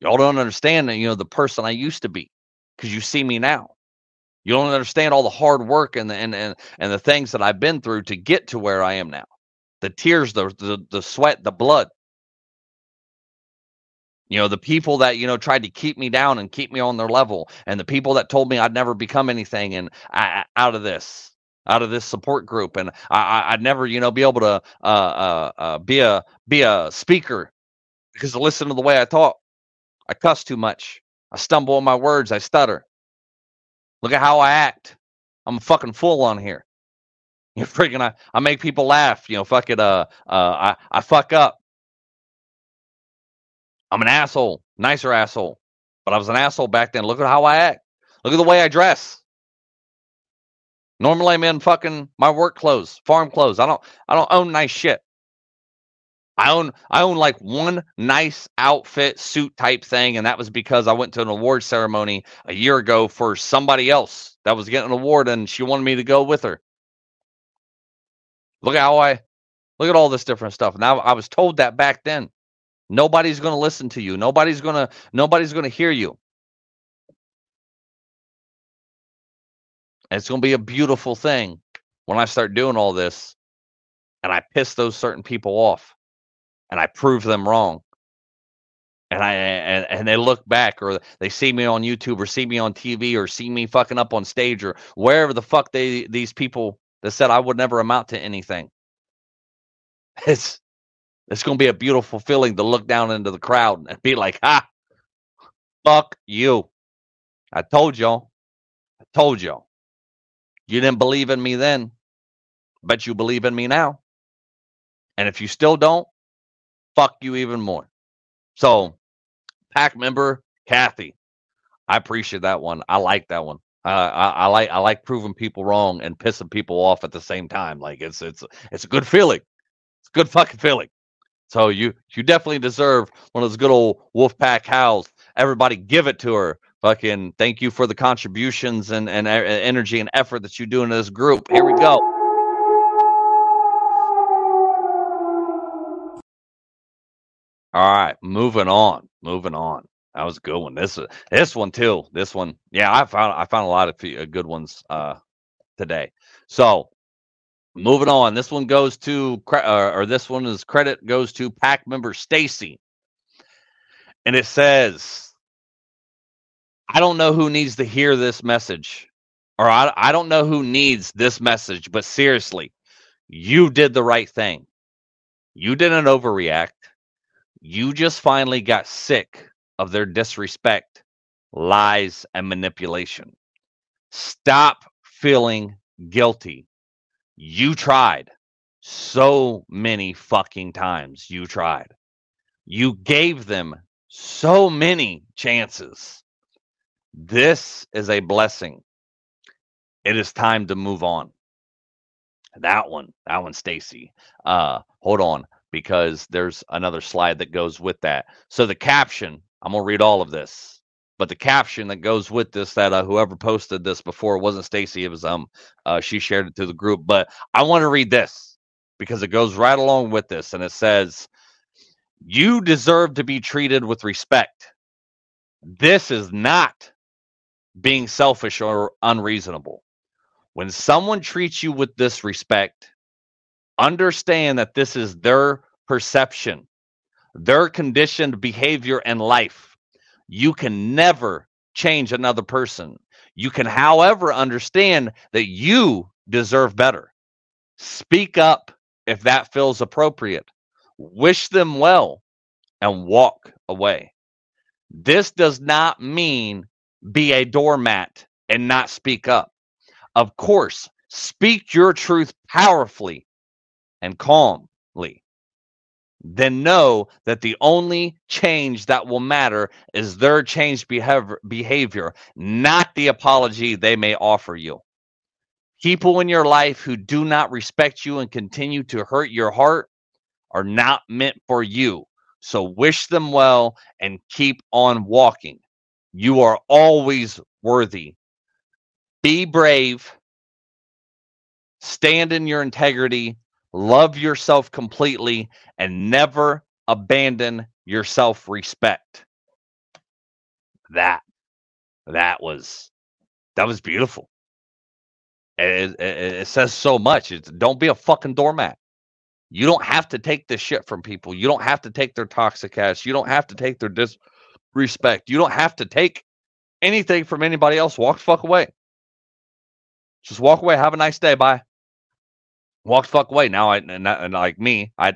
[0.00, 2.30] Y'all don't understand you know, the person I used to be
[2.76, 3.70] because you see me now.
[4.44, 7.42] You don't understand all the hard work and the and, and and the things that
[7.42, 9.24] I've been through to get to where I am now.
[9.80, 11.88] The tears, the the, the sweat, the blood.
[14.28, 16.80] You know, the people that, you know, tried to keep me down and keep me
[16.80, 20.44] on their level, and the people that told me I'd never become anything and I,
[20.56, 21.32] out of this
[21.66, 24.86] out of this support group, and I, would never, you know, be able to uh,
[24.86, 27.52] uh, uh, be a be a speaker
[28.12, 29.36] because to listen to the way I talk,
[30.08, 31.02] I cuss too much.
[31.32, 32.32] I stumble on my words.
[32.32, 32.84] I stutter.
[34.02, 34.96] Look at how I act.
[35.46, 36.64] I'm a fucking fool on here.
[37.56, 39.30] You know, freaking, I, I make people laugh.
[39.30, 39.80] You know, fuck it.
[39.80, 41.58] Uh, uh, I, I fuck up.
[43.90, 45.58] I'm an asshole, nicer asshole,
[46.04, 47.04] but I was an asshole back then.
[47.04, 47.80] Look at how I act.
[48.24, 49.22] Look at the way I dress.
[50.98, 53.58] Normally I'm in fucking my work clothes, farm clothes.
[53.58, 55.02] I don't I don't own nice shit.
[56.38, 60.86] I own I own like one nice outfit suit type thing, and that was because
[60.86, 64.92] I went to an award ceremony a year ago for somebody else that was getting
[64.92, 66.60] an award, and she wanted me to go with her.
[68.62, 69.20] Look at how I
[69.78, 70.78] look at all this different stuff.
[70.78, 72.30] Now I was told that back then.
[72.88, 74.16] Nobody's gonna listen to you.
[74.16, 76.18] Nobody's gonna nobody's gonna hear you.
[80.10, 81.60] And it's going to be a beautiful thing
[82.06, 83.36] when I start doing all this
[84.22, 85.94] and I piss those certain people off
[86.70, 87.80] and I prove them wrong.
[89.10, 92.46] and I and, and they look back or they see me on YouTube or see
[92.46, 96.06] me on TV or see me fucking up on stage or wherever the fuck they
[96.08, 98.70] these people that said I would never amount to anything.
[100.26, 100.60] It's
[101.28, 104.38] it's gonna be a beautiful feeling to look down into the crowd and be like,
[104.44, 104.66] ha,
[105.84, 106.70] fuck you.
[107.52, 108.30] I told y'all.
[109.00, 109.65] I told y'all.
[110.68, 111.92] You didn't believe in me then.
[112.84, 114.00] but you believe in me now.
[115.18, 116.08] And if you still don't,
[116.96, 117.88] fuck you even more.
[118.56, 118.96] So,
[119.74, 121.14] pack member Kathy,
[121.88, 122.82] I appreciate that one.
[122.88, 123.58] I like that one.
[123.84, 127.20] Uh, I, I like I like proving people wrong and pissing people off at the
[127.20, 127.80] same time.
[127.80, 129.40] Like it's it's it's a good feeling.
[130.00, 130.88] It's a good fucking feeling.
[131.48, 135.08] So you you definitely deserve one of those good old Wolfpack howls.
[135.36, 136.58] Everybody give it to her.
[136.82, 140.90] Fucking thank you for the contributions and, and energy and effort that you do in
[140.90, 141.48] this group.
[141.50, 141.98] Here we go.
[147.72, 149.86] All right, moving on, moving on.
[150.14, 150.74] That was a good one.
[150.74, 150.98] This
[151.30, 152.04] this one too.
[152.10, 155.16] This one, yeah, I found I found a lot of uh, good ones uh,
[155.76, 156.12] today.
[156.46, 156.88] So
[157.74, 158.32] moving on.
[158.32, 162.80] This one goes to uh, or this one is credit goes to pack member Stacy,
[164.24, 165.34] and it says,
[166.96, 169.10] "I don't know who needs to hear this message,
[169.58, 172.72] or I I don't know who needs this message, but seriously,
[173.28, 174.66] you did the right thing.
[175.52, 176.70] You didn't overreact."
[177.60, 179.46] You just finally got sick
[179.78, 181.04] of their disrespect,
[181.52, 183.36] lies, and manipulation.
[184.10, 185.76] Stop feeling
[186.08, 186.66] guilty.
[187.36, 188.30] You tried
[188.80, 191.28] so many fucking times.
[191.28, 191.94] You tried.
[192.64, 193.74] You gave them
[194.08, 196.22] so many chances.
[197.16, 198.82] This is a blessing.
[200.04, 201.32] It is time to move on.
[202.56, 204.12] That one, that one, Stacy.
[204.44, 208.26] Uh, hold on because there's another slide that goes with that.
[208.50, 210.80] So the caption, I'm gonna read all of this,
[211.18, 214.66] but the caption that goes with this that uh, whoever posted this before it wasn't
[214.66, 215.46] Stacy, it was um
[215.86, 217.02] uh, she shared it to the group.
[217.06, 218.58] But I want to read this
[218.98, 221.28] because it goes right along with this, and it says,
[222.26, 224.68] "You deserve to be treated with respect.
[225.62, 226.92] This is not
[227.80, 229.82] being selfish or unreasonable."
[230.54, 232.90] When someone treats you with disrespect,
[233.78, 236.66] understand that this is their perception,
[237.34, 239.76] their conditioned behavior and life.
[240.28, 242.98] You can never change another person.
[243.34, 247.12] You can, however, understand that you deserve better.
[247.76, 248.72] Speak up
[249.06, 250.48] if that feels appropriate.
[250.96, 252.22] Wish them well
[252.80, 254.14] and walk away.
[254.90, 256.66] This does not mean
[257.12, 259.52] be a doormat and not speak up.
[260.14, 263.26] Of course, speak your truth powerfully
[264.02, 265.22] and calmly
[266.34, 273.08] then know that the only change that will matter is their changed behavior, not the
[273.08, 274.80] apology they may offer you.
[275.82, 279.88] People in your life who do not respect you and continue to hurt your heart
[280.52, 282.04] are not meant for you.
[282.40, 285.60] So wish them well and keep on walking.
[286.18, 288.14] You are always worthy.
[289.22, 290.10] Be brave.
[291.80, 293.36] Stand in your integrity
[293.76, 295.48] love yourself completely,
[295.78, 299.24] and never abandon your self respect.
[300.90, 301.22] That,
[302.06, 302.90] that was,
[303.56, 304.28] that was beautiful.
[305.58, 307.32] It, it, it says so much.
[307.32, 308.78] It's, don't be a fucking doormat.
[309.50, 311.34] You don't have to take this shit from people.
[311.34, 313.06] You don't have to take their toxic ass.
[313.06, 313.88] You don't have to take their
[314.76, 315.30] disrespect.
[315.30, 316.24] You don't have to take
[316.82, 317.98] anything from anybody else.
[317.98, 318.68] Walk the fuck away.
[320.22, 320.76] Just walk away.
[320.76, 321.34] Have a nice day.
[321.34, 321.62] Bye
[322.86, 323.48] walk the fuck away.
[323.48, 325.14] Now I and, and like me, I,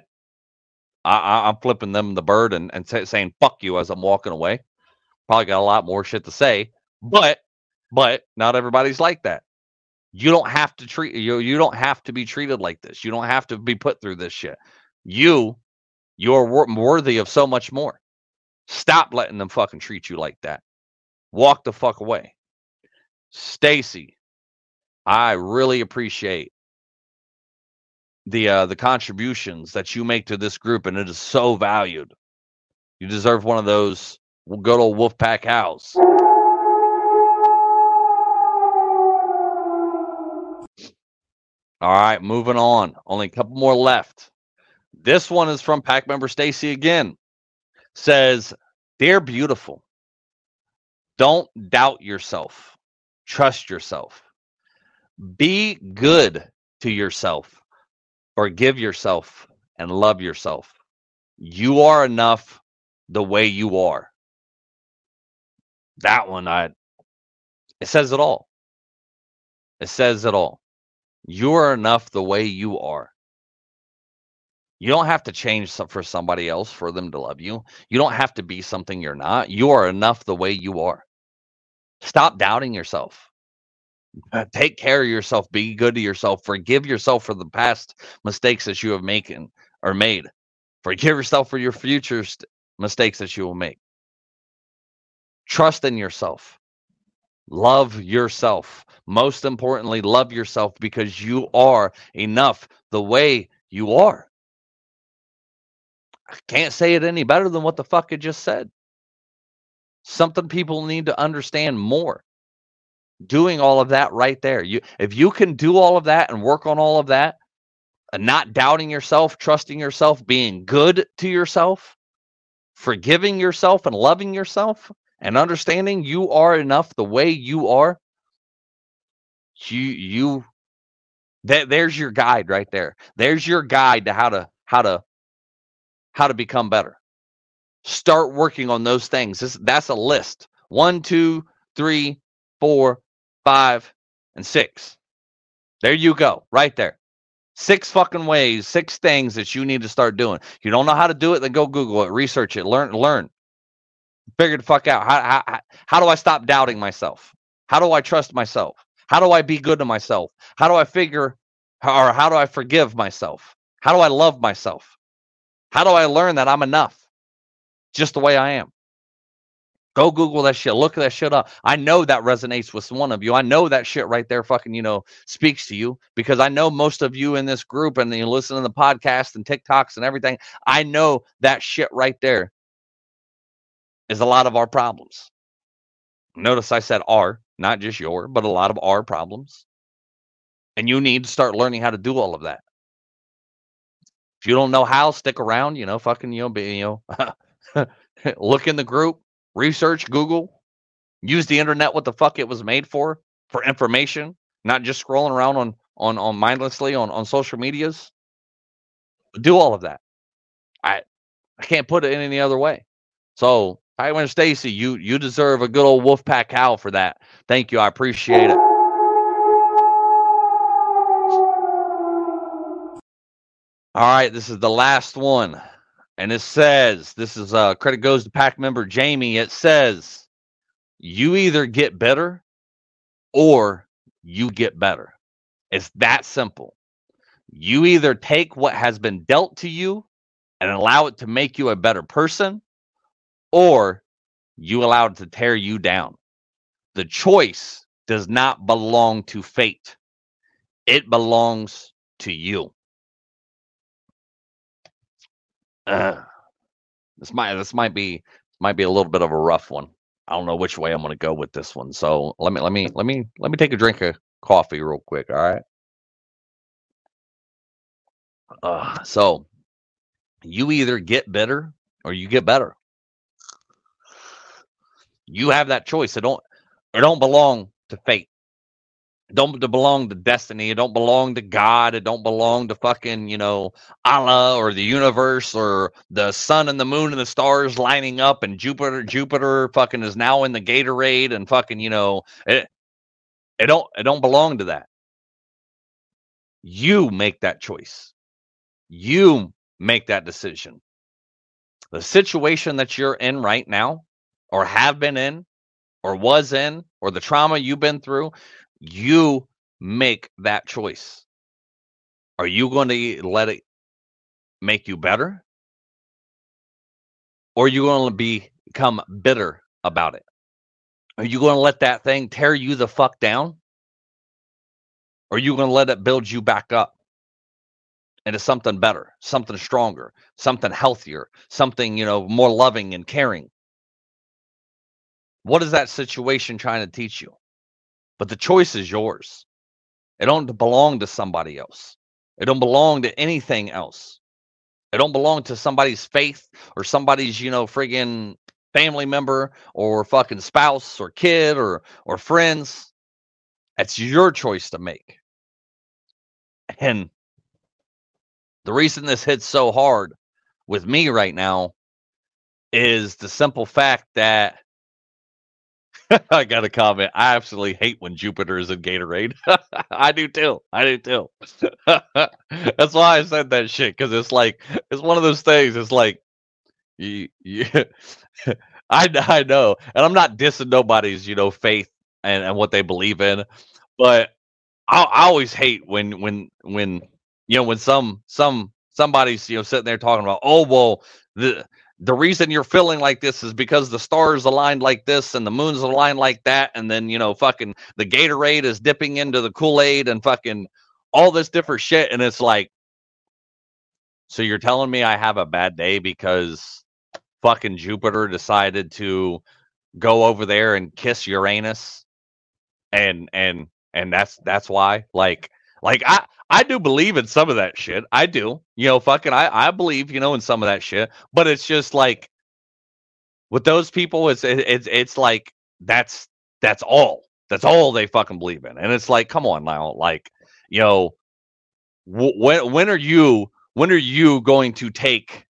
[1.05, 4.33] I I'm flipping them the bird and and say, saying fuck you as I'm walking
[4.33, 4.61] away.
[5.29, 6.73] Probably got a lot more shit to say,
[7.03, 7.39] but
[7.93, 9.45] but not everybody's like that.
[10.13, 11.39] You don't have to treat you.
[11.39, 13.05] You don't have to be treated like this.
[13.05, 14.59] You don't have to be put through this shit.
[15.05, 15.57] You
[16.17, 18.00] you're worthy of so much more.
[18.73, 20.63] Stop letting them fucking treat you like that.
[21.33, 22.37] Walk the fuck away.
[23.31, 24.17] Stacy,
[25.05, 26.53] I really appreciate
[28.27, 32.15] the uh, the contributions that you make to this group, and it is so valued.
[33.01, 34.21] You deserve one of those
[34.63, 35.97] good old Wolfpack house.
[41.81, 42.95] All right, moving on.
[43.05, 44.31] Only a couple more left.
[44.95, 47.17] This one is from pack member Stacy again.
[47.97, 48.55] Says,
[48.99, 49.83] They're beautiful,
[51.19, 52.77] don't doubt yourself.
[53.27, 54.23] Trust yourself.
[55.39, 56.49] Be good
[56.83, 57.53] to yourself
[58.37, 59.47] Forgive yourself
[59.79, 60.73] and love yourself.
[61.39, 62.61] You are enough.
[63.11, 64.11] the way you are.
[65.99, 66.71] That one, I
[67.81, 68.49] it says it all.
[69.81, 70.61] It says it all.
[71.27, 73.10] You are enough the way you are.
[74.81, 77.65] You don't have to change for somebody else for them to love you.
[77.91, 79.51] You don't have to be something you're not.
[79.51, 81.05] You are enough the way you are.
[82.01, 83.31] Stop doubting yourself.
[84.33, 85.51] Uh, take care of yourself.
[85.53, 86.45] Be good to yourself.
[86.45, 87.95] Forgive yourself for the past
[88.25, 89.51] mistakes that you have making
[89.83, 90.27] or made.
[90.83, 92.47] Forgive yourself for your future st-
[92.79, 93.79] mistakes that you will make.
[95.47, 96.59] Trust in yourself.
[97.51, 98.87] Love yourself.
[99.07, 104.30] Most importantly, love yourself because you are enough the way you are.
[106.31, 108.71] I can't say it any better than what the fuck I just said.
[110.05, 112.25] Something people need to understand more.
[113.27, 114.63] Doing all of that right there.
[114.63, 117.37] You if you can do all of that and work on all of that,
[118.13, 121.97] and not doubting yourself, trusting yourself, being good to yourself,
[122.75, 124.91] forgiving yourself and loving yourself,
[125.21, 127.99] and understanding you are enough the way you are,
[129.67, 130.45] you you
[131.45, 132.97] that there's your guide right there.
[133.17, 135.03] There's your guide to how to how to
[136.21, 136.99] how to become better.
[137.83, 139.41] Start working on those things.
[139.41, 140.49] This, that's a list.
[140.69, 142.21] One, two, three,
[142.61, 143.01] four,
[143.43, 143.91] five,
[144.37, 144.99] and six.
[145.81, 146.99] There you go, right there.
[147.57, 150.41] Six fucking ways, six things that you need to start doing.
[150.43, 152.93] If you don't know how to do it, then go Google it, research it, learn,
[152.93, 153.31] learn.
[154.39, 155.05] Figure the fuck out.
[155.05, 157.35] How, how, how do I stop doubting myself?
[157.69, 158.77] How do I trust myself?
[159.07, 160.33] How do I be good to myself?
[160.57, 161.37] How do I figure
[161.83, 163.57] or how do I forgive myself?
[163.81, 164.99] How do I love myself?
[165.71, 166.99] How do I learn that I'm enough
[167.95, 168.73] just the way I am?
[169.95, 170.75] Go Google that shit.
[170.75, 171.49] Look that shit up.
[171.65, 173.35] I know that resonates with one of you.
[173.35, 176.71] I know that shit right there fucking, you know, speaks to you because I know
[176.71, 180.05] most of you in this group and you listen to the podcast and TikToks and
[180.05, 180.39] everything.
[180.67, 182.53] I know that shit right there
[184.09, 185.31] is a lot of our problems.
[186.37, 189.67] Notice I said our, not just your, but a lot of our problems.
[190.77, 192.61] And you need to start learning how to do all of that.
[194.41, 197.01] If you don't know how, stick around, you know, fucking, you know, be, you
[197.77, 197.87] know,
[198.39, 199.21] look in the group,
[199.55, 200.63] research, Google,
[201.23, 205.31] use the internet what the fuck it was made for, for information, not just scrolling
[205.31, 208.11] around on on on mindlessly on on social medias.
[209.41, 210.01] Do all of that.
[210.83, 211.03] I
[211.59, 212.87] I can't put it in any other way.
[213.37, 217.19] So, Tyler Stacy, you you deserve a good old Wolfpack howl for that.
[217.47, 217.79] Thank you.
[217.79, 218.70] I appreciate it.
[223.95, 225.61] All right, this is the last one.
[226.19, 229.39] And it says, this is uh credit goes to pack member Jamie.
[229.39, 230.29] It says,
[230.99, 232.43] you either get better
[233.33, 233.87] or
[234.23, 235.15] you get better.
[235.71, 236.77] It's that simple.
[237.51, 240.07] You either take what has been dealt to you
[240.61, 242.63] and allow it to make you a better person,
[243.53, 244.03] or
[244.57, 246.17] you allow it to tear you down.
[246.95, 249.97] The choice does not belong to fate,
[250.87, 252.73] it belongs to you.
[255.91, 256.23] Uh,
[257.19, 258.23] this might this might be
[258.61, 259.89] might be a little bit of a rough one.
[260.29, 261.93] I don't know which way I'm going to go with this one.
[261.93, 265.03] So let me let me let me let me take a drink of coffee real
[265.05, 265.31] quick.
[265.31, 265.63] All right.
[268.63, 269.47] Uh, so
[270.45, 271.73] you either get better
[272.05, 272.77] or you get better.
[275.27, 276.17] You have that choice.
[276.17, 276.43] It don't
[276.95, 278.29] it don't belong to fate
[279.35, 280.71] don't belong to destiny.
[280.71, 281.95] It don't belong to God.
[281.95, 283.73] It don't belong to fucking, you know,
[284.05, 288.43] Allah or the universe or the sun and the moon and the stars lining up
[288.43, 292.69] and Jupiter, Jupiter fucking is now in the Gatorade and fucking, you know, it,
[293.59, 294.87] it don't, it don't belong to that.
[296.63, 298.13] You make that choice.
[298.89, 300.81] You make that decision.
[301.93, 304.03] The situation that you're in right now
[304.51, 305.47] or have been in
[306.03, 308.33] or was in or the trauma you've been through,
[308.81, 309.47] you
[309.81, 311.25] make that choice.
[312.39, 313.63] Are you going to let it
[314.61, 315.45] make you better?
[317.55, 320.25] Or are you going to be, become bitter about it?
[321.19, 323.57] Are you going to let that thing tear you the fuck down?
[325.31, 326.97] Or are you going to let it build you back up
[328.25, 333.51] into something better, something stronger, something healthier, something, you know, more loving and caring?
[335.43, 337.35] What is that situation trying to teach you?
[338.21, 339.47] But the choice is yours.
[340.19, 341.97] It don't belong to somebody else.
[342.37, 344.21] It don't belong to anything else.
[344.93, 348.37] It don't belong to somebody's faith or somebody's, you know, friggin'
[348.75, 352.93] family member or fucking spouse or kid or or friends.
[353.79, 355.17] It's your choice to make.
[356.79, 357.09] And
[358.67, 360.13] the reason this hits so hard
[360.67, 361.73] with me right now
[362.71, 364.59] is the simple fact that
[366.31, 367.13] I got a comment.
[367.15, 369.35] I absolutely hate when Jupiter is in Gatorade.
[369.91, 370.63] I do too.
[370.73, 371.31] I do too.
[371.87, 374.61] That's why I said that shit because it's like
[374.91, 375.77] it's one of those things.
[375.77, 376.23] It's like
[376.99, 377.67] you, you
[378.91, 381.91] I I know, and I'm not dissing nobody's you know faith
[382.25, 383.45] and, and what they believe in,
[383.99, 384.31] but
[384.89, 387.03] I, I always hate when when when
[387.49, 391.05] you know when some some somebody's you know sitting there talking about oh well
[391.37, 391.67] the
[392.01, 395.51] the reason you're feeling like this is because the stars aligned like this and the
[395.51, 399.53] moon's aligned like that and then you know fucking the gatorade is dipping into the
[399.53, 400.67] kool-aid and fucking
[401.13, 402.71] all this different shit and it's like
[404.29, 406.85] so you're telling me i have a bad day because
[407.43, 409.43] fucking jupiter decided to
[409.99, 412.05] go over there and kiss uranus?
[412.93, 415.05] And and and that's that's why?
[415.13, 415.51] Like
[415.83, 418.03] like i I do believe in some of that shit.
[418.11, 418.61] I do.
[418.75, 421.11] You know, fucking I I believe, you know, in some of that shit.
[421.33, 422.29] But it's just like
[423.51, 426.29] with those people it's it's it's like that's
[426.61, 427.25] that's all.
[427.49, 428.79] That's all they fucking believe in.
[428.79, 430.31] And it's like, come on now, like,
[430.69, 431.11] you know,
[432.07, 435.47] when when are you when are you going to take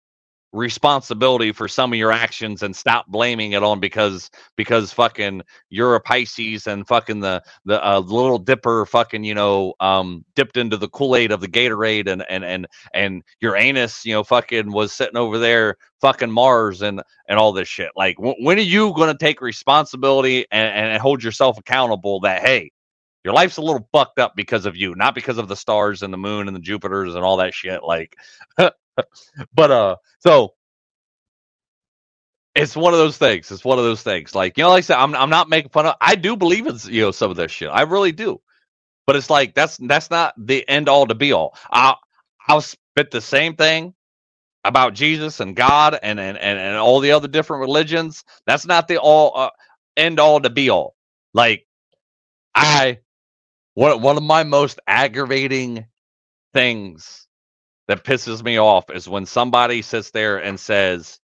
[0.57, 5.95] responsibility for some of your actions and stop blaming it on because because fucking you're
[5.95, 10.75] a Pisces and fucking the the uh, little dipper fucking you know um dipped into
[10.75, 14.91] the Kool-Aid of the Gatorade and and and and your anus you know fucking was
[14.91, 17.91] sitting over there fucking Mars and and all this shit.
[17.95, 22.41] Like w- when are you going to take responsibility and, and hold yourself accountable that
[22.41, 22.71] hey
[23.23, 26.13] your life's a little fucked up because of you not because of the stars and
[26.13, 28.15] the moon and the Jupiters and all that shit like
[29.55, 30.53] but uh so
[32.55, 33.51] it's one of those things.
[33.51, 34.35] It's one of those things.
[34.35, 36.67] Like, you know, like I said, I'm I'm not making fun of I do believe
[36.67, 37.69] in you know some of this shit.
[37.69, 38.41] I really do.
[39.07, 41.57] But it's like that's that's not the end all to be all.
[41.71, 41.95] I
[42.47, 43.95] I'll spit the same thing
[44.65, 48.23] about Jesus and God and and and, and all the other different religions.
[48.47, 49.49] That's not the all uh,
[49.97, 50.95] end all to be all.
[51.33, 51.67] Like
[52.55, 52.99] I
[53.75, 55.87] one one of my most aggravating
[56.53, 57.26] things
[57.87, 61.19] that pisses me off is when somebody sits there and says,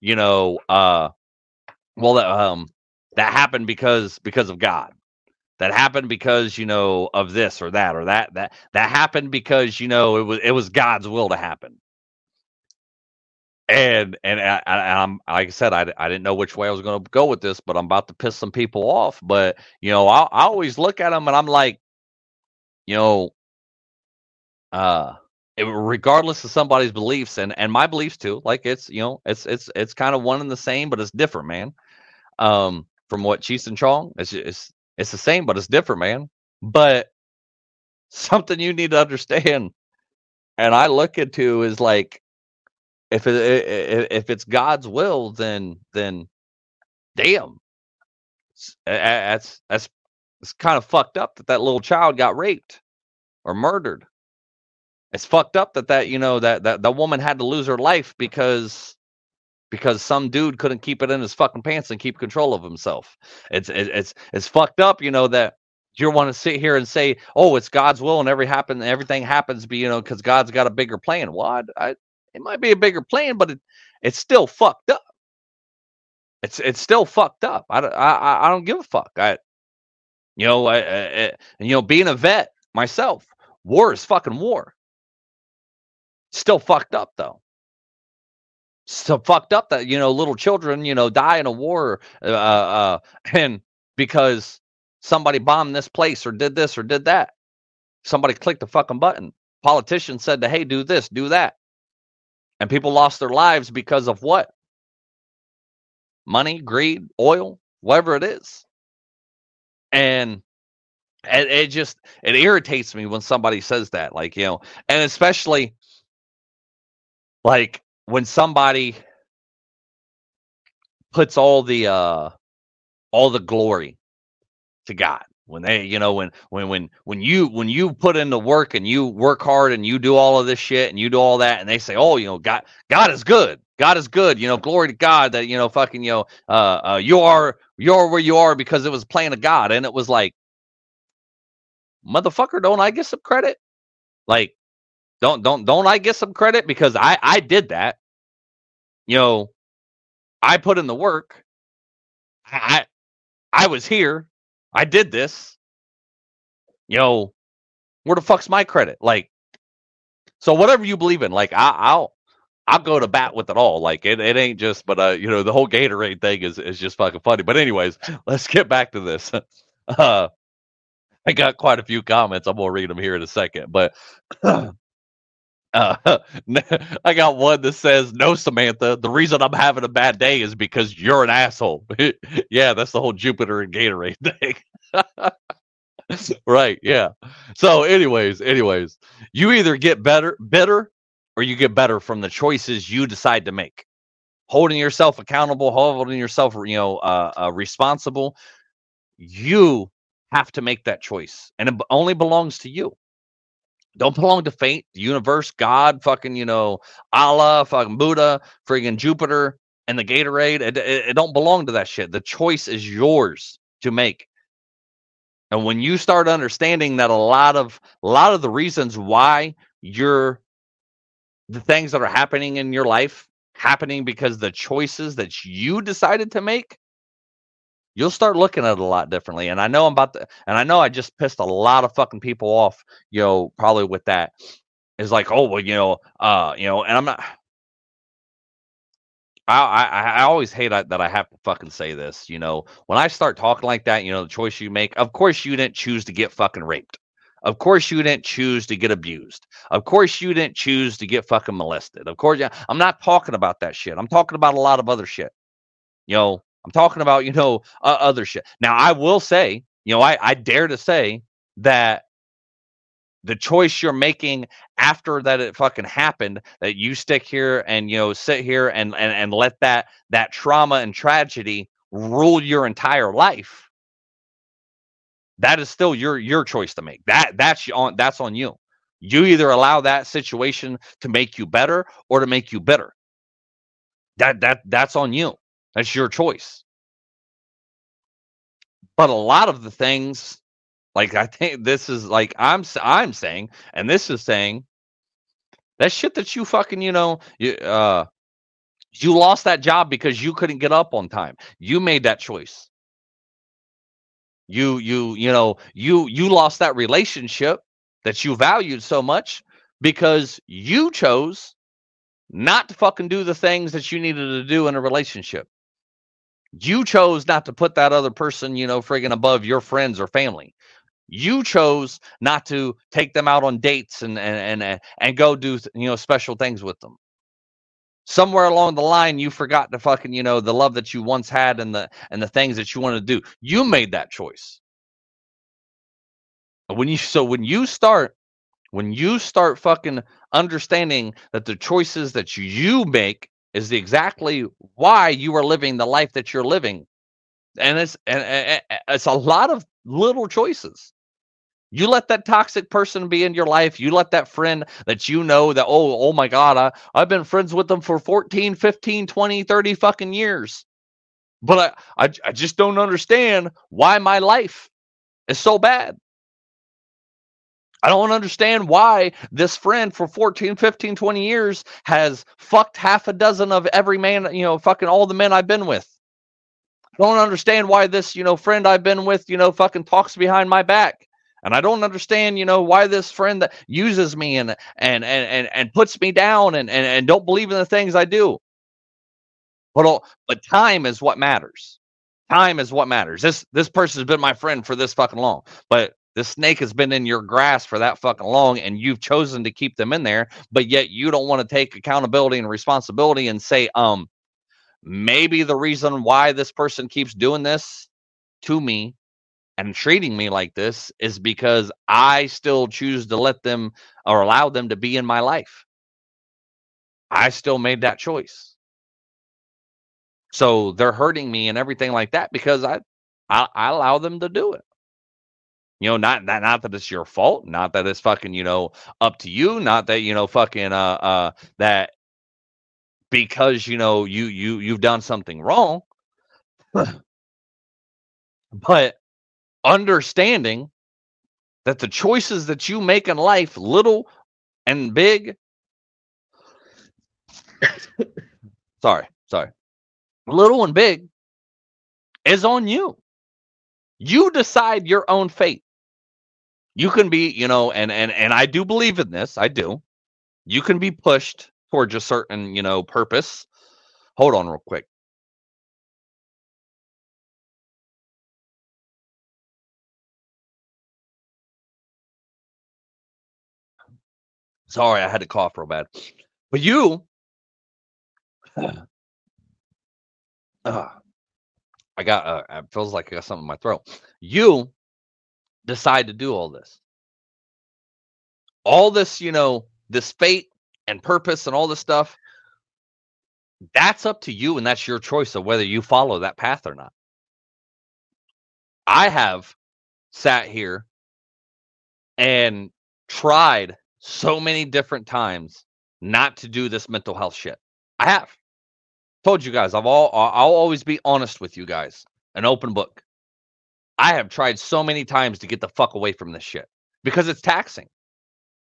[0.00, 1.10] you know, uh,
[1.96, 2.68] well, that, um,
[3.16, 4.92] that happened because because of God.
[5.58, 9.80] That happened because you know of this or that or that that that happened because
[9.80, 11.78] you know it was it was God's will to happen.
[13.68, 16.70] And and I, I, am like I said, I, I didn't know which way I
[16.70, 19.20] was going to go with this, but I'm about to piss some people off.
[19.22, 21.80] But you know, I, I always look at them and I'm like,
[22.86, 23.30] you know,
[24.72, 25.14] uh,
[25.66, 29.70] regardless of somebody's beliefs and and my beliefs too like it's you know it's it's
[29.76, 31.72] it's kind of one and the same but it's different man.
[32.38, 36.30] Um from what Cheech and Chong it's it's it's the same but it's different man.
[36.62, 37.08] But
[38.10, 39.72] something you need to understand
[40.58, 42.22] and I look into is like
[43.10, 46.28] if it if it's God's will then then
[47.16, 47.58] damn.
[48.86, 49.88] That's that's
[50.40, 52.80] it's kind of fucked up that that little child got raped
[53.44, 54.04] or murdered
[55.12, 57.78] it's fucked up that that you know that that the woman had to lose her
[57.78, 58.96] life because
[59.70, 63.16] because some dude couldn't keep it in his fucking pants and keep control of himself.
[63.50, 65.54] It's it's it's fucked up, you know that
[65.98, 69.22] you want to sit here and say, "Oh, it's God's will and every happen everything
[69.22, 71.32] happens," be you know because God's got a bigger plan.
[71.32, 71.90] Well, I, I,
[72.34, 73.60] it might be a bigger plan, but it
[74.02, 75.02] it's still fucked up.
[76.42, 77.66] It's it's still fucked up.
[77.70, 79.12] I, don't I, I don't give a fuck.
[79.16, 79.38] I
[80.36, 83.26] you know I, I, you know being a vet myself,
[83.64, 84.74] war is fucking war.
[86.32, 87.40] Still fucked up though.
[88.86, 92.26] So fucked up that you know little children you know die in a war, uh,
[92.26, 92.98] uh,
[93.32, 93.60] and
[93.96, 94.60] because
[95.00, 97.30] somebody bombed this place or did this or did that,
[98.04, 99.32] somebody clicked the fucking button.
[99.62, 101.56] Politicians said to hey do this do that,
[102.60, 104.52] and people lost their lives because of what?
[106.26, 108.64] Money, greed, oil, whatever it is,
[109.92, 110.42] and
[111.24, 115.74] it, it just it irritates me when somebody says that like you know and especially
[117.48, 118.94] like when somebody
[121.14, 122.28] puts all the uh
[123.10, 123.96] all the glory
[124.84, 128.28] to God when they you know when when when when you when you put in
[128.28, 131.08] the work and you work hard and you do all of this shit and you
[131.08, 133.58] do all that and they say oh you know God God is good.
[133.78, 134.38] God is good.
[134.38, 137.56] You know glory to God that you know fucking you know uh, uh you are
[137.78, 139.72] you are where you are because it was playing of God.
[139.72, 140.34] And it was like
[142.06, 143.56] motherfucker don't I get some credit?
[144.26, 144.54] Like
[145.20, 147.98] don't don't don't I get some credit because I I did that.
[149.06, 149.50] You know,
[150.42, 151.44] I put in the work.
[152.46, 152.86] I
[153.52, 154.28] I was here.
[154.72, 155.56] I did this.
[156.88, 157.34] You know,
[158.04, 158.98] where the fuck's my credit?
[159.00, 159.30] Like,
[160.40, 162.14] so whatever you believe in, like I, I'll
[162.66, 163.80] I'll go to bat with it all.
[163.80, 166.78] Like it, it ain't just, but uh, you know, the whole Gatorade thing is is
[166.78, 167.42] just fucking funny.
[167.42, 169.32] But anyways, let's get back to this.
[169.88, 170.28] Uh,
[171.26, 172.46] I got quite a few comments.
[172.46, 173.94] I'm gonna read them here in a second, but.
[177.04, 178.98] I got one that says, "No, Samantha.
[179.00, 181.86] The reason I'm having a bad day is because you're an asshole."
[182.50, 184.54] yeah, that's the whole Jupiter and Gatorade thing.
[186.46, 186.78] right?
[186.82, 187.10] Yeah.
[187.56, 188.98] So, anyways, anyways,
[189.32, 190.90] you either get better, better,
[191.36, 193.84] or you get better from the choices you decide to make.
[194.48, 198.36] Holding yourself accountable, holding yourself, you know, uh, uh, responsible.
[199.18, 199.90] You
[200.32, 202.96] have to make that choice, and it only belongs to you
[203.96, 206.78] don't belong to fate, the universe, God, fucking, you know,
[207.12, 210.60] Allah, fucking Buddha, friggin' Jupiter, and the Gatorade.
[210.60, 212.12] It, it, it, don't belong to that shit.
[212.12, 214.26] The choice is yours to make.
[215.50, 219.54] And when you start understanding that a lot of a lot of the reasons why
[219.80, 220.40] you're
[221.48, 226.30] the things that are happening in your life happening because the choices that you decided
[226.32, 226.76] to make
[227.98, 229.48] you'll start looking at it a lot differently.
[229.48, 231.94] And I know I'm about to, and I know I just pissed a lot of
[231.96, 234.32] fucking people off, you know, probably with that.
[234.98, 237.22] Is like, oh well, you know, uh, you know, and I'm not.
[239.48, 242.28] I, I, I always hate that I have to fucking say this.
[242.28, 244.96] You know, when I start talking like that, you know, the choice you make.
[244.96, 246.98] Of course, you didn't choose to get fucking raped.
[247.42, 249.46] Of course, you didn't choose to get abused.
[249.70, 252.06] Of course, you didn't choose to get fucking molested.
[252.08, 253.96] Of course, I'm not talking about that shit.
[253.96, 255.32] I'm talking about a lot of other shit.
[256.06, 258.46] You know, I'm talking about, you know, uh, other shit.
[258.60, 261.22] Now, I will say, you know, I, I dare to say
[261.58, 262.04] that
[263.24, 264.46] the choice you're making
[264.78, 268.94] after that it fucking happened that you stick here and you know sit here and
[268.94, 273.68] and, and let that that trauma and tragedy rule your entire life
[275.38, 277.02] that is still your your choice to make.
[277.06, 278.56] That that's on that's on you.
[279.00, 282.94] You either allow that situation to make you better or to make you bitter.
[284.18, 285.37] That that that's on you
[285.74, 286.64] that's your choice.
[288.96, 290.38] But a lot of the things,
[290.94, 294.64] like I think this is like I'm I'm saying, and this is saying
[295.78, 298.06] that shit that you fucking you know you uh
[298.92, 301.36] you lost that job because you couldn't get up on time.
[301.58, 302.68] You made that choice.
[304.48, 307.60] You you you know you you lost that relationship
[308.04, 309.44] that you valued so much
[309.80, 311.54] because you chose
[312.30, 315.48] not to fucking do the things that you needed to do in a relationship.
[316.60, 320.06] You chose not to put that other person, you know, friggin' above your friends or
[320.08, 320.54] family.
[321.08, 325.58] You chose not to take them out on dates and and and and go do
[325.74, 326.96] you know special things with them.
[328.06, 331.28] Somewhere along the line, you forgot to fucking you know the love that you once
[331.28, 333.26] had and the and the things that you want to do.
[333.40, 334.60] You made that choice.
[336.68, 338.14] When you so when you start
[338.70, 340.02] when you start fucking
[340.32, 344.44] understanding that the choices that you make is exactly
[344.74, 346.86] why you are living the life that you're living.
[347.58, 350.92] And it's and, it's a lot of little choices.
[351.70, 355.22] You let that toxic person be in your life you let that friend that you
[355.24, 359.06] know that oh oh my god I, i've been friends with them for 14 15
[359.06, 360.64] 20 30 fucking years.
[361.42, 364.70] But I, I i just don't understand why my life
[365.28, 365.96] is so bad
[367.82, 373.12] I don't don't why this friend for 14, 15, 20 years has fucked half a
[373.12, 375.88] dozen of every man, you know, fucking all the men I've been with.
[376.98, 380.16] I don't understand why this, you know, friend I've been with, you know, fucking talks
[380.16, 381.06] behind my back.
[381.44, 385.04] And I don't understand, you know, why this friend that uses me and and and
[385.04, 388.38] and, and puts me down and, and and don't believe in the things I do.
[389.74, 391.78] But but time is what matters.
[392.28, 393.22] Time is what matters.
[393.22, 395.42] This this person's been my friend for this fucking long.
[395.70, 399.44] But the snake has been in your grass for that fucking long and you've chosen
[399.44, 403.28] to keep them in there, but yet you don't want to take accountability and responsibility
[403.28, 404.08] and say, um,
[404.82, 407.88] maybe the reason why this person keeps doing this
[408.42, 408.96] to me
[409.58, 413.72] and treating me like this is because I still choose to let them
[414.04, 415.66] or allow them to be in my life.
[417.10, 418.56] I still made that choice.
[420.32, 422.80] So they're hurting me and everything like that because I
[423.30, 424.62] I, I allow them to do it.
[425.80, 428.72] You know, not not not that it's your fault, not that it's fucking, you know,
[429.00, 431.90] up to you, not that, you know, fucking uh uh that
[433.10, 435.82] because you know you you you've done something wrong.
[438.52, 438.96] but
[439.64, 440.70] understanding
[441.64, 444.08] that the choices that you make in life, little
[444.66, 445.36] and big,
[448.82, 449.50] sorry, sorry,
[450.26, 451.08] little and big,
[452.24, 452.96] is on you.
[453.98, 455.62] You decide your own fate
[456.78, 459.36] you can be, you know, and and and I do believe in this.
[459.36, 459.82] I do.
[460.46, 463.46] You can be pushed towards a certain, you know, purpose.
[464.16, 464.86] Hold on real quick.
[474.68, 475.86] Sorry, I had to cough real bad.
[476.52, 477.04] But you,
[478.56, 478.76] uh,
[480.64, 483.82] I got, uh, it feels like I got something in my throat.
[484.20, 484.72] You
[485.68, 486.80] decide to do all this.
[488.64, 490.48] All this, you know, this fate
[490.88, 492.16] and purpose and all this stuff,
[493.74, 496.74] that's up to you and that's your choice of whether you follow that path or
[496.74, 496.92] not.
[498.86, 499.54] I have
[500.12, 500.86] sat here
[502.16, 502.70] and
[503.08, 505.64] tried so many different times
[506.00, 507.58] not to do this mental health shit.
[507.98, 508.30] I have
[509.24, 513.02] told you guys I've all I'll always be honest with you guys, an open book.
[513.98, 516.68] I have tried so many times to get the fuck away from this shit
[517.04, 517.88] because it's taxing.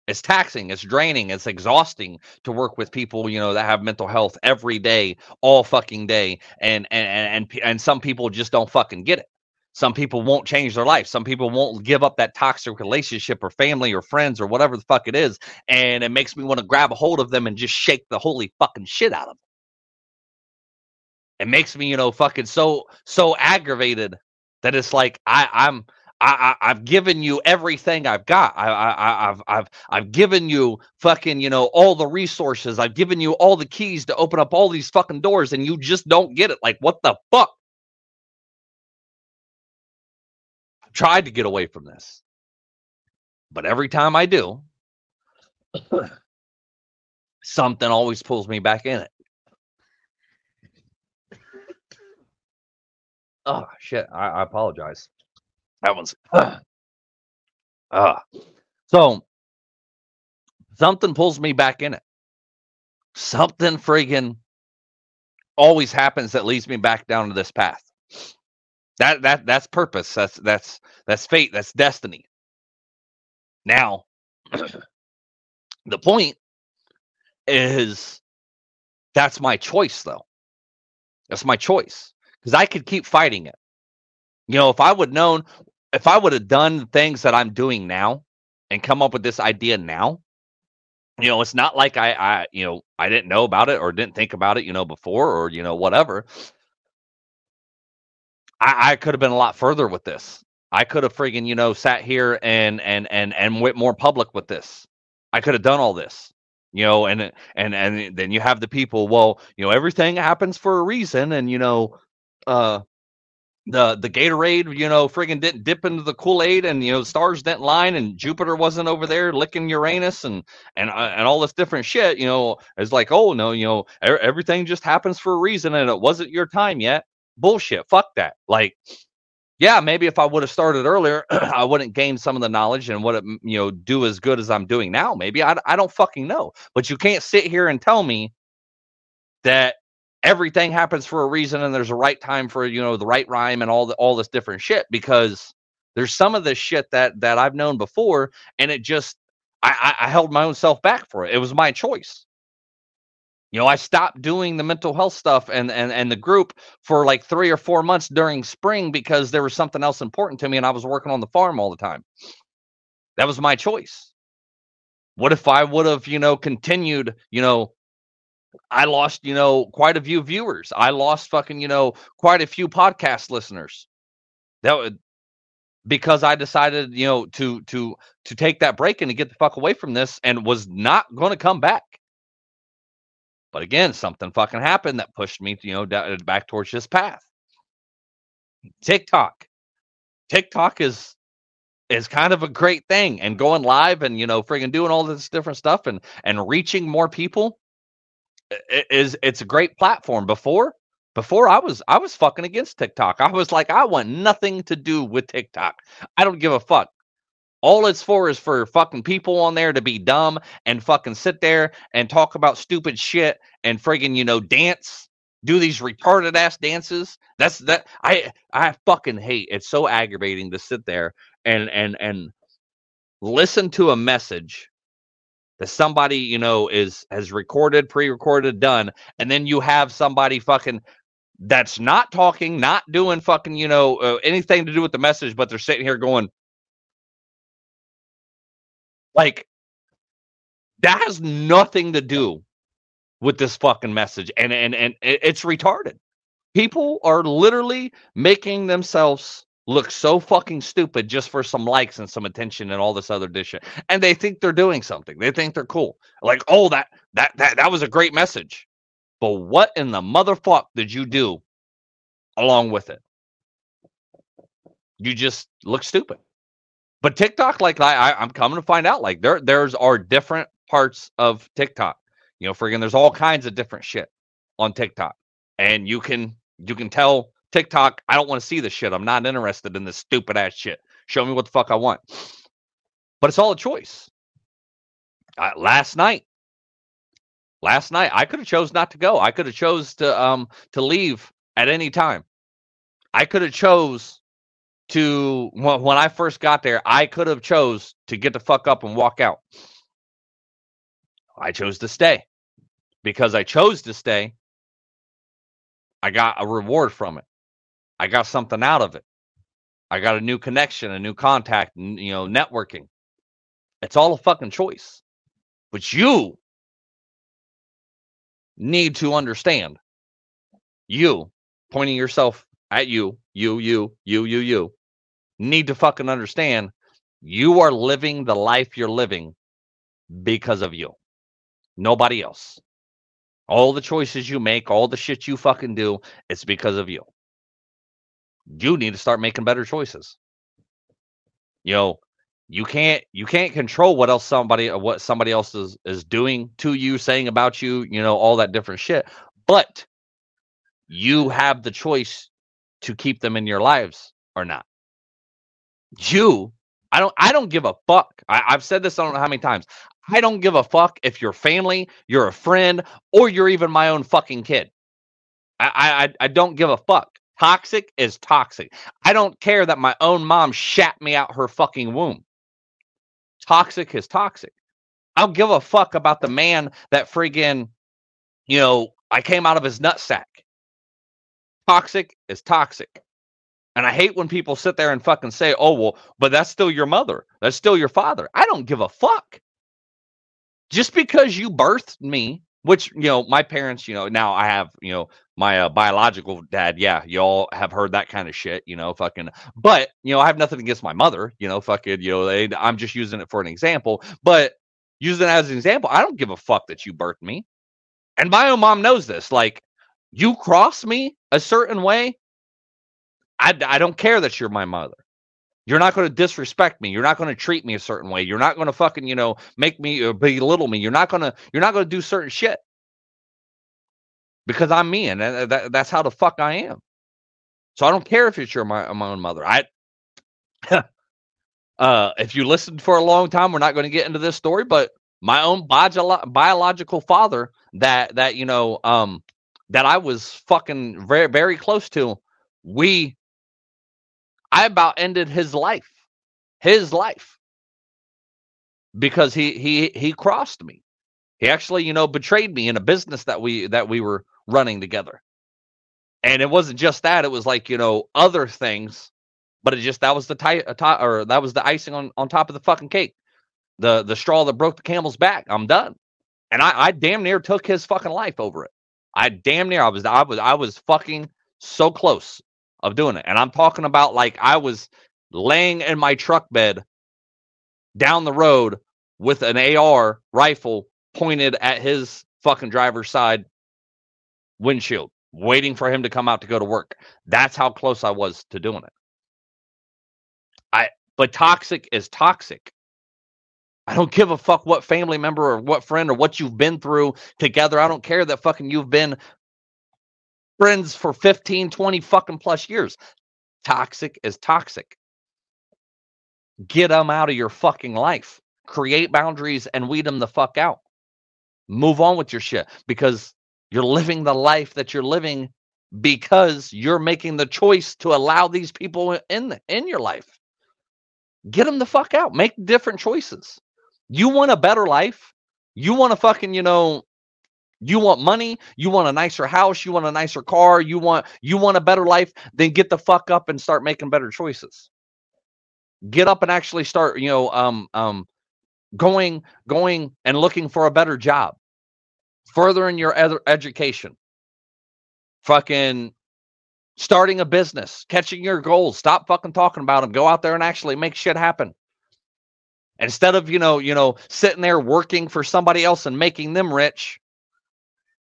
[0.07, 4.07] It's taxing, it's draining, it's exhausting to work with people, you know, that have mental
[4.07, 6.41] health every day, all fucking day.
[6.61, 7.09] And and
[7.51, 9.27] and and some people just don't fucking get it.
[9.73, 11.07] Some people won't change their life.
[11.07, 14.85] Some people won't give up that toxic relationship or family or friends or whatever the
[14.85, 15.39] fuck it is.
[15.69, 18.19] And it makes me want to grab a hold of them and just shake the
[18.19, 19.39] holy fucking shit out of them.
[21.41, 24.15] It makes me, you know, fucking so so aggravated
[24.65, 25.85] that it's like I, I'm
[26.21, 28.55] I, I, have given you everything I've got.
[28.57, 32.79] I, I, I've, I've, I've given you fucking, you know, all the resources.
[32.79, 35.77] I've given you all the keys to open up all these fucking doors, and you
[35.77, 36.59] just don't get it.
[36.63, 37.55] Like, what the fuck?
[40.83, 42.23] i tried to get away from this.
[43.53, 44.63] But every time I do,
[47.43, 49.11] something always pulls me back in it.
[53.47, 54.07] Oh shit!
[54.13, 55.09] I, I apologize.
[55.83, 56.61] That one's ah.
[57.91, 58.21] uh.
[58.89, 59.25] so
[60.79, 62.03] something pulls me back in it.
[63.15, 64.37] Something friggin'
[65.57, 67.83] always happens that leads me back down to this path.
[68.99, 70.15] That that that's purpose.
[70.15, 71.53] That's that's that's fate.
[71.53, 72.27] That's destiny.
[73.67, 74.05] Now,
[74.53, 76.37] the point
[77.49, 78.21] is
[79.15, 80.27] that's my choice though.
[81.31, 82.14] That's my choice
[82.45, 83.57] because I could keep fighting it.
[84.49, 85.45] You know, if I would known,
[85.93, 88.25] if I would have done things that I'm doing now
[88.71, 90.21] and come up with this idea now,
[91.21, 93.93] you know, it's not like I, I, you know, I didn't know about it or
[93.93, 96.27] didn't think about it, you know, before or you know whatever.
[98.61, 100.45] I, I could have been a lot further with this.
[100.73, 104.35] I could have friggin', you know, sat here and and and and went more public
[104.35, 104.87] with this.
[105.33, 106.33] I could have done all this,
[106.73, 109.09] you know, and and and then you have the people.
[109.09, 111.99] Well, you know, everything happens for a reason, and you know,
[112.47, 112.81] uh,
[113.67, 117.03] the the Gatorade, you know, friggin' didn't dip into the Kool Aid, and you know,
[117.03, 120.45] stars didn't line, and Jupiter wasn't over there licking Uranus, and
[120.77, 122.19] and uh, and all this different shit.
[122.19, 125.89] You know, it's like, oh no, you know, everything just happens for a reason, and
[125.91, 127.05] it wasn't your time yet
[127.37, 127.89] bullshit.
[127.89, 128.35] Fuck that.
[128.49, 128.77] Like,
[129.59, 132.89] yeah, maybe if I would have started earlier, I wouldn't gain some of the knowledge
[132.91, 135.15] and would you know do as good as I'm doing now.
[135.15, 136.53] Maybe I I don't fucking know.
[136.75, 138.33] But you can't sit here and tell me
[139.45, 139.77] that
[140.25, 143.29] everything happens for a reason and there's a right time for you know the right
[143.29, 145.55] rhyme and all the all this different shit because
[145.95, 149.17] there's some of this shit that that I've known before and it just
[149.63, 151.35] I, I held my own self back for it.
[151.35, 152.27] It was my choice.
[153.53, 157.05] You know, I stopped doing the mental health stuff and and and the group for
[157.05, 160.57] like 3 or 4 months during spring because there was something else important to me
[160.57, 162.05] and I was working on the farm all the time.
[163.17, 164.13] That was my choice.
[165.17, 167.73] What if I would have, you know, continued, you know,
[168.71, 170.73] I lost, you know, quite a few viewers.
[170.77, 173.87] I lost fucking, you know, quite a few podcast listeners.
[174.63, 174.99] That would
[175.87, 179.35] because I decided, you know, to to to take that break and to get the
[179.37, 181.83] fuck away from this and was not going to come back.
[183.53, 187.23] But again, something fucking happened that pushed me, you know, uh, back towards this path.
[188.83, 189.47] TikTok.
[190.29, 191.15] TikTok is
[191.91, 195.05] is kind of a great thing and going live and you know friggin' doing all
[195.05, 197.59] this different stuff and and reaching more people
[198.91, 200.75] is it's a great platform before
[201.15, 204.77] before i was i was fucking against tiktok i was like i want nothing to
[204.77, 205.77] do with tiktok
[206.17, 206.89] i don't give a fuck
[207.65, 211.41] all it's for is for fucking people on there to be dumb and fucking sit
[211.41, 215.09] there and talk about stupid shit and friggin', you know, dance,
[215.47, 217.17] do these retarded ass dances.
[217.39, 219.49] That's that I I fucking hate.
[219.51, 221.15] It's so aggravating to sit there
[221.47, 222.33] and and and
[223.23, 224.69] listen to a message
[225.61, 230.83] that somebody, you know, is has recorded, pre-recorded, done, and then you have somebody fucking
[231.41, 235.37] that's not talking, not doing fucking, you know, uh, anything to do with the message,
[235.37, 236.29] but they're sitting here going,
[239.15, 239.47] Like
[240.83, 242.43] that has nothing to do
[243.21, 245.97] with this fucking message and and and it's retarded.
[246.55, 252.25] People are literally making themselves look so fucking stupid just for some likes and some
[252.25, 253.65] attention and all this other dish shit.
[253.89, 255.19] and they think they're doing something.
[255.19, 255.99] They think they're cool.
[256.23, 258.67] Like oh that that that, that was a great message.
[259.21, 261.43] But what in the motherfuck did you do
[262.37, 263.01] along with it?
[264.99, 266.19] You just look stupid.
[267.01, 270.49] But tiktok like i, I i'm coming to find out like there there's are different
[270.69, 271.99] parts of tiktok.
[272.39, 274.11] You know friggin there's all kinds of different shit
[274.59, 275.17] on tiktok.
[275.59, 276.35] And you can
[276.67, 278.93] you can tell tiktok i don't want to see this shit.
[278.93, 280.81] I'm not interested in this stupid ass shit.
[281.07, 282.01] Show me what the fuck i want.
[283.21, 284.11] But it's all a choice.
[285.39, 286.25] Uh, last night
[287.63, 289.21] last night i could have chose not to go.
[289.21, 292.25] I could have chose to um to leave at any time.
[293.13, 294.21] I could have chose
[294.89, 298.67] to when, when i first got there i could have chose to get the fuck
[298.67, 299.39] up and walk out.
[301.39, 302.25] I chose to stay.
[303.05, 304.35] Because i chose to stay
[306.03, 307.25] i got a reward from it
[307.99, 309.05] i got something out of it
[309.91, 312.89] i got a new connection a new contact you know networking
[313.83, 315.03] it's all a fucking choice
[315.73, 316.39] but you
[318.57, 319.79] need to understand
[320.89, 321.31] you
[321.71, 324.73] pointing yourself at you, you, you, you, you, you,
[325.39, 326.71] need to fucking understand
[327.21, 329.35] you are living the life you're living
[330.23, 330.93] because of you.
[331.77, 332.61] Nobody else.
[333.49, 335.99] All the choices you make, all the shit you fucking do,
[336.29, 337.03] it's because of you.
[338.47, 340.17] You need to start making better choices.
[341.63, 341.99] You know,
[342.49, 346.51] you can't you can't control what else somebody uh, what somebody else is is doing
[346.59, 349.07] to you saying about you you know all that different shit
[349.47, 349.87] but
[350.89, 352.29] you have the choice
[352.83, 354.67] to keep them in your lives or not.
[355.99, 356.53] You
[356.93, 359.29] i don't i don't give a fuck I, i've said this i don't know how
[359.29, 359.67] many times
[360.09, 363.89] i don't give a fuck if you're family you're a friend or you're even my
[363.89, 364.71] own fucking kid.
[365.59, 368.73] I i I don't give a fuck toxic is toxic
[369.05, 372.25] i don't care that my own mom shat me out her fucking womb
[373.47, 374.53] toxic is toxic.
[375.17, 377.69] I don't give a fuck about the man that friggin',
[378.47, 380.25] you know, I came out of his nutsack.
[381.69, 383.03] Toxic is toxic.
[383.77, 386.71] And I hate when people sit there and fucking say, oh, well, but that's still
[386.71, 387.27] your mother.
[387.41, 388.29] That's still your father.
[388.35, 389.41] I don't give a fuck.
[390.71, 394.71] Just because you birthed me, which, you know, my parents, you know, now I have,
[394.81, 398.77] you know, my uh, biological dad, yeah, y'all have heard that kind of shit, you
[398.77, 399.29] know, fucking.
[399.57, 402.49] But you know, I have nothing against my mother, you know, fucking, you know, they,
[402.57, 404.03] I'm just using it for an example.
[404.23, 404.55] But
[405.01, 407.45] using it as an example, I don't give a fuck that you birthed me,
[408.17, 409.33] and my own mom knows this.
[409.33, 409.61] Like,
[410.13, 412.17] you cross me a certain way,
[413.41, 414.95] I I don't care that you're my mother.
[415.67, 416.91] You're not going to disrespect me.
[416.91, 418.23] You're not going to treat me a certain way.
[418.23, 420.79] You're not going to fucking, you know, make me uh, belittle me.
[420.79, 422.59] You're not going to you're not going to do certain shit
[424.47, 426.81] because I'm me and that, that, that's how the fuck I am.
[427.77, 429.47] So I don't care if it's your my, my own mother.
[429.47, 429.65] I
[431.79, 434.37] uh if you listened for a long time, we're not going to get into this
[434.37, 434.91] story, but
[435.21, 439.23] my own biolo- biological father that that you know um
[439.71, 442.19] that I was fucking very very close to,
[442.65, 443.17] we
[444.53, 445.91] I about ended his life.
[446.61, 447.39] His life.
[448.99, 450.83] Because he he he crossed me.
[451.39, 454.81] He actually, you know, betrayed me in a business that we that we were running
[454.81, 455.23] together.
[456.23, 459.11] And it wasn't just that; it was like you know other things.
[459.63, 462.29] But it just that was the tie, uh, or that was the icing on on
[462.29, 463.15] top of the fucking cake.
[463.79, 465.47] The the straw that broke the camel's back.
[465.49, 465.97] I'm done.
[466.51, 468.71] And I I damn near took his fucking life over it.
[469.15, 472.41] I damn near I was I was I was fucking so close
[472.83, 473.25] of doing it.
[473.27, 474.89] And I'm talking about like I was
[475.33, 476.85] laying in my truck bed
[477.97, 478.79] down the road
[479.19, 483.45] with an AR rifle pointed at his fucking driver's side
[484.59, 486.97] windshield, waiting for him to come out to go to work.
[487.27, 488.93] That's how close I was to doing it.
[490.73, 492.73] I but toxic is toxic.
[493.87, 496.81] I don't give a fuck what family member or what friend or what you've been
[496.81, 497.79] through together.
[497.79, 499.17] I don't care that fucking you've been
[500.59, 502.97] friends for 15, 20 fucking plus years.
[503.65, 504.97] Toxic is toxic.
[506.67, 508.41] Get them out of your fucking life.
[508.67, 510.81] Create boundaries and weed them the fuck out.
[511.69, 513.35] Move on with your shit because
[513.75, 515.51] you're living the life that you're living
[516.01, 520.39] because you're making the choice to allow these people in in your life.
[521.51, 522.35] Get them the fuck out.
[522.35, 523.61] Make different choices.
[524.09, 525.35] You want a better life?
[525.75, 527.03] You want to fucking, you know,
[527.81, 531.27] you want money, you want a nicer house, you want a nicer car, you want
[531.43, 534.91] you want a better life, then get the fuck up and start making better choices.
[536.11, 538.27] Get up and actually start, you know, um um
[538.97, 541.57] going going and looking for a better job.
[542.47, 544.17] Furthering your ed- education,
[545.43, 546.15] fucking
[546.97, 548.99] starting a business, catching your goals.
[548.99, 550.13] Stop fucking talking about them.
[550.13, 551.75] Go out there and actually make shit happen.
[552.99, 556.73] Instead of, you know, you know, sitting there working for somebody else and making them
[556.73, 557.21] rich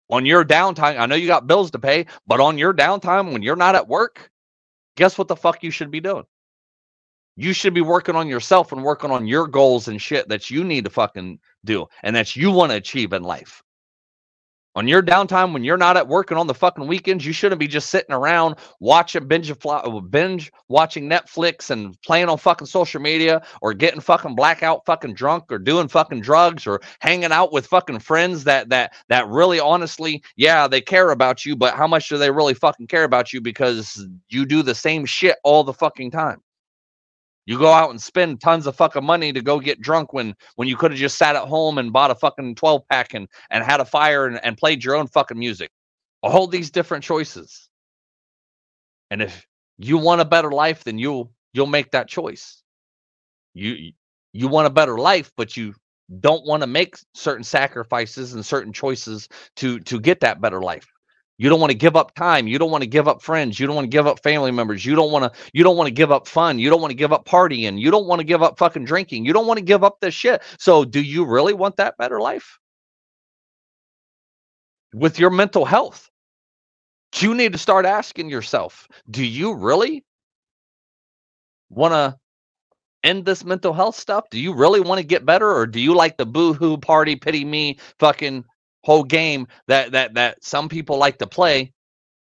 [0.10, 1.00] on your downtime.
[1.00, 3.88] I know you got bills to pay, but on your downtime when you're not at
[3.88, 4.30] work,
[4.96, 6.26] guess what the fuck you should be doing?
[7.38, 10.64] You should be working on yourself and working on your goals and shit that you
[10.64, 13.64] need to fucking do and that you want to achieve in life
[14.78, 17.58] on your downtime when you're not at work and on the fucking weekends, you shouldn't
[17.58, 23.02] be just sitting around watching binge uh, binge watching Netflix and playing on fucking social
[23.02, 27.66] media or getting fucking blackout fucking drunk or doing fucking drugs or hanging out with
[27.66, 32.08] fucking friends that that that really honestly, yeah, they care about you, but how much
[32.08, 35.74] do they really fucking care about you because you do the same shit all the
[35.74, 36.40] fucking time?
[37.48, 40.68] You go out and spend tons of fucking money to go get drunk when when
[40.68, 43.64] you could have just sat at home and bought a fucking 12 pack and, and
[43.64, 45.72] had a fire and, and played your own fucking music.
[46.22, 47.70] All these different choices.
[49.10, 49.48] And if
[49.78, 52.62] you want a better life, then you'll you'll make that choice.
[53.54, 53.94] You
[54.34, 55.74] you want a better life, but you
[56.20, 60.88] don't want to make certain sacrifices and certain choices to to get that better life.
[61.38, 62.48] You don't want to give up time.
[62.48, 63.60] You don't want to give up friends.
[63.60, 64.86] You don't want to give up family members.
[64.86, 66.58] You don't want to you don't want to give up fun.
[66.58, 67.80] You don't want to give up partying.
[67.80, 69.26] You don't want to give up fucking drinking.
[69.26, 70.42] You don't want to give up this shit.
[70.58, 72.58] So do you really want that better life?
[74.94, 76.10] With your mental health.
[77.20, 80.04] You need to start asking yourself, do you really
[81.70, 82.18] want to
[83.04, 84.26] end this mental health stuff?
[84.30, 87.46] Do you really want to get better or do you like the boo-hoo party pity
[87.46, 88.44] me fucking
[88.88, 91.74] whole game that that that some people like to play.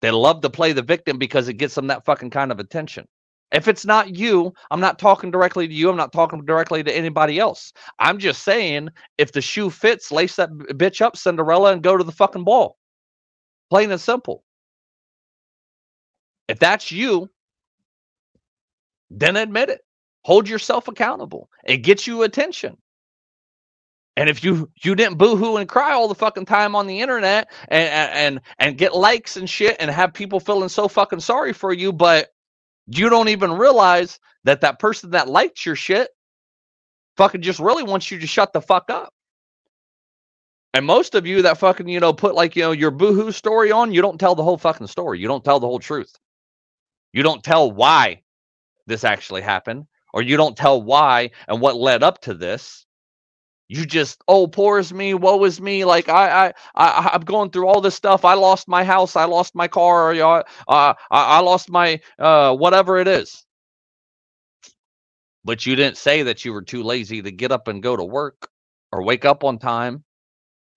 [0.03, 3.07] They love to play the victim because it gets them that fucking kind of attention.
[3.53, 5.89] If it's not you, I'm not talking directly to you.
[5.89, 7.73] I'm not talking directly to anybody else.
[7.99, 8.89] I'm just saying,
[9.19, 12.77] if the shoe fits, lace that bitch up, Cinderella, and go to the fucking ball.
[13.71, 14.43] Plain and simple.
[16.49, 17.29] If that's you,
[19.11, 19.81] then admit it.
[20.25, 21.49] Hold yourself accountable.
[21.65, 22.77] It gets you attention.
[24.17, 27.51] And if you you didn't boohoo and cry all the fucking time on the internet
[27.67, 31.71] and and and get likes and shit and have people feeling so fucking sorry for
[31.71, 32.29] you, but
[32.87, 36.09] you don't even realize that that person that liked your shit
[37.15, 39.13] fucking just really wants you to shut the fuck up.
[40.73, 43.71] And most of you that fucking you know put like you know your boohoo story
[43.71, 45.19] on, you don't tell the whole fucking story.
[45.19, 46.15] You don't tell the whole truth.
[47.13, 48.23] You don't tell why
[48.87, 52.86] this actually happened, or you don't tell why and what led up to this
[53.69, 57.49] you just oh poor is me woe is me like I, I i i'm going
[57.51, 60.13] through all this stuff i lost my house i lost my car
[60.67, 63.45] uh, I, I lost my uh whatever it is.
[65.43, 68.03] But you didn't say that you were too lazy to get up and go to
[68.03, 68.49] work
[68.91, 70.03] or wake up on time.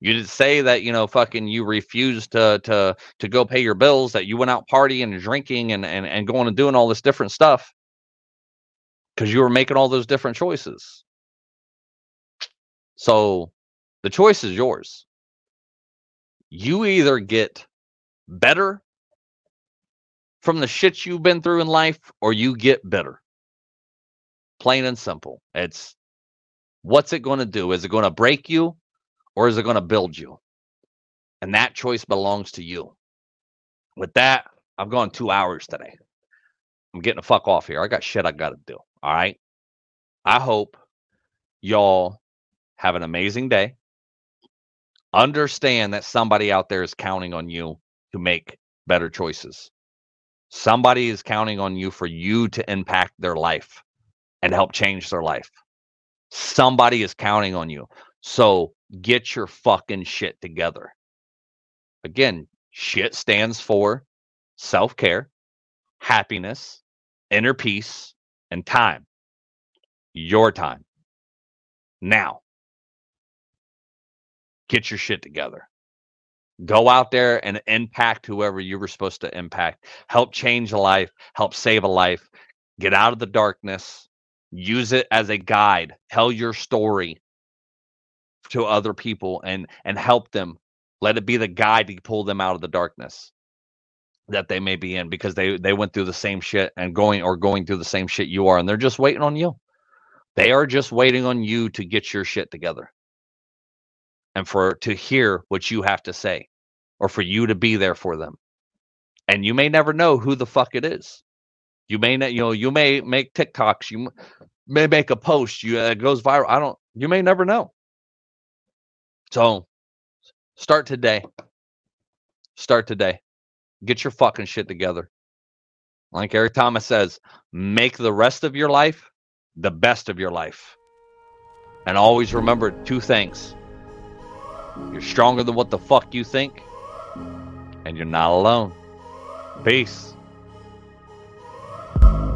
[0.00, 3.74] You didn't say that you know fucking you refused to to to go pay your
[3.74, 6.88] bills that you went out partying and drinking and and, and going and doing all
[6.88, 7.72] this different stuff
[9.16, 11.04] because you were making all those different choices
[13.00, 13.50] so
[14.02, 15.06] the choice is yours.
[16.50, 17.66] You either get
[18.28, 18.82] better
[20.42, 23.22] from the shit you've been through in life or you get better.
[24.60, 25.40] Plain and simple.
[25.54, 25.96] It's
[26.82, 27.72] what's it going to do?
[27.72, 28.76] Is it going to break you
[29.34, 30.38] or is it going to build you?
[31.40, 32.94] And that choice belongs to you.
[33.96, 34.44] With that,
[34.76, 35.96] I've gone two hours today.
[36.92, 37.82] I'm getting the fuck off here.
[37.82, 38.76] I got shit I got to do.
[39.02, 39.40] All right.
[40.22, 40.76] I hope
[41.62, 42.20] y'all
[42.80, 43.74] have an amazing day.
[45.12, 47.78] Understand that somebody out there is counting on you
[48.12, 49.70] to make better choices.
[50.48, 53.82] Somebody is counting on you for you to impact their life
[54.40, 55.50] and help change their life.
[56.30, 57.86] Somebody is counting on you.
[58.22, 60.94] So get your fucking shit together.
[62.02, 64.04] Again, shit stands for
[64.56, 65.28] self care,
[65.98, 66.80] happiness,
[67.30, 68.14] inner peace,
[68.50, 69.04] and time.
[70.14, 70.82] Your time.
[72.00, 72.40] Now,
[74.70, 75.68] get your shit together.
[76.64, 79.84] Go out there and impact whoever you were supposed to impact.
[80.08, 82.28] Help change a life, help save a life.
[82.78, 84.08] Get out of the darkness.
[84.52, 85.94] Use it as a guide.
[86.10, 87.20] Tell your story
[88.50, 90.58] to other people and and help them.
[91.00, 93.32] Let it be the guide to pull them out of the darkness
[94.28, 97.22] that they may be in because they they went through the same shit and going
[97.22, 99.56] or going through the same shit you are and they're just waiting on you.
[100.36, 102.92] They are just waiting on you to get your shit together
[104.34, 106.48] and for to hear what you have to say
[106.98, 108.36] or for you to be there for them.
[109.28, 111.22] And you may never know who the fuck it is.
[111.88, 114.10] You may not, you know, you may make TikToks, you
[114.66, 116.48] may make a post, you uh, goes viral.
[116.48, 117.72] I don't, you may never know.
[119.32, 119.66] So
[120.60, 121.24] Start today.
[122.54, 123.20] Start today.
[123.82, 125.10] Get your fucking shit together.
[126.12, 127.18] Like Eric Thomas says,
[127.50, 129.10] make the rest of your life
[129.56, 130.76] the best of your life.
[131.86, 133.54] And always remember two things
[134.92, 136.62] you're stronger than what the fuck you think,
[137.84, 138.72] and you're not alone.
[139.64, 140.14] Peace.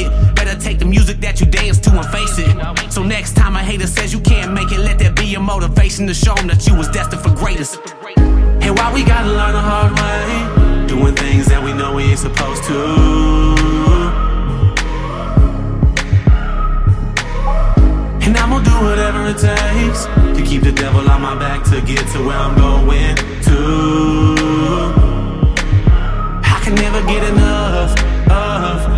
[0.00, 0.34] it.
[0.34, 2.92] Better take the music that you dance to and face it.
[2.92, 6.06] So next time a hater says you can't make it, let that be your motivation
[6.06, 7.76] to show them that you was destined for greatness.
[8.16, 12.18] And why we gotta learn the hard way, doing things that we know we ain't
[12.18, 13.78] supposed to.
[18.28, 20.04] And I'm gonna do whatever it takes
[20.36, 23.58] to keep the devil on my back to get to where I'm going to.
[26.44, 27.92] I can never get enough
[28.30, 28.97] of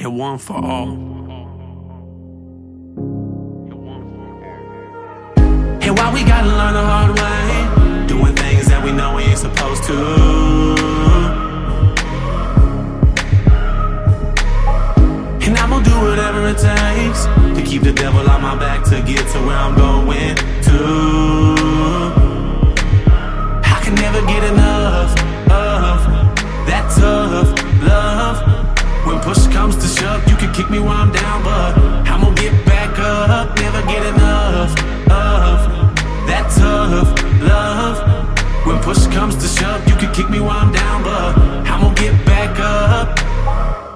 [0.00, 0.88] and one for all.
[5.82, 9.38] And why we gotta learn the hard way, doing things that we know we ain't
[9.38, 9.94] supposed to.
[15.46, 17.24] And I'm gonna do whatever it takes
[17.56, 20.78] to keep the devil on my back to get to where I'm going to.
[23.64, 25.10] I can never get enough
[25.50, 26.06] of
[26.66, 28.67] that tough love.
[29.08, 32.52] When push comes to shove, you can kick me while I'm down, but I'ma get
[32.66, 33.58] back up.
[33.58, 34.70] Never get enough
[35.08, 35.58] of
[36.28, 37.08] that tough
[37.40, 38.66] love.
[38.66, 42.22] When push comes to shove, you can kick me while I'm down, but I'ma get
[42.26, 43.87] back up.